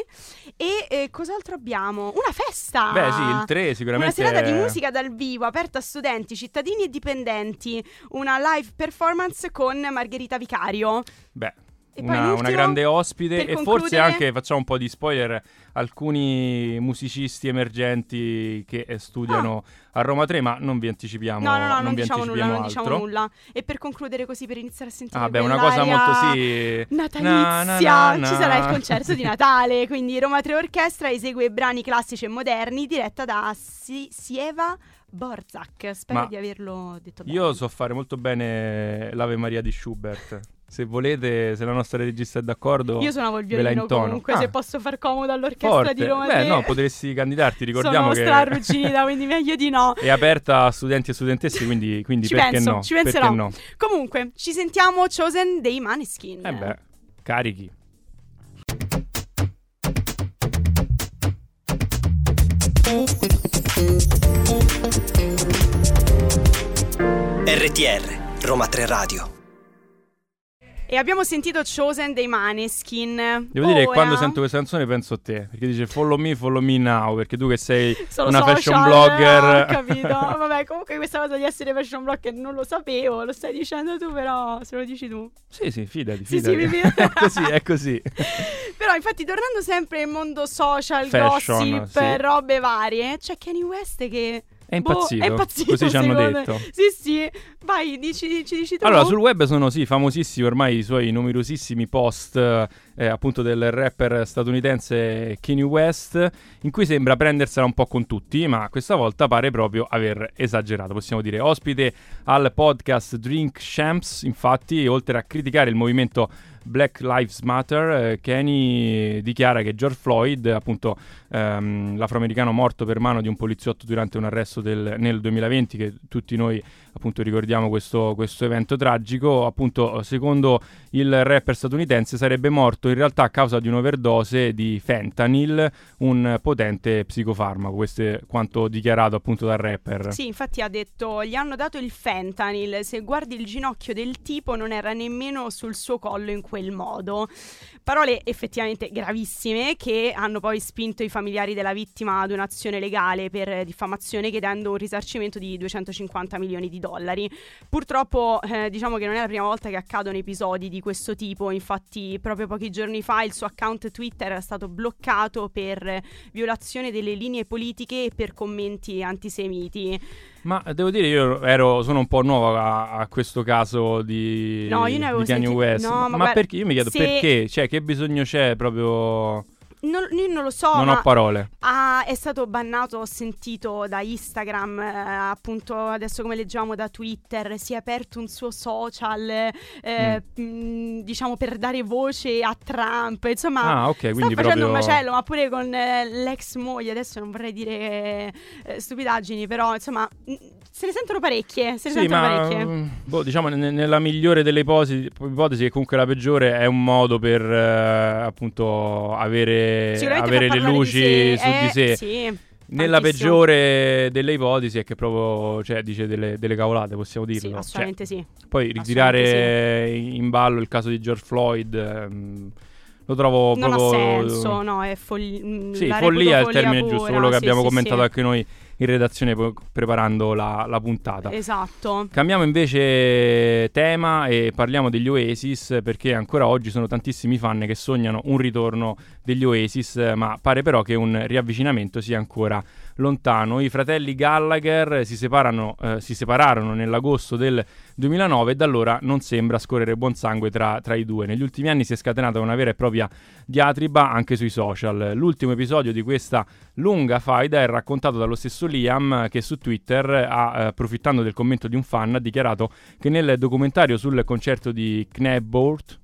E 0.56 0.88
eh, 0.88 1.10
cos'altro 1.10 1.56
abbiamo? 1.56 2.14
Una 2.16 2.32
festa! 2.32 2.92
Beh 2.92 3.12
sì, 3.12 3.22
il 3.22 3.44
3 3.46 3.64
Una 3.66 3.74
sicuramente... 3.74 4.14
serata 4.14 4.42
di 4.42 4.52
è- 4.52 4.54
musica 4.54 4.92
dal 4.92 5.14
vivo, 5.14 5.46
aperta 5.46 5.80
a 5.80 5.82
studenti, 5.82 6.36
cittadini 6.36 6.84
e 6.84 6.90
dipendenti. 6.90 7.84
Una 8.10 8.38
live 8.38 8.72
performance 8.76 9.52
con 9.52 9.80
Margherita 9.92 10.38
Vicario. 10.38 11.02
Beh, 11.32 11.54
una, 11.96 12.34
una 12.34 12.50
grande 12.50 12.86
ospite 12.86 13.46
e 13.46 13.54
forse 13.56 13.64
concludere- 13.66 14.02
anche, 14.02 14.32
facciamo 14.32 14.60
un 14.60 14.66
po' 14.66 14.78
di 14.78 14.88
spoiler, 14.88 15.42
alcuni 15.74 16.78
musicisti 16.80 17.48
emergenti 17.48 18.64
che 18.68 18.86
eh, 18.88 18.98
studiano 19.00 19.64
a 19.94 20.02
Roma 20.02 20.26
3, 20.26 20.42
ma 20.42 20.58
non 20.60 20.80
vi 20.80 20.88
anticipiamo, 20.88 21.40
No, 21.40 21.58
no, 21.58 21.68
no, 21.68 21.82
non, 21.82 21.94
vi 21.94 22.02
diciamo 22.02 22.24
nulla, 22.26 22.44
anticipiamo 22.46 22.58
non 22.58 22.68
diciamo 22.68 22.98
nulla. 22.98 23.32
E 23.52 23.64
per 23.64 23.78
concludere 23.78 24.26
così, 24.26 24.46
per 24.48 24.58
iniziare 24.58 24.92
a 24.92 24.94
sentire 24.94 25.20
Ah, 25.24 25.30
beh, 25.30 25.40
una 25.40 25.58
cosa 25.58 25.84
molto 25.84 26.14
sì... 26.34 26.86
Natalizia, 26.90 27.32
Na, 27.32 27.64
na, 27.64 28.16
na, 28.16 28.28
ci 28.28 28.36
sarà 28.36 28.58
il 28.58 28.68
concerto 28.68 29.14
di 29.14 29.24
Natale, 29.24 29.88
quindi 29.88 30.20
Roma 30.20 30.42
3 30.42 30.56
Orchestra 30.56 31.10
esegue 31.10 31.50
brani 31.52 31.82
classici 31.84 32.26
e 32.26 32.28
moderni 32.28 32.86
diretta 32.86 33.26
da 33.26 33.54
Si- 33.58 34.10
Sieva 34.12 34.78
Borzak. 35.10 35.92
Spero 35.96 36.20
Ma 36.20 36.26
di 36.28 36.36
averlo 36.36 36.98
detto 37.02 37.24
bene. 37.24 37.36
Io 37.36 37.54
so 37.54 37.68
fare 37.68 37.94
molto 37.94 38.16
bene 38.16 39.12
l'Ave 39.14 39.36
Maria 39.38 39.62
di 39.62 39.72
Schubert. 39.72 40.40
Se 40.70 40.86
volete, 40.86 41.56
se 41.56 41.66
la 41.66 41.72
nostra 41.74 41.98
regista 41.98 42.38
è 42.40 42.42
d'accordo, 42.44 43.02
Io 43.02 43.12
suonavo 43.12 43.40
il 43.40 43.46
violino 43.48 43.88
comunque, 43.88 44.34
Ah, 44.34 44.38
se 44.38 44.50
posso 44.50 44.80
far 44.80 45.00
comodo 45.00 45.32
all'orchestra 45.32 45.70
forte. 45.70 45.94
di 45.96 46.06
Roma 46.06 46.28
Beh, 46.28 46.34
3. 46.34 46.48
no, 46.48 46.62
potresti 46.62 47.14
candidarti, 47.16 47.66
ricordiamo 47.66 47.98
Sono 47.98 48.14
che 48.14 48.22
strarruginita, 48.22 49.02
quindi 49.04 49.26
meglio 49.26 49.56
di 49.56 49.70
no. 49.72 49.96
è 50.00 50.10
aperta 50.10 50.66
a 50.66 50.72
studenti 50.72 51.10
e 51.10 51.14
studentesse, 51.16 51.66
quindi, 51.66 52.04
quindi 52.06 52.28
Ci 52.28 52.36
perché 52.36 52.52
penso, 52.52 52.72
no? 52.72 52.82
ci 52.84 52.94
Perché 52.94 53.12
penserò. 53.12 53.34
no? 53.34 53.52
Comunque, 53.78 54.32
ci 54.36 54.52
sentiamo 54.52 55.06
Chosen 55.08 55.60
dei 55.60 55.80
Maneskin. 55.80 56.46
Eh 56.46 56.54
beh, 56.54 56.76
carichi. 57.24 57.72
RTR 67.46 68.46
Roma 68.46 68.68
3 68.68 68.86
Radio. 68.86 69.39
E 70.92 70.98
abbiamo 70.98 71.24
sentito 71.24 71.62
Chosen 71.64 72.14
dei 72.14 72.26
Maneskin. 72.26 73.50
Devo 73.52 73.68
dire 73.68 73.82
che 73.82 73.86
Ora- 73.86 73.94
quando 73.94 74.18
sento 74.18 74.40
questa 74.40 74.58
canzone 74.58 74.88
penso 74.88 75.14
a 75.14 75.20
te, 75.22 75.48
perché 75.52 75.68
dice 75.68 75.86
follow 75.86 76.18
me, 76.18 76.36
follow 76.36 76.60
me 76.64 76.80
now, 76.80 77.16
perché 77.16 77.38
tu 77.38 77.48
che 77.48 77.58
sei 77.58 77.96
Sono 78.10 78.30
una 78.30 78.40
social, 78.40 78.56
fashion 78.56 78.84
blogger... 78.84 79.44
eh, 79.44 79.62
Ho 79.62 79.66
capito. 79.68 80.08
Vabbè, 80.40 80.66
comunque 80.66 80.96
questa 80.98 81.20
cosa 81.20 81.38
di 81.38 81.44
essere 81.44 81.74
fashion 81.74 82.04
blogger 82.04 82.34
non 82.34 82.56
lo 82.56 82.64
sapevo, 82.64 83.24
lo 83.24 83.34
stai 83.34 83.54
dicendo 83.54 83.98
tu, 84.00 84.12
però 84.12 84.64
se 84.64 84.78
lo 84.78 84.84
dici 84.84 85.08
tu. 85.08 85.30
Sì, 85.48 85.70
sì, 85.70 85.86
fidati, 85.86 86.26
Sì, 86.26 86.42
fidati. 86.42 86.58
sì, 86.60 86.68
fido. 86.82 86.88
è 86.96 87.10
così, 87.14 87.44
è 87.44 87.62
così. 87.62 88.02
Però, 88.76 88.96
infatti, 88.96 89.26
tornando 89.26 89.62
sempre 89.62 90.00
nel 90.00 90.08
mondo 90.08 90.48
social, 90.48 91.08
Fashion, 91.08 91.70
gossip, 91.84 91.86
sì. 92.00 92.18
robe 92.18 92.60
varie, 92.60 93.18
c'è 93.20 93.38
Kanye 93.38 93.64
West 93.64 94.08
che. 94.10 94.44
È 94.70 94.80
boh, 94.80 94.92
impazzito, 94.92 95.24
è 95.24 95.28
impazzito, 95.28 95.72
così 95.72 95.90
ci 95.90 95.98
hanno 95.98 96.14
secondo 96.14 96.32
me. 96.32 96.46
detto. 96.46 96.58
Sì, 96.72 96.84
sì. 96.96 97.32
Vai, 97.66 97.98
dici, 97.98 98.46
ci 98.46 98.56
dici 98.58 98.78
tu. 98.78 98.86
Allora, 98.86 99.04
sul 99.04 99.18
web 99.18 99.44
sono 99.46 99.72
sì 99.72 99.88
famosissimi 99.88 100.46
ormai 100.46 100.78
i 100.78 100.84
suoi 100.84 101.10
numerosissimi 101.12 101.88
post 101.88 102.36
eh, 102.36 103.08
appunto 103.08 103.42
del 103.42 103.72
rapper 103.72 104.28
statunitense 104.28 105.38
Kanye 105.42 105.64
West, 105.64 106.32
in 106.62 106.70
cui 106.70 106.86
sembra 106.86 107.16
prendersela 107.16 107.66
un 107.66 107.74
po' 107.74 107.88
con 107.88 108.06
tutti, 108.06 108.46
ma 108.46 108.70
questa 108.70 108.94
volta 108.94 109.28
pare 109.28 109.50
proprio 109.50 109.88
aver 109.90 110.34
esagerato, 110.36 110.94
possiamo 110.94 111.24
dire. 111.24 111.40
Ospite 111.40 111.92
al 112.26 112.54
podcast 112.54 113.16
Drink 113.16 113.58
Champs, 113.60 114.22
infatti, 114.22 114.86
oltre 114.86 115.18
a 115.18 115.24
criticare 115.24 115.72
il 115.72 115.76
movimento 115.76 116.30
Black 116.70 117.02
Lives 117.02 117.42
Matter, 117.42 118.12
eh, 118.12 118.20
Kenny 118.22 119.22
dichiara 119.22 119.64
che 119.64 119.74
George 119.74 119.98
Floyd, 120.00 120.46
appunto 120.46 120.96
ehm, 121.32 121.98
l'afroamericano 121.98 122.52
morto 122.52 122.86
per 122.86 123.00
mano 123.00 123.22
di 123.22 123.28
un 123.28 123.36
poliziotto 123.36 123.86
durante 123.86 124.18
un 124.18 124.26
arresto 124.26 124.62
del- 124.62 124.96
nel 124.98 125.20
2020, 125.20 125.78
che 125.78 125.94
tutti 126.08 126.36
noi 126.36 126.62
appunto 126.92 127.22
ricordiamo 127.22 127.70
questo, 127.70 128.14
questo 128.16 128.46
evento 128.46 128.76
tragico, 128.76 129.46
appunto 129.46 130.02
secondo 130.04 130.62
il 130.92 131.24
rapper 131.24 131.56
statunitense 131.56 132.18
sarebbe 132.18 132.50
morto 132.50 132.90
in 132.90 132.96
realtà 132.96 133.24
a 133.24 133.30
causa 133.30 133.60
di 133.60 133.68
un'overdose 133.68 134.54
di 134.54 134.82
fentanyl, 134.84 135.72
un 136.00 136.40
potente 136.42 137.06
psicofarmaco, 137.06 137.76
questo 137.76 138.02
è 138.02 138.20
quanto 138.28 138.68
dichiarato 138.68 139.16
appunto 139.16 139.46
dal 139.46 139.58
rapper. 139.58 140.12
Sì, 140.14 140.26
infatti 140.28 140.62
ha 140.62 140.68
detto, 140.68 141.24
gli 141.24 141.36
hanno 141.36 141.56
dato 141.56 141.78
il 141.78 141.92
fentanyl, 141.92 142.84
se 142.84 143.02
guardi 143.02 143.36
il 143.36 143.46
ginocchio 143.46 143.94
del 143.94 144.22
tipo 144.22 144.56
non 144.56 144.72
era 144.72 144.94
nemmeno 144.94 145.50
sul 145.50 145.76
suo 145.76 146.00
collo 146.00 146.32
in 146.32 146.42
quel 146.42 146.59
modo. 146.72 147.28
Parole 147.84 148.22
effettivamente 148.24 148.90
gravissime 148.90 149.76
che 149.76 150.14
hanno 150.16 150.40
poi 150.40 150.60
spinto 150.60 151.04
i 151.04 151.10
familiari 151.10 151.54
della 151.54 151.74
vittima 151.74 152.22
ad 152.22 152.32
un'azione 152.32 152.80
legale 152.80 153.30
per 153.30 153.64
diffamazione 153.64 154.30
chiedendo 154.30 154.72
un 154.72 154.78
risarcimento 154.78 155.40
di 155.40 155.58
250 155.58 156.38
milioni 156.38 156.70
di 156.70 156.80
dollari. 156.80 157.30
Purtroppo 157.68 158.42
eh, 158.42 158.70
diciamo 158.70 158.98
che 158.98 159.06
non 159.06 159.16
è 159.16 159.20
la 159.20 159.28
prima 159.28 159.44
volta 159.44 159.70
che 159.70 159.76
accadono 159.76 160.18
episodi 160.18 160.70
di 160.70 160.80
questo 160.82 161.16
tipo, 161.16 161.52
infatti 161.52 162.20
proprio 162.22 162.48
pochi 162.48 162.70
giorni 162.70 163.02
fa 163.02 163.24
il 163.24 163.34
suo 163.34 163.48
account 163.48 163.90
Twitter 163.92 164.28
era 164.28 164.42
stato 164.42 164.68
bloccato 164.68 165.50
per 165.50 166.02
violazione 166.32 166.92
delle 166.92 167.14
linee 167.14 167.46
politiche 167.46 168.06
e 168.06 168.12
per 168.16 168.34
commenti 168.34 169.02
antisemiti. 169.04 170.00
Ma 170.44 170.64
devo 170.74 170.90
dire, 170.90 171.08
io 171.08 171.42
ero, 171.44 171.82
sono 171.84 172.00
un 172.00 172.08
po' 172.08 172.22
nuovo 172.22 172.56
a, 172.58 172.92
a 172.92 173.08
questo 173.08 173.44
caso 173.44 174.02
di, 174.02 174.68
No, 174.70 174.86
di 174.86 174.98
Kanye 174.98 175.26
senti- 175.26 175.48
West. 175.48 175.86
no, 175.86 175.92
ma 175.96 176.08
ma 176.10 176.16
guarda, 176.18 176.34
perché? 176.34 176.56
Io 176.58 176.66
mi 176.66 176.74
chiedo 176.74 176.90
se- 176.90 176.98
perché? 176.98 177.48
Cioè, 177.50 177.68
che 177.68 177.82
bisogno 177.82 178.24
c'è 178.24 178.56
proprio... 178.56 179.46
Non, 179.82 180.08
io 180.12 180.28
non 180.28 180.44
lo 180.44 180.50
so, 180.50 180.76
non 180.76 180.90
ho 180.90 181.02
parole. 181.02 181.52
ah, 181.60 182.04
è 182.04 182.14
stato 182.14 182.46
bannato, 182.48 182.98
ho 182.98 183.06
sentito 183.06 183.88
da 183.88 184.02
Instagram, 184.02 184.80
eh, 184.80 185.30
appunto 185.30 185.74
adesso 185.74 186.22
come 186.22 186.36
leggiamo 186.36 186.76
da 186.76 186.90
Twitter, 186.90 187.58
si 187.58 187.74
è 187.74 187.78
aperto 187.78 188.20
un 188.20 188.28
suo 188.28 188.52
social, 188.52 189.30
eh, 189.82 190.24
mh, 190.36 191.02
diciamo 191.04 191.38
per 191.38 191.58
dare 191.58 191.82
voce 191.82 192.42
a 192.42 192.54
Trump, 192.62 193.24
insomma... 193.24 193.62
Ah, 193.62 193.88
ok, 193.88 193.98
Sta 193.98 194.14
facendo 194.14 194.36
proprio... 194.36 194.66
un 194.66 194.72
macello, 194.74 195.12
ma 195.12 195.24
pure 195.24 195.50
con 195.50 195.74
eh, 195.74 196.06
l'ex 196.06 196.56
moglie. 196.56 196.92
Adesso 196.92 197.20
non 197.20 197.32
vorrei 197.32 197.54
dire 197.54 198.34
eh, 198.66 198.80
stupidaggini, 198.82 199.48
però 199.48 199.74
insomma, 199.76 200.08
mh, 200.26 200.34
se 200.72 200.86
ne 200.86 200.92
sentono 200.94 201.20
parecchie. 201.20 201.78
Se 201.78 201.90
ne 201.90 201.96
Sì, 201.96 202.00
sentono 202.02 202.22
ma 202.22 202.28
parecchie. 202.40 202.66
mm, 202.66 202.88
boh, 203.06 203.24
diciamo 203.24 203.50
ne- 203.50 203.72
nella 203.72 204.00
migliore 204.00 204.44
delle 204.44 204.62
ipotesi, 204.62 205.10
ipotesi, 205.22 205.64
che 205.64 205.70
comunque 205.70 205.98
la 205.98 206.06
peggiore 206.06 206.58
è 206.58 206.66
un 206.66 206.84
modo 206.84 207.20
per 207.20 207.42
eh, 207.42 208.22
appunto 208.24 209.14
avere, 209.16 209.98
avere 210.18 210.48
le 210.50 210.60
luci 210.60 211.02
di 211.02 211.38
su 211.38 211.48
di 211.48 211.66
Eh, 211.66 211.70
sé. 211.72 211.96
Sì. 211.96 212.38
Nella 212.72 213.00
tantissimo. 213.00 213.30
peggiore 213.32 214.10
delle 214.12 214.34
ipotesi 214.34 214.78
è 214.78 214.84
che 214.84 214.94
proprio 214.94 215.64
cioè, 215.64 215.82
dice 215.82 216.06
delle, 216.06 216.38
delle 216.38 216.56
cavolate, 216.56 216.96
possiamo 216.96 217.26
dirlo. 217.26 217.42
Sì, 217.42 217.50
Cioè, 217.50 217.58
assolutamente 217.58 218.06
sì. 218.06 218.24
poi 218.48 218.72
ritirare 218.72 219.90
in 219.90 220.30
ballo 220.30 220.60
il 220.62 220.68
caso 220.68 220.90
di 220.90 221.00
George 221.00 221.24
Floyd 221.26 221.74
ehm, 221.74 222.52
lo 223.06 223.16
trovo 223.16 223.56
Non 223.56 223.74
ha 223.74 223.76
proprio 223.76 224.30
senso, 224.30 224.62
no, 224.62 224.84
è 224.84 224.96
follia. 224.96 225.74
Sì, 225.76 225.90
follia 225.92 226.38
è 226.38 226.42
il 226.42 226.48
termine 226.50 226.88
giusto, 226.88 227.10
quello 227.12 227.30
che 227.30 227.36
abbiamo 227.38 227.64
commentato 227.64 227.96
sì. 227.96 228.02
anche 228.04 228.22
noi 228.22 228.46
in 228.80 228.86
redazione 228.86 229.36
po- 229.36 229.54
preparando 229.72 230.34
la, 230.34 230.66
la 230.68 230.80
puntata. 230.80 231.32
Esatto. 231.32 232.08
Cambiamo 232.12 232.44
invece 232.44 233.70
tema 233.72 234.28
e 234.28 234.52
parliamo 234.54 234.90
degli 234.90 235.08
Oasis 235.08 235.80
perché 235.84 236.14
ancora 236.14 236.48
oggi 236.48 236.70
sono 236.70 236.88
tantissimi 236.88 237.38
fan 237.38 237.66
che 237.66 237.76
sognano 237.76 238.22
un 238.26 238.38
ritorno 238.38 238.98
degli 239.24 239.44
Oasis, 239.44 239.96
ma 240.16 240.38
pare 240.42 240.62
però 240.62 240.82
che 240.82 240.96
un 240.96 241.24
riavvicinamento 241.26 242.02
sia 242.02 242.18
ancora 242.18 242.64
lontano. 243.00 243.60
I 243.60 243.70
fratelli 243.70 244.16
Gallagher 244.16 245.06
si, 245.06 245.18
separano, 245.18 245.76
eh, 245.82 246.00
si 246.00 246.14
separarono 246.14 246.74
nell'agosto 246.74 247.36
del 247.36 247.64
2009 247.96 248.52
e 248.52 248.56
da 248.56 248.66
allora 248.66 249.00
non 249.02 249.20
sembra 249.20 249.58
scorrere 249.58 249.96
buon 249.98 250.14
sangue 250.14 250.50
tra, 250.50 250.80
tra 250.82 250.96
i 250.96 251.06
due. 251.06 251.26
Negli 251.26 251.42
ultimi 251.42 251.70
anni 251.70 251.84
si 251.84 251.94
è 251.94 251.96
scatenata 251.96 252.40
una 252.40 252.56
vera 252.56 252.70
e 252.70 252.76
propria 252.76 253.10
diatriba 253.46 254.12
anche 254.12 254.36
sui 254.36 254.50
social. 254.50 255.14
L'ultimo 255.16 255.52
episodio 255.52 255.92
di 255.92 256.02
questa 256.02 256.46
lunga 256.76 257.20
faida 257.20 257.62
è 257.62 257.66
raccontato 257.66 258.18
dallo 258.18 258.36
stesso 258.36 258.68
Liam 258.68 259.28
che 259.30 259.42
su 259.42 259.58
Twitter 259.58 260.10
ha, 260.10 260.54
eh, 260.56 260.64
approfittando 260.66 261.24
del 261.24 261.34
commento 261.34 261.68
di 261.68 261.76
un 261.76 261.84
fan, 261.84 262.16
ha 262.16 262.20
dichiarato 262.20 262.72
che 263.00 263.10
nel 263.10 263.38
documentario 263.38 263.98
sul 263.98 264.24
concerto 264.24 264.72
di 264.72 265.08
Knebbolt, 265.12 266.00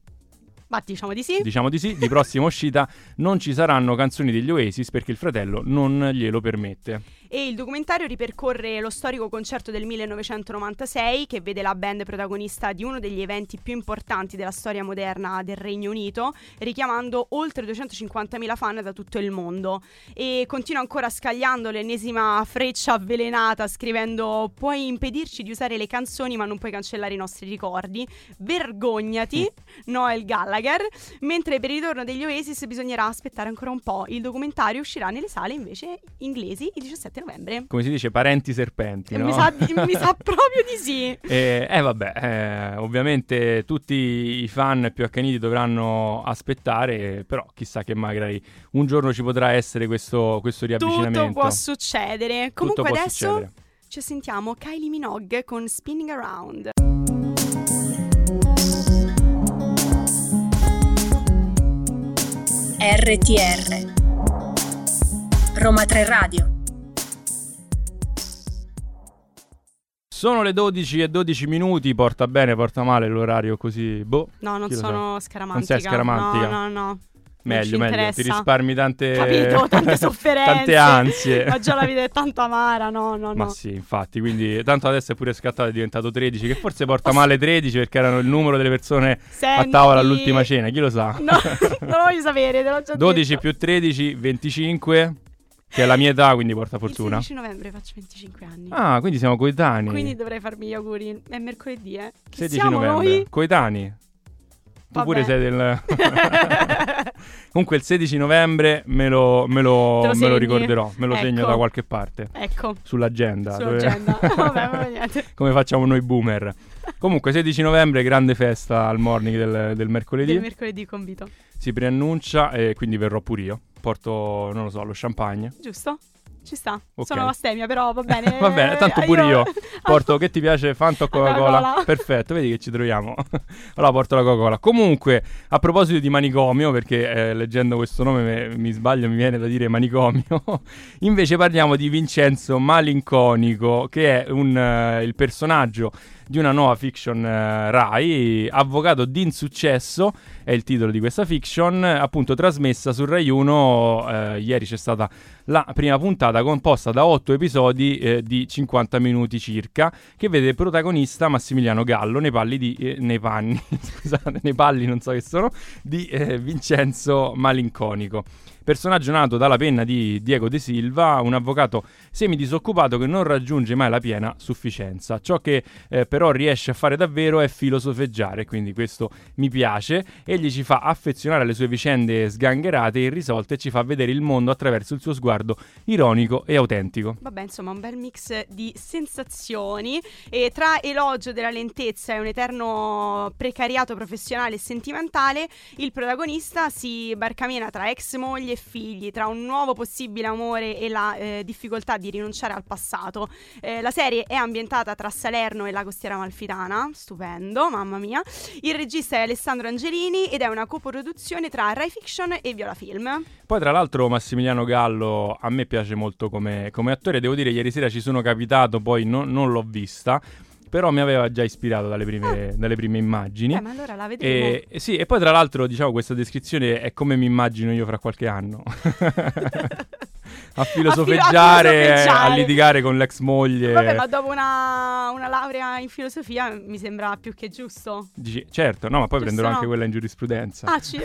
Ma 0.75 0.83
diciamo 0.85 1.13
di 1.13 1.23
sì. 1.23 1.39
diciamo 1.41 1.69
di 1.69 1.79
sì, 1.79 1.95
di 1.97 2.09
prossima 2.09 2.45
uscita 2.45 2.87
non 3.17 3.39
ci 3.39 3.53
saranno 3.53 3.95
canzoni 3.95 4.29
degli 4.29 4.51
Oasis 4.51 4.91
perché 4.91 5.11
il 5.11 5.17
fratello 5.17 5.61
non 5.63 6.09
glielo 6.11 6.41
permette. 6.41 7.01
E 7.35 7.47
il 7.47 7.55
documentario 7.55 8.07
ripercorre 8.07 8.79
lo 8.79 8.89
storico 8.89 9.27
concerto 9.27 9.69
del 9.69 9.85
1996 9.85 11.27
che 11.27 11.41
vede 11.41 11.61
la 11.61 11.75
band 11.75 12.05
protagonista 12.05 12.71
di 12.71 12.85
uno 12.85 13.01
degli 13.01 13.19
eventi 13.19 13.59
più 13.61 13.73
importanti 13.73 14.37
della 14.37 14.51
storia 14.51 14.85
moderna 14.85 15.43
del 15.43 15.57
Regno 15.57 15.89
Unito, 15.89 16.33
richiamando 16.59 17.25
oltre 17.31 17.65
250.000 17.65 18.55
fan 18.55 18.79
da 18.81 18.93
tutto 18.93 19.19
il 19.19 19.31
mondo. 19.31 19.81
E 20.13 20.45
continua 20.47 20.79
ancora 20.79 21.09
scagliando 21.09 21.71
l'ennesima 21.71 22.41
freccia 22.45 22.93
avvelenata 22.93 23.67
scrivendo 23.67 24.49
puoi 24.55 24.87
impedirci 24.87 25.43
di 25.43 25.51
usare 25.51 25.75
le 25.75 25.87
canzoni 25.87 26.37
ma 26.37 26.45
non 26.45 26.57
puoi 26.57 26.71
cancellare 26.71 27.15
i 27.15 27.17
nostri 27.17 27.49
ricordi. 27.49 28.07
Vergognati, 28.37 29.45
Noel 29.87 30.23
Gallagher. 30.23 30.87
Mentre 31.19 31.59
per 31.59 31.69
il 31.69 31.81
ritorno 31.81 32.05
degli 32.05 32.23
Oasis 32.23 32.65
bisognerà 32.65 33.03
aspettare 33.07 33.49
ancora 33.49 33.71
un 33.71 33.81
po'. 33.81 34.05
Il 34.07 34.21
documentario 34.21 34.79
uscirà 34.79 35.09
nelle 35.09 35.27
sale 35.27 35.53
invece 35.53 35.99
inglesi 36.19 36.71
il 36.75 36.83
17 36.83 37.19
novembre. 37.19 37.24
Come 37.67 37.83
si 37.83 37.89
dice, 37.89 38.11
parenti 38.11 38.53
serpenti, 38.53 39.17
no? 39.17 39.25
Mi, 39.25 39.33
sa, 39.33 39.53
mi 39.57 39.93
sa 39.93 40.13
proprio 40.13 40.63
di 40.69 40.77
sì. 40.77 41.17
Eh, 41.21 41.67
eh, 41.69 41.81
vabbè, 41.81 42.13
eh, 42.15 42.77
ovviamente 42.77 43.63
tutti 43.65 43.93
i 43.93 44.47
fan 44.47 44.91
più 44.93 45.03
accaniti 45.03 45.37
dovranno 45.37 46.23
aspettare, 46.23 47.23
però 47.27 47.45
chissà 47.53 47.83
che 47.83 47.95
magari 47.95 48.41
un 48.71 48.85
giorno 48.85 49.11
ci 49.13 49.23
potrà 49.23 49.51
essere 49.51 49.87
questo, 49.87 50.39
questo 50.41 50.65
riavvicinamento. 50.65 51.27
Tutto 51.27 51.39
può 51.39 51.49
succedere. 51.49 52.51
Comunque 52.53 52.83
può 52.83 52.95
adesso 52.95 53.27
succedere. 53.27 53.51
ci 53.87 54.01
sentiamo 54.01 54.53
Kylie 54.53 54.89
Minogue 54.89 55.43
con 55.43 55.67
Spinning 55.67 56.09
Around. 56.09 56.71
RTR 62.77 63.93
Roma 65.55 65.85
3 65.85 66.05
Radio 66.05 66.54
Sono 70.15 70.43
le 70.43 70.53
12 70.53 71.01
e 71.01 71.07
12 71.09 71.45
minuti, 71.45 71.93
porta 71.93 72.25
bene, 72.25 72.55
porta 72.55 72.83
male 72.83 73.09
l'orario 73.09 73.57
così, 73.57 74.01
boh, 74.05 74.29
No, 74.39 74.57
non 74.57 74.71
sono 74.71 75.19
scaramantica. 75.19 75.73
Non 75.73 75.81
sei 75.81 75.91
scaramantica? 75.91 76.47
No, 76.49 76.61
no, 76.61 76.69
no. 76.69 76.99
meglio, 77.43 77.77
meglio, 77.77 77.95
interessa. 77.95 78.21
ti 78.21 78.29
risparmi 78.29 78.73
tante, 78.73 79.11
Capito, 79.11 79.67
tante 79.67 79.97
sofferenze. 79.99 80.53
tante 80.53 80.77
ansie. 80.77 81.45
Ma 81.49 81.59
già 81.59 81.75
la 81.75 81.83
vita 81.85 82.01
è 82.01 82.09
tanto 82.09 82.39
amara, 82.39 82.89
no, 82.89 83.17
no, 83.17 83.33
Ma 83.35 83.43
no. 83.43 83.49
sì, 83.49 83.73
infatti, 83.73 84.21
quindi 84.21 84.63
tanto 84.63 84.87
adesso 84.87 85.11
è 85.11 85.15
pure 85.15 85.33
scattato, 85.33 85.67
è 85.67 85.73
diventato 85.73 86.09
13, 86.09 86.47
che 86.47 86.55
forse 86.55 86.85
porta 86.85 87.11
male 87.11 87.37
13 87.37 87.77
perché 87.77 87.97
erano 87.97 88.19
il 88.19 88.25
numero 88.25 88.55
delle 88.55 88.69
persone 88.69 89.11
a 89.11 89.17
Senti- 89.27 89.69
tavola 89.69 89.99
all'ultima 89.99 90.45
cena, 90.45 90.69
chi 90.69 90.79
lo 90.79 90.89
sa? 90.89 91.07
No, 91.19 91.33
non 91.81 91.89
lo 91.97 92.03
voglio 92.05 92.21
sapere, 92.21 92.63
te 92.63 92.69
l'ho 92.69 92.81
già 92.81 92.95
12 92.95 93.27
detto. 93.31 93.41
più 93.41 93.57
13, 93.57 94.13
25, 94.15 95.13
che 95.67 95.83
è 95.83 95.85
la 95.85 95.97
mia 95.97 96.11
età, 96.11 96.33
quindi 96.33 96.53
porta 96.53 96.77
fortuna. 96.77 97.17
Il 97.17 97.23
16 97.23 97.33
novembre 97.33 97.71
faccio 97.71 97.93
25 97.95 98.45
anni. 98.45 98.67
Ah, 98.71 98.99
quindi 98.99 99.17
siamo 99.17 99.35
coetanei. 99.37 99.91
Quindi 99.91 100.15
dovrei 100.15 100.39
farmi 100.39 100.67
gli 100.67 100.73
auguri. 100.73 101.21
È 101.27 101.37
mercoledì, 101.37 101.95
eh. 101.95 102.11
Che 102.29 102.37
16 102.47 102.53
siamo 102.59 102.79
novembre. 102.79 103.07
noi? 103.09 103.27
Coetanei. 103.29 103.93
Tu 104.99 105.03
pure 105.03 105.23
sei 105.23 105.39
del... 105.39 105.81
Comunque 107.51 107.77
il 107.77 107.83
16 107.83 108.17
novembre 108.17 108.83
me 108.87 109.07
lo, 109.07 109.45
me 109.47 109.61
lo- 109.61 110.05
lo 110.05 110.13
me 110.15 110.27
lo 110.27 110.37
ricorderò, 110.37 110.91
me 110.97 111.05
lo 111.05 111.15
segno 111.15 111.39
Ecco. 111.41 111.49
da 111.49 111.55
qualche 111.55 111.83
parte. 111.83 112.27
ecco, 112.33 112.75
Sull'agenda. 112.83 113.55
dove- 113.57 113.79
sull'agenda. 113.79 114.19
Vabbè, 114.35 114.69
vabbè, 114.69 114.89
niente. 114.89 115.25
Come 115.33 115.51
facciamo 115.51 115.85
noi 115.85 116.01
boomer. 116.01 116.53
Comunque 116.97 117.31
16 117.31 117.61
novembre, 117.61 118.03
grande 118.03 118.35
festa 118.35 118.87
al 118.87 118.99
morning 118.99 119.35
del, 119.37 119.75
del 119.75 119.87
mercoledì. 119.89 120.33
Del 120.33 120.41
mercoledì 120.41 120.85
convito. 120.85 121.27
si 121.57 121.71
preannuncia 121.73 122.51
e 122.51 122.73
quindi 122.75 122.97
verrò 122.97 123.21
pure 123.21 123.41
io. 123.41 123.59
Porto, 123.79 124.51
non 124.53 124.63
lo 124.65 124.69
so, 124.69 124.83
lo 124.83 124.91
champagne. 124.93 125.53
Giusto? 125.61 125.97
Ci 126.45 126.55
sta. 126.55 126.79
Ok. 126.93 127.07
Sono 127.07 127.27
astemia, 127.27 127.65
però 127.65 127.91
va 127.91 128.03
bene. 128.03 128.37
Va 128.39 128.51
bene, 128.51 128.77
tanto 128.77 129.01
pure 129.01 129.25
io. 129.25 129.43
Porto 129.81 130.17
che 130.17 130.29
ti 130.29 130.39
piace 130.39 130.75
Fanta 130.75 131.05
o 131.05 131.07
Coca-Cola? 131.07 131.57
Coca-Cola. 131.57 131.83
Perfetto, 131.83 132.33
vedi 132.35 132.49
che 132.49 132.59
ci 132.59 132.69
troviamo. 132.69 133.15
allora 133.75 133.91
porto 133.91 134.15
la 134.15 134.21
Coca-Cola. 134.21 134.59
Comunque, 134.59 135.23
a 135.49 135.59
proposito 135.59 135.99
di 135.99 136.09
manicomio, 136.09 136.71
perché 136.71 137.09
eh, 137.09 137.33
leggendo 137.33 137.77
questo 137.77 138.03
nome 138.03 138.21
me- 138.21 138.57
mi 138.57 138.71
sbaglio, 138.71 139.09
mi 139.09 139.15
viene 139.15 139.39
da 139.39 139.47
dire 139.47 139.67
manicomio. 139.67 140.23
Invece 140.99 141.35
parliamo 141.35 141.75
di 141.75 141.89
Vincenzo 141.89 142.59
Malinconico, 142.59 143.87
che 143.89 144.25
è 144.25 144.29
un, 144.29 144.55
eh, 144.55 145.03
il 145.03 145.15
personaggio 145.15 145.91
di 146.27 146.39
una 146.39 146.51
nuova 146.51 146.75
fiction 146.75 147.25
eh, 147.25 147.71
Rai, 147.71 148.47
Avvocato 148.49 149.05
d'insuccesso, 149.05 150.13
è 150.43 150.51
il 150.51 150.63
titolo 150.63 150.91
di 150.91 150.99
questa 150.99 151.25
fiction, 151.25 151.83
appunto 151.83 152.33
trasmessa 152.33 152.93
su 152.93 153.05
Rai 153.05 153.29
1. 153.29 154.07
eh, 154.09 154.39
ieri 154.39 154.65
c'è 154.65 154.77
stata 154.77 155.09
la 155.45 155.65
prima 155.73 155.97
puntata 155.99 156.41
composta 156.43 156.91
da 156.91 157.05
8 157.05 157.33
episodi 157.33 157.97
eh, 157.97 158.21
di 158.23 158.47
50 158.47 158.99
minuti 158.99 159.39
circa, 159.39 159.93
che 160.17 160.29
vede 160.29 160.53
protagonista 160.53 161.27
Massimiliano 161.27 161.83
Gallo 161.83 162.19
nei, 162.19 162.31
palli 162.31 162.57
di, 162.57 162.75
eh, 162.79 162.95
nei 162.99 163.19
panni, 163.19 163.61
scusate, 163.79 164.39
nei 164.41 164.55
palli 164.55 164.85
non 164.85 164.99
so 164.99 165.11
che 165.11 165.21
sono, 165.21 165.51
di 165.81 166.05
eh, 166.07 166.37
Vincenzo 166.39 167.33
Malinconico. 167.35 168.23
Personaggio 168.65 169.11
nato 169.11 169.37
dalla 169.37 169.57
penna 169.57 169.83
di 169.83 170.23
Diego 170.23 170.49
De 170.49 170.57
Silva, 170.57 171.21
un 171.21 171.35
avvocato 171.35 171.83
semidisoccupato 172.09 172.97
che 172.97 173.05
non 173.05 173.21
raggiunge 173.21 173.75
mai 173.75 173.91
la 173.91 173.99
piena 173.99 174.33
sufficienza. 174.37 175.19
Ciò 175.19 175.37
che 175.37 175.63
eh, 175.87 176.07
però 176.07 176.31
riesce 176.31 176.71
a 176.71 176.73
fare 176.73 176.97
davvero 176.97 177.41
è 177.41 177.47
filosofeggiare, 177.47 178.45
quindi 178.45 178.73
questo 178.73 179.11
mi 179.35 179.51
piace. 179.51 180.03
Egli 180.25 180.49
ci 180.49 180.63
fa 180.63 180.79
affezionare 180.79 181.43
alle 181.43 181.53
sue 181.53 181.67
vicende 181.67 182.27
sgangherate 182.27 182.97
e 182.97 183.03
irrisolte 183.03 183.53
e 183.53 183.57
ci 183.57 183.69
fa 183.69 183.83
vedere 183.83 184.11
il 184.11 184.21
mondo 184.21 184.49
attraverso 184.49 184.95
il 184.95 184.99
suo 184.99 185.13
sguardo 185.13 185.57
ironico 185.83 186.43
e 186.47 186.55
autentico. 186.55 187.17
Vabbè, 187.19 187.41
insomma, 187.41 187.69
un 187.69 187.79
bel 187.79 187.97
mix 187.97 188.47
di 188.47 188.73
sensazioni 188.75 190.01
e 190.27 190.49
tra 190.51 190.81
elogio 190.81 191.33
della 191.33 191.51
lentezza 191.51 192.15
e 192.15 192.19
un 192.19 192.25
eterno 192.25 193.31
precariato 193.37 193.93
professionale 193.93 194.55
e 194.55 194.57
sentimentale, 194.57 195.47
il 195.75 195.91
protagonista 195.91 196.69
si 196.69 197.13
barcamena 197.15 197.69
tra 197.69 197.91
ex 197.91 198.15
moglie 198.15 198.53
e 198.55 198.57
figli, 198.57 199.11
tra 199.11 199.27
un 199.27 199.45
nuovo 199.45 199.73
possibile 199.73 200.27
amore 200.27 200.79
e 200.79 200.89
la 200.89 201.15
eh, 201.15 201.41
difficoltà 201.45 201.97
di 201.97 202.09
rinunciare 202.09 202.53
al 202.53 202.63
passato. 202.63 203.29
Eh, 203.61 203.81
la 203.81 203.91
serie 203.91 204.23
è 204.23 204.33
ambientata 204.33 204.95
tra 204.95 205.09
Salerno 205.09 205.65
e 205.65 205.71
la 205.71 205.83
costiera 205.83 206.17
malfitana, 206.17 206.89
stupendo, 206.93 207.69
mamma 207.69 207.97
mia. 207.97 208.21
Il 208.61 208.73
regista 208.75 209.17
è 209.17 209.21
Alessandro 209.21 209.67
Angelini 209.67 210.25
ed 210.25 210.41
è 210.41 210.47
una 210.47 210.65
coproduzione 210.65 211.49
tra 211.49 211.71
Rai 211.73 211.89
Fiction 211.89 212.37
e 212.41 212.53
Viola 212.53 212.73
Film. 212.73 213.23
Poi, 213.45 213.59
tra 213.59 213.71
l'altro, 213.71 214.09
Massimiliano 214.09 214.63
Gallo 214.63 215.37
a 215.39 215.49
me 215.49 215.65
piace 215.65 215.95
molto 215.95 216.29
come, 216.29 216.69
come 216.71 216.91
attore. 216.91 217.19
Devo 217.19 217.35
dire, 217.35 217.51
ieri 217.51 217.71
sera 217.71 217.89
ci 217.89 218.01
sono 218.01 218.21
capitato, 218.21 218.79
poi 218.79 219.05
no- 219.05 219.25
non 219.25 219.51
l'ho 219.51 219.63
vista. 219.65 220.21
Però 220.75 220.91
mi 220.91 220.99
aveva 220.99 221.31
già 221.31 221.41
ispirato 221.41 221.87
dalle 221.87 222.03
prime, 222.03 222.53
dalle 222.57 222.75
prime 222.75 222.97
immagini. 222.97 223.53
Eh, 223.53 223.61
ma 223.61 223.69
allora 223.69 223.95
la 223.95 224.07
vedremo. 224.07 224.45
E, 224.47 224.65
e 224.67 224.79
sì, 224.81 224.97
e 224.97 225.05
poi 225.05 225.19
tra 225.19 225.31
l'altro, 225.31 225.67
diciamo, 225.67 225.93
questa 225.93 226.13
descrizione 226.13 226.81
è 226.81 226.91
come 226.91 227.15
mi 227.15 227.25
immagino 227.25 227.71
io 227.71 227.85
fra 227.85 227.97
qualche 227.97 228.27
anno. 228.27 228.61
a 230.55 230.63
filosofeggiare, 230.65 231.93
A 231.93 231.97
filo- 231.97 232.11
a 232.13 232.23
a 232.23 232.35
litigare 232.35 232.81
con 232.81 232.97
l'ex 232.97 233.19
moglie. 233.19 233.71
Vabbè, 233.71 233.95
ma 233.95 234.05
dopo 234.05 234.27
una, 234.29 235.11
una 235.13 235.29
laurea 235.29 235.79
in 235.79 235.87
filosofia 235.87 236.49
mi 236.49 236.77
sembra 236.77 237.15
più 237.15 237.33
che 237.33 237.47
giusto. 237.47 238.09
Dici, 238.13 238.45
certo, 238.51 238.89
no, 238.89 238.99
ma 238.99 239.07
poi 239.07 239.19
Giusto, 239.19 239.23
prenderò 239.23 239.47
no? 239.47 239.53
anche 239.55 239.67
quella 239.67 239.85
in 239.85 239.91
giurisprudenza. 239.91 240.67
Ah, 240.67 240.79
ci- 240.81 240.99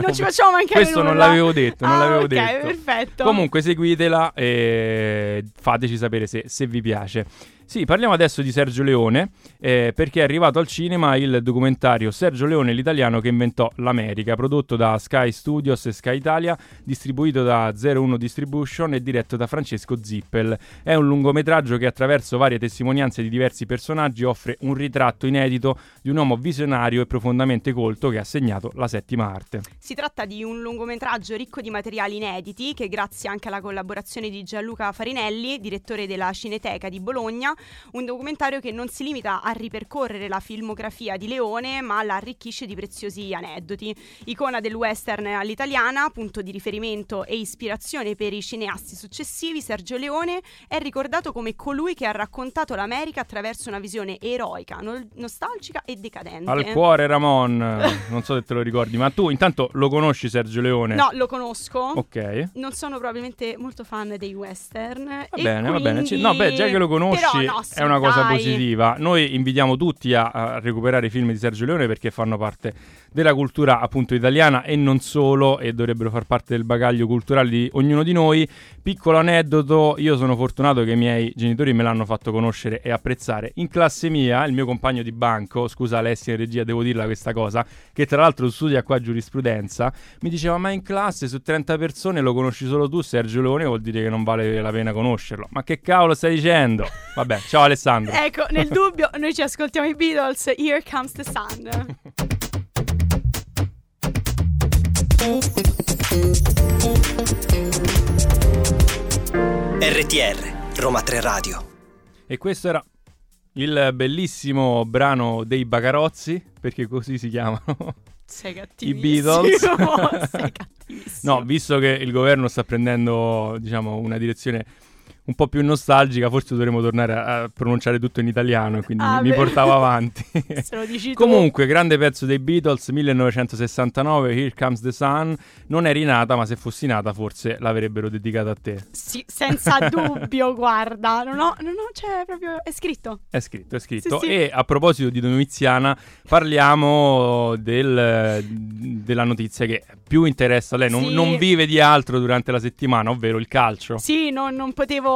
non 0.00 0.14
ci 0.14 0.22
facciamo 0.24 0.52
mancare 0.52 0.80
Questo 0.80 1.02
non 1.02 1.12
nulla. 1.12 1.26
l'avevo 1.26 1.52
detto, 1.52 1.84
non 1.86 1.94
Ah, 1.96 1.98
l'avevo 1.98 2.20
ok, 2.22 2.26
detto. 2.28 2.66
perfetto. 2.66 3.24
Comunque 3.24 3.60
seguitela 3.60 4.32
e 4.34 5.44
fateci 5.60 5.98
sapere 5.98 6.26
se, 6.26 6.44
se 6.46 6.66
vi 6.66 6.80
piace. 6.80 7.26
Sì, 7.70 7.84
parliamo 7.84 8.12
adesso 8.12 8.42
di 8.42 8.50
Sergio 8.50 8.82
Leone, 8.82 9.30
eh, 9.60 9.92
perché 9.94 10.18
è 10.18 10.22
arrivato 10.24 10.58
al 10.58 10.66
cinema 10.66 11.14
il 11.14 11.40
documentario 11.40 12.10
Sergio 12.10 12.46
Leone, 12.46 12.72
l'italiano 12.72 13.20
che 13.20 13.28
inventò 13.28 13.70
l'America, 13.76 14.34
prodotto 14.34 14.74
da 14.74 14.98
Sky 14.98 15.30
Studios 15.30 15.86
e 15.86 15.92
Sky 15.92 16.16
Italia, 16.16 16.58
distribuito 16.82 17.44
da 17.44 17.72
01 17.72 18.16
Distribution 18.16 18.94
e 18.94 19.00
diretto 19.00 19.36
da 19.36 19.46
Francesco 19.46 20.02
Zippel. 20.02 20.58
È 20.82 20.94
un 20.94 21.06
lungometraggio 21.06 21.76
che 21.76 21.86
attraverso 21.86 22.38
varie 22.38 22.58
testimonianze 22.58 23.22
di 23.22 23.28
diversi 23.28 23.66
personaggi 23.66 24.24
offre 24.24 24.56
un 24.62 24.74
ritratto 24.74 25.28
inedito 25.28 25.78
di 26.02 26.10
un 26.10 26.16
uomo 26.16 26.34
visionario 26.34 27.02
e 27.02 27.06
profondamente 27.06 27.72
colto 27.72 28.08
che 28.08 28.18
ha 28.18 28.24
segnato 28.24 28.72
la 28.74 28.88
settima 28.88 29.32
arte. 29.32 29.60
Si 29.78 29.94
tratta 29.94 30.24
di 30.24 30.42
un 30.42 30.60
lungometraggio 30.60 31.36
ricco 31.36 31.60
di 31.60 31.70
materiali 31.70 32.16
inediti 32.16 32.74
che 32.74 32.88
grazie 32.88 33.28
anche 33.28 33.46
alla 33.46 33.60
collaborazione 33.60 34.28
di 34.28 34.42
Gianluca 34.42 34.90
Farinelli, 34.90 35.60
direttore 35.60 36.08
della 36.08 36.32
Cineteca 36.32 36.88
di 36.88 36.98
Bologna, 36.98 37.54
un 37.92 38.04
documentario 38.04 38.60
che 38.60 38.72
non 38.72 38.88
si 38.88 39.04
limita 39.04 39.42
a 39.42 39.50
ripercorrere 39.52 40.28
la 40.28 40.40
filmografia 40.40 41.16
di 41.16 41.28
Leone, 41.28 41.80
ma 41.80 42.02
la 42.02 42.16
arricchisce 42.16 42.66
di 42.66 42.74
preziosi 42.74 43.32
aneddoti. 43.34 43.94
Icona 44.26 44.60
del 44.60 44.74
western 44.74 45.26
all'italiana, 45.26 46.08
punto 46.10 46.42
di 46.42 46.50
riferimento 46.50 47.24
e 47.24 47.36
ispirazione 47.36 48.14
per 48.14 48.32
i 48.32 48.42
cineasti 48.42 48.94
successivi, 48.96 49.60
Sergio 49.60 49.96
Leone 49.96 50.40
è 50.68 50.78
ricordato 50.78 51.32
come 51.32 51.54
colui 51.56 51.94
che 51.94 52.06
ha 52.06 52.12
raccontato 52.12 52.74
l'America 52.74 53.20
attraverso 53.20 53.68
una 53.68 53.78
visione 53.78 54.18
eroica, 54.20 54.76
no- 54.80 55.06
nostalgica 55.14 55.82
e 55.84 55.96
decadente. 55.96 56.50
Al 56.50 56.64
cuore 56.72 57.06
Ramon, 57.06 57.56
non 58.08 58.22
so 58.22 58.34
se 58.34 58.42
te 58.42 58.54
lo 58.54 58.62
ricordi, 58.62 58.96
ma 58.96 59.10
tu 59.10 59.30
intanto 59.30 59.68
lo 59.74 59.88
conosci 59.88 60.28
Sergio 60.28 60.60
Leone? 60.60 60.94
No, 60.94 61.08
lo 61.12 61.26
conosco. 61.26 61.78
Ok. 61.96 62.50
Non 62.54 62.72
sono 62.72 62.98
probabilmente 62.98 63.56
molto 63.58 63.84
fan 63.84 64.14
dei 64.18 64.34
western. 64.34 65.04
Va 65.30 65.42
bene, 65.42 65.70
va 65.70 65.80
bene. 65.80 66.02
Quindi- 66.02 66.20
No, 66.22 66.34
beh, 66.34 66.54
già 66.54 66.66
che 66.66 66.78
lo 66.78 66.88
conosci 66.88 67.46
È 67.74 67.82
una 67.82 67.98
cosa 67.98 68.22
dai. 68.22 68.36
positiva. 68.36 68.96
Noi 68.98 69.34
invitiamo 69.34 69.76
tutti 69.76 70.14
a, 70.14 70.30
a 70.30 70.58
recuperare 70.60 71.06
i 71.06 71.10
film 71.10 71.30
di 71.30 71.38
Sergio 71.38 71.64
Leone 71.64 71.86
perché 71.86 72.10
fanno 72.10 72.36
parte 72.36 72.74
della 73.12 73.34
cultura 73.34 73.80
appunto 73.80 74.14
italiana 74.14 74.62
e 74.62 74.76
non 74.76 75.00
solo 75.00 75.58
e 75.58 75.72
dovrebbero 75.72 76.10
far 76.10 76.24
parte 76.24 76.54
del 76.54 76.64
bagaglio 76.64 77.06
culturale 77.06 77.48
di 77.48 77.68
ognuno 77.72 78.02
di 78.02 78.12
noi. 78.12 78.48
Piccolo 78.82 79.18
aneddoto, 79.18 79.96
io 79.98 80.16
sono 80.16 80.36
fortunato 80.36 80.84
che 80.84 80.92
i 80.92 80.96
miei 80.96 81.32
genitori 81.34 81.72
me 81.72 81.82
l'hanno 81.82 82.04
fatto 82.04 82.32
conoscere 82.32 82.80
e 82.80 82.90
apprezzare. 82.90 83.52
In 83.56 83.68
classe 83.68 84.08
mia, 84.08 84.44
il 84.46 84.52
mio 84.52 84.64
compagno 84.64 85.02
di 85.02 85.12
banco, 85.12 85.68
scusa 85.68 85.98
Alessia 85.98 86.32
in 86.32 86.38
regia, 86.38 86.64
devo 86.64 86.82
dirla 86.82 87.04
questa 87.04 87.32
cosa, 87.32 87.64
che 87.92 88.06
tra 88.06 88.22
l'altro 88.22 88.50
studia 88.50 88.82
qua 88.82 89.00
giurisprudenza, 89.00 89.92
mi 90.20 90.30
diceva 90.30 90.58
ma 90.58 90.70
in 90.70 90.82
classe 90.82 91.28
su 91.28 91.40
30 91.40 91.76
persone 91.78 92.20
lo 92.20 92.32
conosci 92.32 92.66
solo 92.66 92.88
tu 92.88 93.00
Sergio 93.02 93.42
Leone, 93.42 93.64
vuol 93.64 93.80
dire 93.80 94.02
che 94.02 94.08
non 94.08 94.22
vale 94.22 94.60
la 94.60 94.70
pena 94.70 94.92
conoscerlo. 94.92 95.48
Ma 95.50 95.62
che 95.62 95.80
cavolo 95.80 96.14
stai 96.14 96.34
dicendo? 96.34 96.86
Vabbè, 97.14 97.38
ciao 97.48 97.62
Alessandro. 97.62 98.12
Ecco, 98.20 98.44
nel 98.50 98.68
dubbio, 98.68 99.08
noi 99.18 99.34
ci 99.34 99.42
ascoltiamo 99.42 99.88
i 99.88 99.94
Beatles. 99.94 100.52
Here 100.56 100.82
comes 100.88 101.12
the 101.12 101.24
sun. 101.24 101.96
RTR, 109.78 110.78
Roma 110.80 111.02
3 111.02 111.20
Radio. 111.20 111.66
E 112.26 112.38
questo 112.38 112.68
era 112.68 112.82
il 113.54 113.90
bellissimo 113.92 114.86
brano 114.86 115.44
dei 115.44 115.66
Bagarozzi, 115.66 116.42
perché 116.58 116.88
così 116.88 117.18
si 117.18 117.28
chiamano. 117.28 117.62
Sei 118.24 118.52
I 118.52 118.54
cattivissimo. 118.54 119.40
Beatles. 119.42 120.30
Sei 120.30 120.52
cattivissimo. 120.56 121.34
no, 121.34 121.42
visto 121.44 121.78
che 121.78 121.88
il 121.88 122.12
governo 122.12 122.48
sta 122.48 122.64
prendendo, 122.64 123.58
diciamo, 123.60 123.98
una 123.98 124.16
direzione 124.16 124.64
un 125.24 125.34
po' 125.34 125.46
più 125.48 125.62
nostalgica, 125.64 126.28
forse 126.28 126.54
dovremmo 126.54 126.80
tornare 126.80 127.12
a, 127.12 127.42
a 127.42 127.48
pronunciare 127.52 127.98
tutto 128.00 128.20
in 128.20 128.26
italiano 128.26 128.78
e 128.78 128.82
quindi 128.82 129.04
Ah, 129.04 129.20
mi 129.22 129.30
beh. 129.30 129.34
portavo 129.36 129.72
avanti. 129.72 130.24
Comunque, 131.14 131.66
grande 131.66 131.98
pezzo 131.98 132.26
dei 132.26 132.38
Beatles, 132.38 132.88
1969, 132.88 134.32
Here 134.34 134.52
Comes 134.56 134.80
the 134.80 134.92
Sun. 134.92 135.36
Non 135.68 135.86
eri 135.86 136.04
nata, 136.04 136.34
ma 136.36 136.46
se 136.46 136.56
fossi 136.56 136.86
nata 136.86 137.12
forse 137.12 137.56
l'avrebbero 137.60 138.08
dedicata 138.08 138.50
a 138.50 138.56
te. 138.60 138.82
Sì, 138.90 139.24
senza 139.26 139.78
dubbio, 139.88 140.54
guarda. 140.54 141.22
Non 141.22 141.38
ho, 141.38 141.54
non 141.60 141.74
ho, 141.74 141.90
cioè, 141.92 142.24
proprio, 142.26 142.62
è 142.64 142.70
scritto. 142.72 143.20
È 143.30 143.38
scritto, 143.40 143.76
è 143.76 143.78
scritto. 143.78 144.18
Sì, 144.18 144.26
sì. 144.26 144.32
E 144.32 144.50
a 144.52 144.64
proposito 144.64 145.10
di 145.10 145.20
Domiziana, 145.20 145.96
parliamo 146.28 147.54
del- 147.56 148.44
della 148.44 149.24
notizia 149.24 149.66
che 149.66 149.84
più 150.06 150.24
interessa 150.24 150.74
a 150.74 150.78
lei. 150.78 150.90
Non, 150.90 151.04
Sì. 151.04 151.12
non 151.14 151.36
vive 151.36 151.66
di 151.66 151.78
altro 151.80 152.18
durante 152.18 152.50
la 152.52 152.58
settimana, 152.58 153.10
ovvero 153.10 153.38
il 153.38 153.46
calcio. 153.48 153.98
Sì, 153.98 154.30
non, 154.30 154.54
non 154.54 154.72
potevo, 154.72 155.09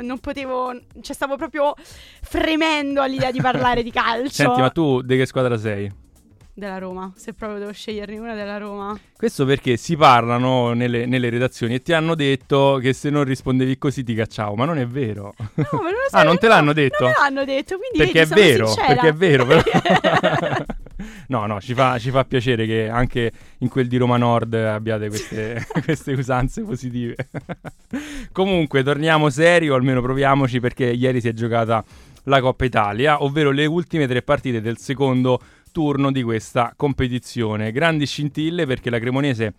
non 0.00 0.18
potevo, 0.20 0.72
cioè 1.00 1.14
stavo 1.14 1.36
proprio 1.36 1.74
fremendo 2.22 3.02
all'idea 3.02 3.30
di 3.30 3.40
parlare 3.40 3.82
di 3.82 3.90
calcio. 3.92 4.30
Senti, 4.30 4.60
ma 4.60 4.70
tu 4.70 5.02
di 5.02 5.16
che 5.16 5.26
squadra 5.26 5.56
sei? 5.58 6.02
della 6.56 6.78
Roma, 6.78 7.12
se 7.16 7.32
proprio 7.34 7.58
devo 7.58 7.72
sceglierne 7.72 8.16
una 8.16 8.34
della 8.34 8.58
Roma. 8.58 8.96
Questo 9.16 9.44
perché 9.44 9.76
si 9.76 9.96
parlano 9.96 10.72
nelle, 10.72 11.04
nelle 11.04 11.28
redazioni 11.28 11.74
e 11.74 11.82
ti 11.82 11.92
hanno 11.92 12.14
detto 12.14 12.78
che 12.80 12.92
se 12.92 13.10
non 13.10 13.24
rispondevi 13.24 13.76
così 13.76 14.04
ti 14.04 14.14
cacciavo, 14.14 14.54
ma 14.54 14.64
non 14.64 14.78
è 14.78 14.86
vero. 14.86 15.34
No, 15.54 15.66
ma 15.72 15.78
non 15.80 15.90
lo 15.90 16.06
so, 16.08 16.16
ah, 16.16 16.22
non 16.22 16.38
te 16.38 16.46
no, 16.46 16.54
l'hanno 16.54 16.72
detto? 16.72 17.02
Non 17.02 17.10
me 17.10 17.16
l'hanno 17.18 17.44
detto, 17.44 17.76
quindi 17.76 17.98
perché 17.98 18.24
vedi, 18.26 18.40
è 18.40 18.52
vero, 18.52 18.66
sincera. 18.68 18.86
perché 18.86 19.08
è 19.08 19.12
vero. 19.12 19.46
Però. 19.46 19.62
no, 21.28 21.46
no, 21.46 21.60
ci 21.60 21.74
fa, 21.74 21.98
ci 21.98 22.10
fa 22.10 22.24
piacere 22.24 22.66
che 22.66 22.88
anche 22.88 23.32
in 23.58 23.68
quel 23.68 23.86
di 23.88 23.96
Roma 23.96 24.16
Nord 24.16 24.54
abbiate 24.54 25.08
queste, 25.08 25.66
queste 25.84 26.12
usanze 26.12 26.62
positive. 26.62 27.16
Comunque, 28.32 28.82
torniamo 28.82 29.30
seri, 29.30 29.68
o 29.68 29.74
almeno 29.74 30.00
proviamoci, 30.00 30.60
perché 30.60 30.86
ieri 30.86 31.20
si 31.20 31.28
è 31.28 31.32
giocata 31.32 31.84
la 32.24 32.40
Coppa 32.40 32.64
Italia, 32.64 33.22
ovvero 33.22 33.50
le 33.50 33.66
ultime 33.66 34.06
tre 34.06 34.22
partite 34.22 34.60
del 34.60 34.78
secondo 34.78 35.40
turno 35.72 36.12
di 36.12 36.22
questa 36.22 36.72
competizione. 36.76 37.72
Grandi 37.72 38.06
scintille 38.06 38.64
perché 38.66 38.90
la 38.90 38.98
Cremonese 38.98 39.54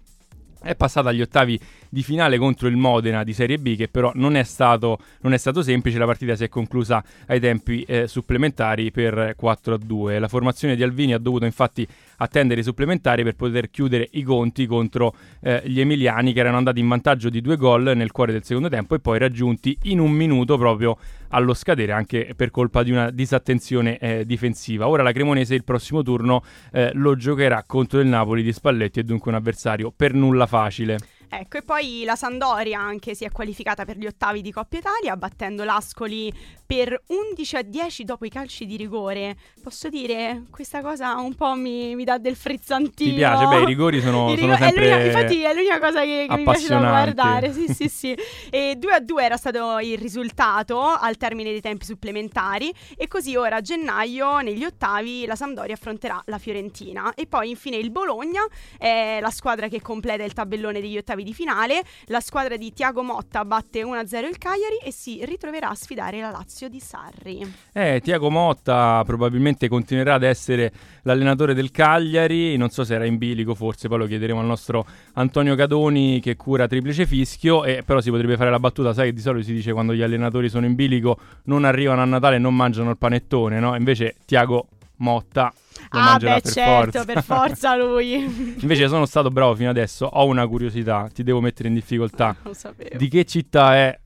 è 0.66 0.76
passata 0.76 1.10
agli 1.10 1.22
ottavi 1.22 1.60
di 1.88 2.02
finale 2.02 2.40
contro 2.40 2.68
il 2.68 2.76
Modena 2.76 3.24
di 3.24 3.34
Serie 3.34 3.60
B 3.60 3.76
che 3.76 3.88
però 3.88 4.12
non 4.16 4.36
è 4.36 4.44
stato, 4.44 4.98
non 5.22 5.34
è 5.34 5.38
stato 5.38 5.62
semplice, 5.62 6.00
la 6.00 6.06
partita 6.06 6.36
si 6.36 6.44
è 6.44 6.50
conclusa 6.50 7.04
ai 7.28 7.40
tempi 7.40 7.84
eh, 7.84 8.08
supplementari 8.08 8.90
per 8.90 9.36
4-2. 9.40 10.20
La 10.20 10.28
formazione 10.28 10.76
di 10.76 10.82
Alvini 10.82 11.14
ha 11.14 11.20
dovuto 11.20 11.46
infatti 11.46 11.88
attendere 12.18 12.62
i 12.62 12.64
supplementari 12.64 13.24
per 13.24 13.36
poter 13.36 13.70
chiudere 13.70 14.08
i 14.12 14.24
conti 14.24 14.66
contro 14.66 15.16
eh, 15.42 15.62
gli 15.66 15.80
emiliani 15.80 16.34
che 16.34 16.40
erano 16.40 16.58
andati 16.58 16.80
in 16.80 16.88
vantaggio 16.88 17.30
di 17.30 17.42
due 17.42 17.58
gol 17.58 17.94
nel 17.96 18.12
cuore 18.12 18.32
del 18.32 18.44
secondo 18.44 18.70
tempo 18.70 18.96
e 18.96 19.00
poi 19.00 19.20
raggiunti 19.20 19.78
in 19.84 20.00
un 20.00 20.12
minuto 20.12 20.58
proprio 20.58 20.98
allo 21.30 21.54
scadere 21.54 21.92
anche 21.92 22.34
per 22.36 22.52
colpa 22.52 22.84
di 22.84 22.92
una 22.92 23.12
disattenzione 23.12 23.98
eh, 23.98 24.26
difensiva. 24.26 24.88
Ora 24.88 25.04
la 25.04 25.12
Cremonese 25.12 25.56
il 25.56 25.64
prossimo 25.64 26.02
turno 26.02 26.44
eh, 26.72 26.92
lo 26.94 27.16
giocherà 27.16 27.64
contro 27.66 28.00
il 28.00 28.08
Napoli 28.08 28.44
di 28.44 28.54
Spalletti 28.54 29.00
e 29.00 29.04
dunque 29.04 29.32
un 29.32 29.38
avversario 29.38 29.92
per 29.96 30.14
nulla 30.14 30.46
facile. 30.46 30.98
Ecco, 31.40 31.58
e 31.58 31.62
poi 31.64 32.04
la 32.06 32.16
Sandoria 32.16 32.80
anche 32.80 33.14
si 33.14 33.26
è 33.26 33.32
qualificata 33.32 33.84
per 33.84 33.98
gli 33.98 34.06
ottavi 34.06 34.42
di 34.42 34.52
Coppa 34.52 34.78
Italia, 34.78 35.18
battendo 35.18 35.64
l'Ascoli 35.64 36.34
per 36.66 37.00
11 37.08 37.56
a 37.58 37.62
10 37.62 38.04
dopo 38.06 38.26
i 38.26 38.30
calci 38.30 38.66
di 38.66 38.76
rigore. 38.78 39.36
Posso 39.62 39.90
dire, 39.90 40.44
questa 40.50 40.82
cosa 40.82 41.16
un 41.16 41.36
po' 41.36 41.54
mi, 41.56 41.94
mi 41.96 42.04
dà 42.04 42.18
del 42.18 42.36
frizzantino. 42.36 43.12
Ti 43.12 43.16
piace? 43.16 43.46
Beh, 43.46 43.62
i 43.62 43.66
rigori 43.66 44.02
sono, 44.02 44.32
I 44.34 44.38
sono 44.38 44.54
rigo- 44.54 44.64
è 44.64 44.68
sempre 44.68 44.90
l'unica- 44.90 45.06
infatti 45.06 45.42
è 45.44 45.54
l'unica 45.54 45.80
cosa 45.80 46.02
che, 46.02 46.26
che 46.30 46.36
mi 46.38 46.44
piace 46.44 46.68
da 46.70 46.80
guardare. 46.80 47.54
Sì, 47.54 47.68
sì, 47.68 47.90
sì. 47.90 48.18
E 48.50 48.76
2 48.78 48.92
a 48.94 49.00
2 49.00 49.24
era 49.24 49.38
stato 49.38 49.80
il 49.80 49.98
risultato 49.98 50.82
al 50.82 51.18
termine 51.18 51.52
dei 51.52 51.62
tempi 51.62 51.86
supplementari. 51.86 52.74
E 52.96 53.08
così 53.08 53.36
ora 53.36 53.58
a 53.58 53.62
gennaio, 53.62 54.40
negli 54.40 54.64
ottavi, 54.64 55.26
la 55.26 55.36
Sampdoria 55.36 55.76
affronterà 55.76 56.22
la 56.26 56.38
Fiorentina. 56.38 57.14
E 57.14 57.28
poi 57.28 57.50
infine 57.50 57.76
il 57.76 57.92
Bologna 57.92 58.42
è 58.78 59.20
la 59.22 59.30
squadra 59.32 59.68
che 59.68 59.82
completa 59.82 60.24
il 60.24 60.34
tabellone 60.34 60.80
degli 60.80 60.98
ottavi 60.98 61.24
di 61.26 61.34
finale. 61.34 61.84
La 62.06 62.22
squadra 62.22 62.56
di 62.56 62.72
Tiago 62.72 63.02
Motta 63.02 63.44
batte 63.44 63.82
1-0 63.82 64.26
il 64.26 64.38
Cagliari 64.38 64.78
e 64.82 64.92
si 64.92 65.20
ritroverà 65.26 65.70
a 65.70 65.76
sfidare 65.76 66.22
la 66.22 66.30
Lazio 66.30 66.70
di 66.70 66.80
Sarri. 66.80 67.54
Eh, 67.74 68.00
Tiago 68.02 68.30
Motta 68.30 69.02
probabilmente 69.06 69.68
continuerà 69.68 70.14
ad 70.14 70.24
essere 70.24 70.72
l'allenatore 71.02 71.54
del 71.54 71.72
Cagliari, 71.72 72.56
non 72.56 72.70
so 72.70 72.84
se 72.84 72.94
era 72.94 73.06
in 73.06 73.18
bilico 73.18 73.56
forse, 73.56 73.88
poi 73.88 73.98
lo 73.98 74.06
chiederemo 74.06 74.40
al 74.40 74.46
nostro 74.46 74.86
Antonio 75.14 75.56
Cadoni 75.56 76.20
che 76.22 76.36
cura 76.36 76.68
Triplice 76.68 77.06
Fischio, 77.06 77.66
e 77.66 77.82
però 77.84 78.00
si 78.00 78.12
potrebbe 78.12 78.38
fare 78.38 78.52
la 78.52 78.60
battuta, 78.60 78.94
sai 78.94 79.08
che 79.08 79.14
di 79.14 79.22
solito 79.22 79.46
si 79.46 79.54
dice 79.54 79.74
quando 79.74 79.94
gli 79.94 80.02
allenatori 80.04 80.48
sono 80.48 80.66
in 80.66 80.76
bilico 80.76 81.18
non 81.46 81.66
arrivano 81.66 82.02
a 82.02 82.06
Natale 82.06 82.36
e 82.36 82.40
non 82.40 82.56
mangiano 82.56 82.92
il 82.92 82.98
panettone, 82.98 83.60
no? 83.60 83.76
Invece 83.76 84.16
Tiago 84.26 84.68
Motta 84.98 85.52
ah, 85.90 86.18
beh, 86.18 86.26
per 86.26 86.42
certo, 86.42 86.92
forza. 86.92 87.06
per 87.06 87.24
forza 87.24 87.76
lui. 87.76 88.56
Invece 88.60 88.88
sono 88.88 89.06
stato 89.06 89.30
bravo 89.30 89.56
fino 89.56 89.70
adesso, 89.70 90.06
ho 90.06 90.26
una 90.26 90.48
curiosità, 90.48 91.10
ti 91.14 91.24
devo 91.24 91.42
mettere 91.42 91.68
in 91.68 91.74
difficoltà. 91.74 92.36
Lo 92.44 92.54
sapevo. 92.54 92.98
Di 92.98 93.08
che 93.08 93.26
città 93.26 93.76
è 93.76 94.00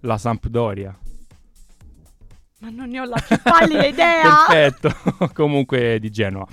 la 0.00 0.18
Sampdoria? 0.18 0.96
Ma 2.60 2.70
non 2.70 2.88
ne 2.88 3.00
ho 3.00 3.04
la 3.04 3.22
più 3.26 3.36
pallida 3.42 3.84
idea. 3.86 4.44
Perfetto, 4.48 5.28
comunque 5.34 5.98
di 6.00 6.10
Genova. 6.10 6.46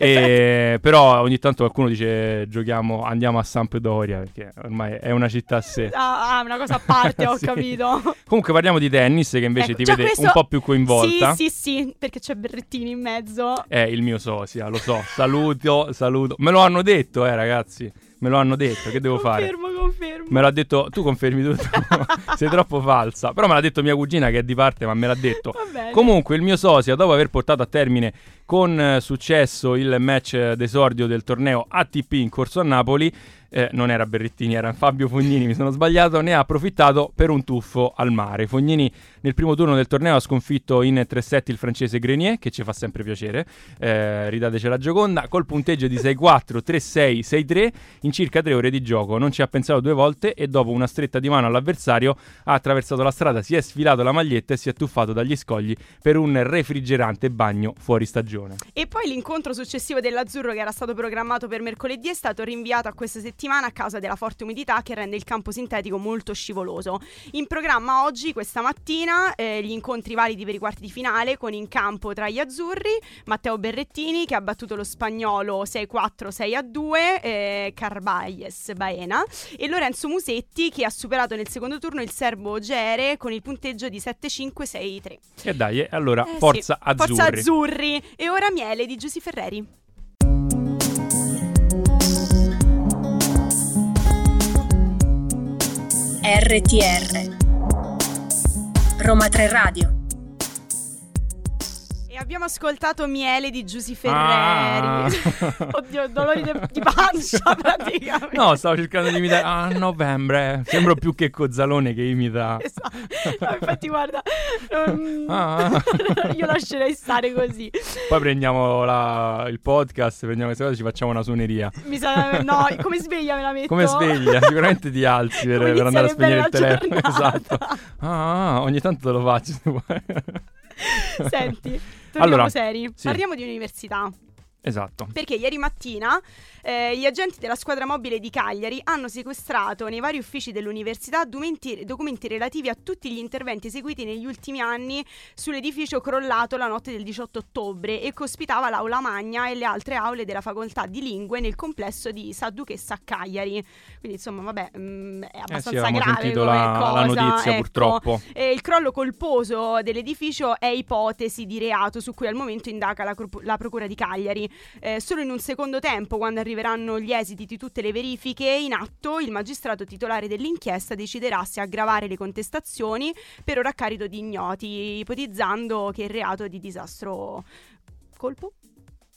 E, 0.10 0.78
però 0.80 1.20
ogni 1.20 1.38
tanto 1.38 1.58
qualcuno 1.64 1.88
dice 1.88 2.46
giochiamo, 2.48 3.02
andiamo 3.02 3.38
a 3.38 3.42
Sampdoria 3.42 4.18
perché 4.18 4.50
ormai 4.62 4.94
è 4.94 5.10
una 5.10 5.28
città 5.28 5.56
a 5.56 5.60
sé. 5.60 5.90
Ah, 5.92 6.38
ah, 6.38 6.42
una 6.42 6.56
cosa 6.56 6.74
a 6.76 6.80
parte, 6.84 7.26
ho 7.28 7.36
Sì. 7.36 7.44
capito. 7.46 8.00
Comunque 8.26 8.52
parliamo 8.52 8.78
di 8.78 8.88
tennis 8.88 9.30
che 9.30 9.38
invece 9.44 9.72
Ecco, 9.72 9.76
ti 9.76 9.84
vede 9.84 10.02
questo- 10.04 10.22
un 10.22 10.30
po' 10.32 10.44
più 10.44 10.60
coinvolta. 10.62 11.34
Sì, 11.34 11.48
sì, 11.48 11.50
sì, 11.50 11.94
perché 11.98 12.18
c'è 12.20 12.34
Berrettini 12.34 12.90
in 12.90 13.00
mezzo. 13.00 13.64
È 13.68 13.78
il 13.80 14.02
mio 14.02 14.18
sosia, 14.18 14.68
lo 14.68 14.78
so. 14.78 15.02
Saluto, 15.14 15.92
saluto. 15.92 16.34
Me 16.38 16.50
lo 16.50 16.60
hanno 16.60 16.82
detto, 16.82 17.26
eh 17.26 17.34
ragazzi. 17.34 17.92
Me 18.20 18.28
lo 18.28 18.36
hanno 18.36 18.54
detto, 18.54 18.90
che 18.90 19.00
devo 19.00 19.18
fare? 19.18 19.50
Confermo, 19.50 19.80
confermo. 19.80 20.26
Me 20.28 20.40
l'ha 20.42 20.50
detto, 20.50 20.88
tu 20.90 21.02
confermi 21.02 21.42
tutto, 21.42 21.62
sei 22.36 22.50
troppo 22.50 22.82
falsa. 22.82 23.32
Però 23.32 23.46
me 23.46 23.54
l'ha 23.54 23.60
detto 23.60 23.82
mia 23.82 23.94
cugina 23.94 24.28
che 24.28 24.38
è 24.38 24.42
di 24.42 24.54
parte, 24.54 24.84
ma 24.84 24.92
me 24.92 25.06
l'ha 25.06 25.14
detto. 25.14 25.54
Comunque 25.92 26.36
il 26.36 26.42
mio 26.42 26.56
sosia, 26.56 26.94
dopo 26.96 27.14
aver 27.14 27.30
portato 27.30 27.62
a 27.62 27.66
termine 27.66 28.12
con 28.44 28.78
eh, 28.78 29.00
successo 29.00 29.74
il 29.74 29.96
match 30.00 30.52
d'esordio 30.52 31.06
del 31.06 31.24
torneo 31.24 31.64
ATP 31.66 32.12
in 32.12 32.28
corso 32.28 32.60
a 32.60 32.62
Napoli, 32.62 33.10
eh, 33.48 33.68
non 33.72 33.90
era 33.90 34.04
Berrettini, 34.04 34.54
era 34.54 34.72
Fabio 34.74 35.08
Fognini, 35.08 35.46
mi 35.46 35.54
sono 35.54 35.70
sbagliato, 35.70 36.20
ne 36.20 36.34
ha 36.34 36.40
approfittato 36.40 37.10
per 37.14 37.30
un 37.30 37.42
tuffo 37.42 37.92
al 37.96 38.12
mare. 38.12 38.46
Fognini 38.46 38.92
nel 39.22 39.34
primo 39.34 39.54
turno 39.54 39.74
del 39.74 39.86
torneo 39.86 40.16
ha 40.16 40.20
sconfitto 40.20 40.82
in 40.82 41.04
3-7 41.08 41.42
il 41.46 41.56
francese 41.56 41.98
Grenier, 41.98 42.38
che 42.38 42.50
ci 42.50 42.62
fa 42.62 42.72
sempre 42.72 43.02
piacere, 43.02 43.46
eh, 43.78 44.30
ridateci 44.30 44.68
la 44.68 44.78
Gioconda, 44.78 45.28
col 45.28 45.46
punteggio 45.46 45.86
di 45.86 45.96
6-4, 45.96 46.60
3-6, 46.64 47.20
6-3 47.20 47.72
in 48.02 48.12
circa 48.12 48.42
tre 48.42 48.54
ore 48.54 48.70
di 48.70 48.82
gioco. 48.82 49.18
Non 49.18 49.30
ci 49.30 49.42
ha 49.42 49.46
pensato 49.46 49.80
due 49.80 49.92
volte 49.92 50.34
e 50.34 50.46
dopo 50.46 50.70
una 50.70 50.86
stretta 50.86 51.18
di 51.18 51.28
mano 51.28 51.46
all'avversario 51.46 52.16
ha 52.44 52.52
attraversato 52.52 53.02
la 53.02 53.10
strada, 53.10 53.42
si 53.42 53.54
è 53.54 53.60
sfilato 53.60 54.02
la 54.02 54.12
maglietta 54.12 54.54
e 54.54 54.56
si 54.56 54.68
è 54.68 54.72
tuffato 54.72 55.12
dagli 55.12 55.36
scogli 55.36 55.74
per 56.00 56.16
un 56.16 56.42
refrigerante 56.42 57.30
bagno 57.30 57.74
fuori 57.78 58.06
stagione. 58.06 58.56
E 58.72 58.86
poi 58.86 59.06
l'incontro 59.06 59.52
successivo 59.52 60.00
dell'Azzurro, 60.00 60.52
che 60.52 60.60
era 60.60 60.72
stato 60.72 60.94
programmato 60.94 61.46
per 61.46 61.60
mercoledì, 61.60 62.08
è 62.08 62.14
stato 62.14 62.42
rinviato 62.42 62.88
a 62.88 62.92
questa 62.92 63.20
settimana 63.20 63.66
a 63.66 63.70
causa 63.70 63.98
della 63.98 64.16
forte 64.16 64.44
umidità 64.44 64.82
che 64.82 64.94
rende 64.94 65.16
il 65.16 65.24
campo 65.24 65.50
sintetico 65.50 65.98
molto 65.98 66.32
scivoloso. 66.32 67.00
In 67.32 67.46
programma 67.46 68.04
oggi, 68.04 68.32
questa 68.32 68.62
mattina, 68.62 69.09
eh, 69.34 69.62
gli 69.62 69.70
incontri 69.70 70.14
validi 70.14 70.44
per 70.44 70.54
i 70.54 70.58
quarti 70.58 70.82
di 70.82 70.90
finale 70.90 71.36
con 71.36 71.52
in 71.52 71.68
campo 71.68 72.12
tra 72.12 72.28
gli 72.28 72.38
azzurri 72.38 72.98
Matteo 73.26 73.58
Berrettini 73.58 74.26
che 74.26 74.34
ha 74.34 74.40
battuto 74.40 74.74
lo 74.74 74.84
spagnolo 74.84 75.62
6-4-6-2, 75.64 77.20
eh, 77.22 77.72
Carballes 77.74 78.72
Baena 78.74 79.22
e 79.56 79.68
Lorenzo 79.68 80.08
Musetti 80.08 80.70
che 80.70 80.84
ha 80.84 80.90
superato 80.90 81.36
nel 81.36 81.48
secondo 81.48 81.78
turno 81.78 82.02
il 82.02 82.10
serbo 82.10 82.58
Gere 82.58 83.16
con 83.16 83.32
il 83.32 83.42
punteggio 83.42 83.88
di 83.88 83.98
7-5-6-3. 83.98 85.18
E 85.42 85.54
dai, 85.54 85.86
allora, 85.90 86.24
Eh, 86.26 86.38
forza 86.38 86.78
sì, 86.80 86.88
azzurri. 86.88 87.14
Forza 87.14 87.24
azzurri. 87.26 88.02
E 88.16 88.28
ora 88.28 88.50
miele 88.50 88.86
di 88.86 88.96
Giusy 88.96 89.20
Ferreri. 89.20 89.66
RTR 96.22 97.49
Roma 99.02 99.28
3 99.28 99.48
Radio 99.48 99.99
abbiamo 102.20 102.44
ascoltato 102.44 103.06
miele 103.06 103.50
di 103.50 103.64
Giusy 103.64 103.94
Ferreri. 103.94 104.18
Ah. 104.20 105.10
Oddio, 105.72 106.08
dolori 106.08 106.42
de- 106.42 106.68
di 106.70 106.80
pancia 106.80 107.38
praticamente. 107.56 108.36
No, 108.36 108.54
stavo 108.56 108.76
cercando 108.76 109.08
di 109.10 109.16
imitare. 109.16 109.42
Ah, 109.42 109.68
novembre. 109.76 110.62
Sembro 110.66 110.94
più 110.94 111.14
che 111.14 111.30
Cozzalone 111.30 111.94
che 111.94 112.02
imita. 112.02 112.58
Esatto. 112.60 112.90
No, 113.40 113.52
infatti, 113.58 113.88
guarda, 113.88 114.22
ehm, 114.68 115.24
Ah. 115.28 115.82
io 116.36 116.46
lascerei 116.46 116.92
stare 116.94 117.32
così. 117.32 117.70
Poi 118.08 118.20
prendiamo 118.20 118.84
la- 118.84 119.46
il 119.48 119.60
podcast, 119.60 120.20
prendiamo 120.20 120.46
queste 120.46 120.62
cose 120.64 120.74
e 120.74 120.78
ci 120.78 120.82
facciamo 120.84 121.10
una 121.10 121.22
suoneria. 121.22 121.70
Mi 121.84 121.96
sa, 121.98 122.40
no, 122.42 122.66
come 122.82 122.98
sveglia 123.00 123.34
me 123.34 123.42
la 123.42 123.52
metto. 123.52 123.68
Come 123.68 123.86
sveglia? 123.86 124.40
Sicuramente 124.42 124.90
ti 124.90 125.04
alzi 125.04 125.46
per, 125.46 125.58
per 125.72 125.86
andare 125.86 126.06
a 126.06 126.10
spegnere 126.10 126.40
il 126.40 126.48
telefono. 126.50 127.00
Esatto. 127.02 127.58
Ah, 128.00 128.54
ah, 128.56 128.60
ogni 128.62 128.80
tanto 128.80 129.06
te 129.06 129.10
lo 129.18 129.22
faccio. 129.24 129.54
Senti, 131.28 131.78
torniamo 132.10 132.34
Allora, 132.34 132.48
seri. 132.48 132.90
sì. 132.94 133.06
Parliamo 133.06 133.34
di 133.34 133.42
università. 133.42 134.10
Esatto. 134.62 135.08
Perché 135.12 135.34
ieri 135.34 135.56
mattina 135.56 136.20
eh, 136.62 136.96
gli 136.96 137.06
agenti 137.06 137.38
della 137.38 137.54
squadra 137.54 137.86
mobile 137.86 138.18
di 138.18 138.28
Cagliari 138.28 138.80
hanno 138.84 139.08
sequestrato 139.08 139.88
nei 139.88 140.00
vari 140.00 140.18
uffici 140.18 140.52
dell'università 140.52 141.24
documenti, 141.24 141.84
documenti 141.84 142.28
relativi 142.28 142.68
a 142.68 142.76
tutti 142.80 143.10
gli 143.10 143.18
interventi 143.18 143.68
eseguiti 143.68 144.04
negli 144.04 144.26
ultimi 144.26 144.60
anni 144.60 145.04
sull'edificio 145.34 146.00
crollato 146.00 146.56
la 146.56 146.66
notte 146.66 146.92
del 146.92 147.02
18 147.02 147.38
ottobre 147.38 148.02
e 148.02 148.12
che 148.12 148.22
ospitava 148.22 148.68
l'aula 148.68 149.00
magna 149.00 149.48
e 149.48 149.54
le 149.54 149.64
altre 149.64 149.94
aule 149.94 150.24
della 150.24 150.42
facoltà 150.42 150.86
di 150.86 151.00
lingue 151.00 151.40
nel 151.40 151.54
complesso 151.54 152.10
di 152.10 152.32
Sa 152.32 152.50
Duchessa 152.50 152.94
a 152.94 153.00
Cagliari. 153.02 153.64
Quindi 153.98 154.18
insomma, 154.18 154.42
vabbè, 154.42 154.70
mm, 154.76 155.22
è 155.22 155.26
Eh 155.26 155.30
sì, 155.30 155.40
abbastanza 155.40 155.90
grave 155.90 156.32
come 156.32 156.44
la, 156.44 156.52
la 156.52 156.78
cosa, 156.78 157.22
notizia 157.22 157.50
ecco. 157.52 157.60
purtroppo. 157.60 158.20
E 158.32 158.50
il 158.50 158.60
crollo 158.60 158.92
colposo 158.92 159.80
dell'edificio 159.82 160.58
è 160.58 160.66
ipotesi 160.66 161.46
di 161.46 161.58
reato 161.58 162.00
su 162.00 162.12
cui 162.12 162.26
al 162.26 162.34
momento 162.34 162.68
indaga 162.68 163.04
la, 163.04 163.14
la 163.42 163.56
Procura 163.56 163.86
di 163.86 163.94
Cagliari. 163.94 164.49
Eh, 164.80 165.00
solo 165.00 165.20
in 165.20 165.30
un 165.30 165.38
secondo 165.38 165.78
tempo, 165.80 166.18
quando 166.18 166.40
arriveranno 166.40 166.98
gli 167.00 167.12
esiti 167.12 167.44
di 167.44 167.56
tutte 167.56 167.82
le 167.82 167.92
verifiche 167.92 168.48
in 168.48 168.72
atto, 168.72 169.18
il 169.18 169.30
magistrato 169.30 169.84
titolare 169.84 170.28
dell'inchiesta 170.28 170.94
deciderà 170.94 171.44
se 171.44 171.60
aggravare 171.60 172.06
le 172.06 172.16
contestazioni 172.16 173.14
per 173.44 173.58
ora 173.58 173.70
a 173.70 173.74
carico 173.74 174.06
di 174.06 174.18
ignoti, 174.18 174.98
ipotizzando 174.98 175.90
che 175.94 176.04
il 176.04 176.10
reato 176.10 176.48
di 176.48 176.58
disastro 176.58 177.44
colpo? 178.16 178.52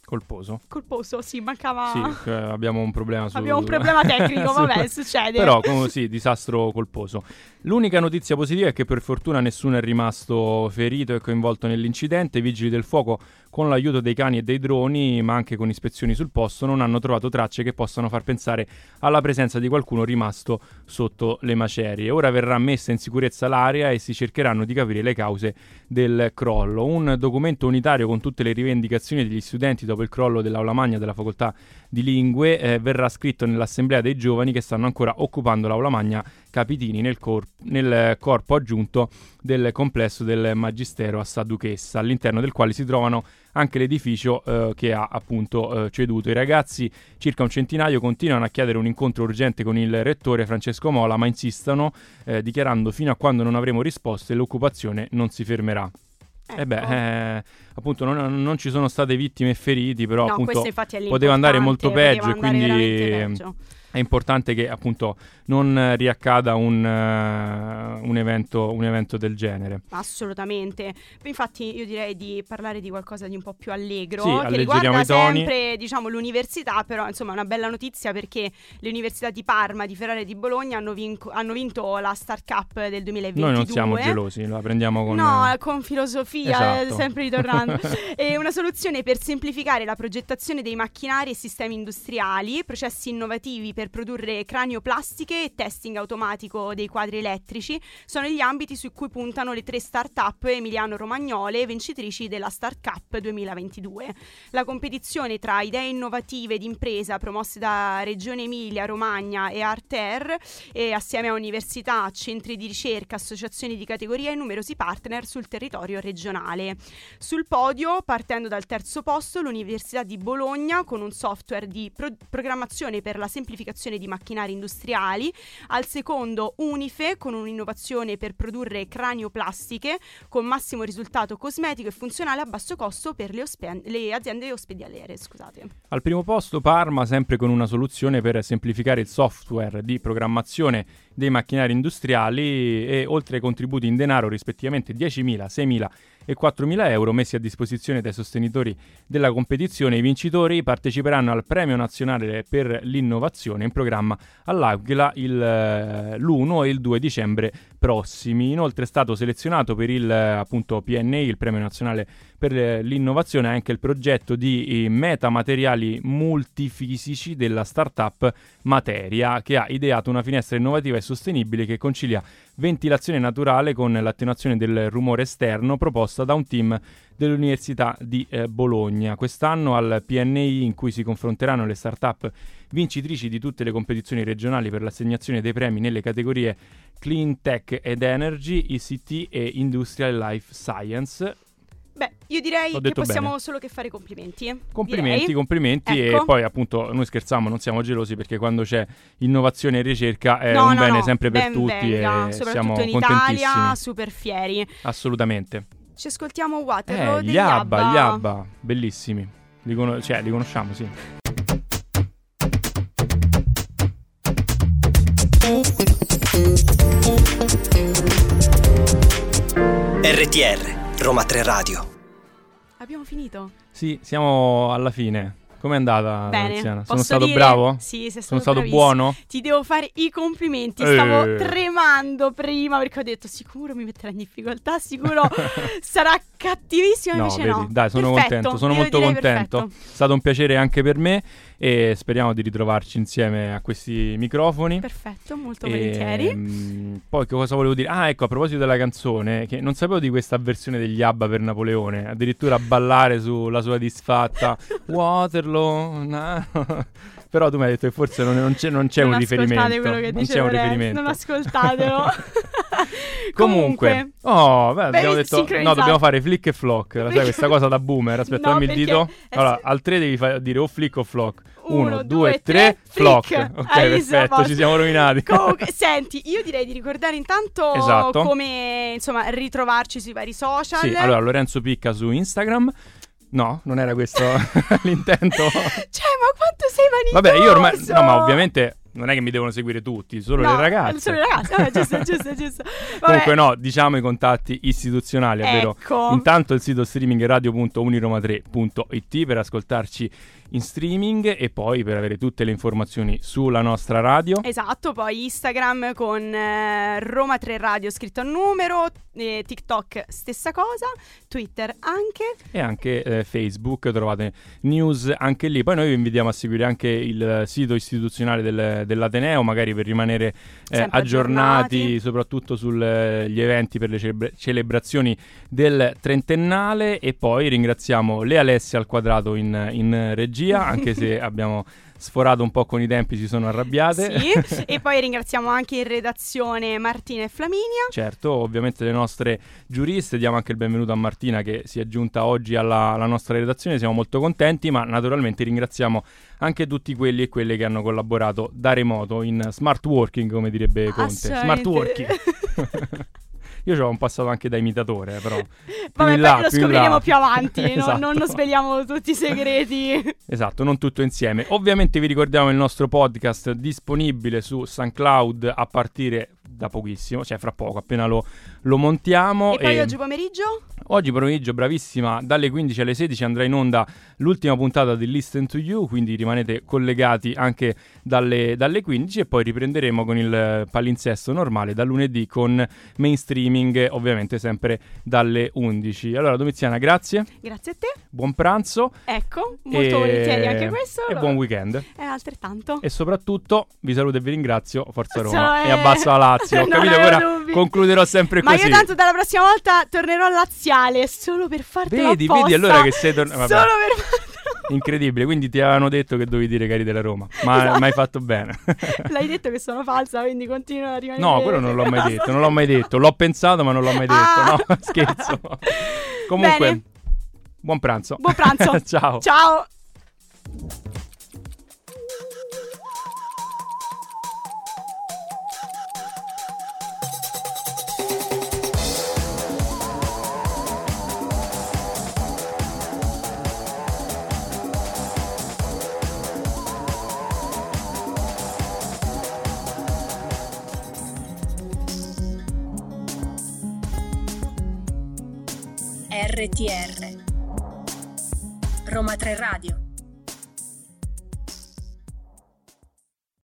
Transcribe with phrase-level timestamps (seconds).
[0.06, 0.60] Colposo.
[0.68, 1.92] Colposo, sì, mancava.
[1.92, 3.38] Sì, eh, abbiamo un problema su...
[3.38, 5.40] Abbiamo un problema tecnico, vabbè, succede.
[5.40, 7.24] Però, come sì, disastro colposo.
[7.62, 12.40] L'unica notizia positiva è che per fortuna nessuno è rimasto ferito e coinvolto nell'incidente.
[12.40, 13.18] I vigili del fuoco,
[13.54, 16.98] con l'aiuto dei cani e dei droni, ma anche con ispezioni sul posto, non hanno
[16.98, 18.66] trovato tracce che possano far pensare
[19.02, 22.10] alla presenza di qualcuno rimasto sotto le macerie.
[22.10, 25.54] Ora verrà messa in sicurezza l'area e si cercheranno di capire le cause
[25.86, 26.84] del crollo.
[26.84, 31.14] Un documento unitario con tutte le rivendicazioni degli studenti dopo il crollo dell'aula magna della
[31.14, 31.54] facoltà
[31.88, 37.02] di lingue eh, verrà scritto nell'assemblea dei giovani che stanno ancora occupando l'aula magna Capitini
[37.02, 39.10] nel, cor- nel corpo aggiunto
[39.42, 43.24] del complesso del Magistero a Sa Duchessa, all'interno del quale si trovano
[43.54, 46.30] anche l'edificio eh, che ha appunto eh, ceduto.
[46.30, 50.92] I ragazzi, circa un centinaio, continuano a chiedere un incontro urgente con il rettore Francesco
[50.92, 51.92] Mola, ma insistono
[52.24, 55.90] eh, dichiarando fino a quando non avremo risposte l'occupazione non si fermerà.
[56.46, 56.62] Ecco.
[56.62, 57.44] E beh, eh,
[57.74, 60.64] appunto non, non ci sono state vittime e feriti, però no, appunto
[61.10, 63.56] poteva andare molto peggio e quindi peggio.
[63.94, 69.82] È importante che appunto non riaccada un, eh, un evento, un evento del genere.
[69.90, 70.92] Assolutamente.
[71.26, 75.00] Infatti io direi di parlare di qualcosa di un po' più allegro Sì, che riguarda
[75.02, 75.38] i toni.
[75.40, 79.96] sempre, diciamo, l'università, però insomma è una bella notizia perché le università di Parma, di
[79.96, 83.42] Ferrara e di Bologna hanno, vinco- hanno vinto la Star Cup del 2022.
[83.48, 85.16] Noi non siamo gelosi, la prendiamo con...
[85.18, 86.94] No, con filosofia, Esatto.
[86.94, 87.80] eh, sempre ritornando.
[88.16, 93.83] è una soluzione per semplificare la progettazione dei macchinari e sistemi industriali, processi innovativi per
[93.90, 99.64] produrre cranioplastiche e testing automatico dei quadri elettrici sono gli ambiti su cui puntano le
[99.64, 104.14] tre start-up emiliano-romagnole vincitrici della Start Cup 2022.
[104.52, 110.38] La competizione tra idee innovative d'impresa promosse da Regione Emilia, Romagna e Arter
[110.72, 116.00] e assieme a università, centri di ricerca, associazioni di categoria e numerosi partner sul territorio
[116.00, 116.78] regionale.
[117.18, 123.02] Sul podio, partendo dal terzo posto, l'Università di Bologna con un software di pro- programmazione
[123.02, 125.34] per la semplificazione di macchinari industriali,
[125.68, 129.98] al secondo Unife con un'innovazione per produrre cranioplastiche
[130.30, 135.18] con massimo risultato cosmetico e funzionale a basso costo per le, ospe- le aziende ospedaliere.
[135.18, 135.68] Scusate.
[135.90, 141.30] Al primo posto Parma, sempre con una soluzione per semplificare il software di programmazione dei
[141.30, 145.88] macchinari industriali e oltre ai contributi in denaro rispettivamente 10.000, 6.000
[146.26, 151.76] e 4.000 euro messi a disposizione dai sostenitori della competizione, i vincitori parteciperanno al Premio
[151.76, 158.52] Nazionale per l'Innovazione in programma all'Aquila il, eh, l'1 e il 2 dicembre prossimi.
[158.52, 162.08] Inoltre è stato selezionato per il eh, appunto PNI, il Premio Nazionale
[162.38, 168.34] per l'Innovazione, anche il progetto di eh, metamateriali multifisici della startup
[168.64, 172.22] Materia, che ha ideato una finestra innovativa e sostenibile che concilia
[172.56, 176.80] ventilazione naturale con l'attenuazione del rumore esterno proposta da un team
[177.16, 179.16] dell'Università di eh, Bologna.
[179.16, 182.32] Quest'anno al PNI in cui si confronteranno le start-up
[182.72, 186.56] vincitrici di tutte le competizioni regionali per l'assegnazione dei premi nelle categorie
[187.00, 191.36] Clean Tech ed Energy, ICT e Industrial Life Science.
[191.96, 193.40] Beh, io direi che possiamo bene.
[193.40, 194.46] solo che fare complimenti.
[194.72, 195.36] Complimenti, Direi.
[195.36, 196.22] complimenti Ecco.
[196.24, 198.86] e poi appunto noi scherziamo, non siamo gelosi perché quando c'è
[199.20, 202.32] innovazione e ricerca è No, un no, bene no, sempre per ben tutti venga, e
[202.32, 202.98] soprattutto siamo in.
[202.98, 204.66] Italia, super fieri.
[204.82, 205.66] Assolutamente.
[205.96, 207.92] Ci ascoltiamo Waterloo Eh, degli gli Abba, Abba.
[207.92, 209.28] gli Abba, bellissimi.
[209.64, 210.88] Li, cono- cioè, li conosciamo, sì.
[220.02, 221.88] RTR, Roma 3 Radio.
[222.78, 223.52] Abbiamo finito.
[223.72, 225.36] Sì, siamo alla fine.
[225.64, 226.56] Com'è andata, Bene.
[226.62, 227.78] Posso Sono stato dire- bravo?
[227.80, 228.82] Sì, sei stato Sono stato bravissimo.
[228.84, 229.16] buono?
[229.30, 230.86] Ti devo fare i complimenti.
[230.86, 235.22] Stavo tremando prima perché ho detto sicuro mi metterà in difficoltà, sicuro
[235.82, 237.16] sarà cattivissimo.
[237.16, 237.68] No, invece vedi, no.
[237.70, 239.58] dai, sono Perfetto, contento, sono io molto contento.
[239.58, 239.68] perfetto.
[239.68, 241.24] È stato un piacere anche per me
[241.64, 244.82] e speriamo di ritrovarci insieme a questi microfoni.
[244.82, 246.36] Perfetto, molto E, volentieri.
[246.36, 247.88] mm, poi che cosa volevo dire?
[247.88, 251.40] Ah, ecco, a proposito della canzone, che non sapevo di questa versione degli ABBA per
[251.40, 254.58] Napoleone, addirittura ballare sulla sua disfatta
[254.88, 256.04] Waterloo.
[256.04, 256.46] na-
[257.34, 259.46] Però tu mi hai detto che forse non, non c'è, non c'è non un ascoltate
[259.48, 259.82] riferimento.
[259.82, 261.02] quello che non dice c'è un riferimento.
[261.02, 262.04] Non ascoltatelo.
[263.34, 266.96] Comunque, oh, beh, abbiamo detto no, dobbiamo fare flick e flock.
[266.96, 268.20] La sai questa cosa da boomer?
[268.20, 269.10] Aspetta, No, dammi il dito.
[269.30, 271.42] Allora, al 3 devi fa- dire o flick o flock.
[271.66, 273.50] Uno, 1, due, 2, tre, 3, flock.
[273.56, 275.24] Ok, Hai perfetto, ci siamo rovinati.
[275.24, 278.24] Comunque, senti, io direi di ricordare intanto Esatto.
[278.24, 280.80] come insomma ritrovarci sui vari social.
[280.80, 282.72] Sì, allora Lorenzo Picca su Instagram.
[283.30, 284.24] No, non era questo
[284.84, 285.50] l'intento.
[285.50, 287.14] Cioè, ma quanto sei vanitoso!
[287.14, 287.84] Vabbè, io ormai...
[287.88, 291.00] No, ma ovviamente non è che mi devono seguire tutti, solo No, le ragazze.
[291.00, 292.64] Solo le ragazze, vabbè, giusto, giusto, giusto.
[292.64, 296.12] Vabbè, Comunque no, diciamo i contatti istituzionali, ovvero Ecco.
[296.12, 300.12] intanto il sito streaming radio.uniroma3.it per ascoltarci
[300.54, 304.42] in streaming e poi per avere tutte le informazioni sulla nostra radio.
[304.44, 308.86] Esatto, poi Instagram con eh, Roma 3 Radio scritto a numero,
[309.16, 310.86] eh, TikTok stessa cosa,
[311.28, 312.36] Twitter anche.
[312.52, 314.32] e anche eh, Facebook, trovate
[314.62, 315.64] news anche lì.
[315.64, 320.34] Poi noi vi invitiamo a seguire anche il sito istituzionale del- dell'Ateneo, magari per rimanere
[320.70, 322.00] eh, aggiornati, aggiornati.
[322.00, 325.18] soprattutto sugli eventi per le celebra- celebrazioni
[325.50, 327.00] del trentennale.
[327.00, 331.66] E poi ringraziamo le Alessia al quadrato in, in regia, anche se abbiamo
[332.04, 334.20] sforato un po' con i tempi, si sono arrabbiate.
[334.44, 337.88] Sì, e poi ringraziamo anche in redazione Martina e Flaminia.
[337.90, 342.26] Certo, ovviamente le nostre giuriste, diamo anche il benvenuto a Martina che si è giunta
[342.26, 346.04] oggi alla, alla nostra redazione, siamo molto contenti, ma naturalmente ringraziamo
[346.40, 350.90] anche tutti quelli e quelle che hanno collaborato da remoto in smart working, come direbbe
[350.90, 351.14] Conte.
[351.14, 352.10] Smart working.
[353.66, 355.38] Io ho un passato anche da imitatore, però.
[355.96, 357.98] Vabbè, là, lo più scopriremo più avanti, Esatto.
[358.00, 360.16] non, non sveliamo tutti i segreti.
[360.26, 361.46] Esatto, non tutto insieme.
[361.50, 367.52] Ovviamente vi ricordiamo il nostro podcast disponibile su SoundCloud a partire da pochissimo, cioè fra
[367.52, 368.26] poco, appena lo,
[368.62, 369.54] lo montiamo.
[369.58, 370.62] e poi oggi pomeriggio?
[370.88, 373.88] Oggi pomeriggio, bravissima, dalle 15 alle 16 andrà in onda
[374.18, 379.44] l'ultima puntata di Listen to You, quindi rimanete collegati anche dalle, dalle 15 e poi
[379.44, 382.68] riprenderemo con il palinsesto normale da lunedì con
[382.98, 386.16] mainstreaming, ovviamente sempre dalle 11.
[386.16, 387.94] Allora Domiziana, grazie, Grazie a te.
[388.10, 391.08] buon pranzo Ecco, molto e- volentieri anche questo.
[391.08, 391.82] e lo- buon weekend.
[391.96, 392.82] È altrettanto.
[392.82, 396.62] E soprattutto vi saluto e vi ringrazio, Forza Roma Roma, e abbassa la Lazio.
[396.62, 397.52] Ho capito che ora dubbi.
[397.52, 398.64] concluderò sempre Ma così.
[398.68, 402.44] io tanto dalla prossima volta tornerò laziale solo per fartelo Vedi, apposta.
[402.44, 403.48] vedi allora che sei tornato.
[403.48, 404.22] Solo per
[404.70, 407.80] Incredibile, quindi ti avevano detto che dovevi dire cari della Roma, ma Esatto.
[407.80, 408.58] ma hai fatto bene.
[409.12, 411.22] L'hai detto che sono falsa, quindi continua a rimanere.
[411.22, 412.98] no, quello non l'ho mai detto, non l'ho mai detto.
[412.98, 414.14] L'ho pensato, ma non l'ho mai detto.
[414.14, 414.64] Ah.
[414.66, 415.40] No, scherzo.
[416.30, 416.82] Comunque, Bene.
[417.60, 418.16] buon pranzo.
[418.20, 418.80] Buon pranzo.
[418.82, 419.20] Ciao.
[419.20, 419.66] Ciao.
[446.44, 447.24] RTR
[448.88, 449.83] Roma 3 Radio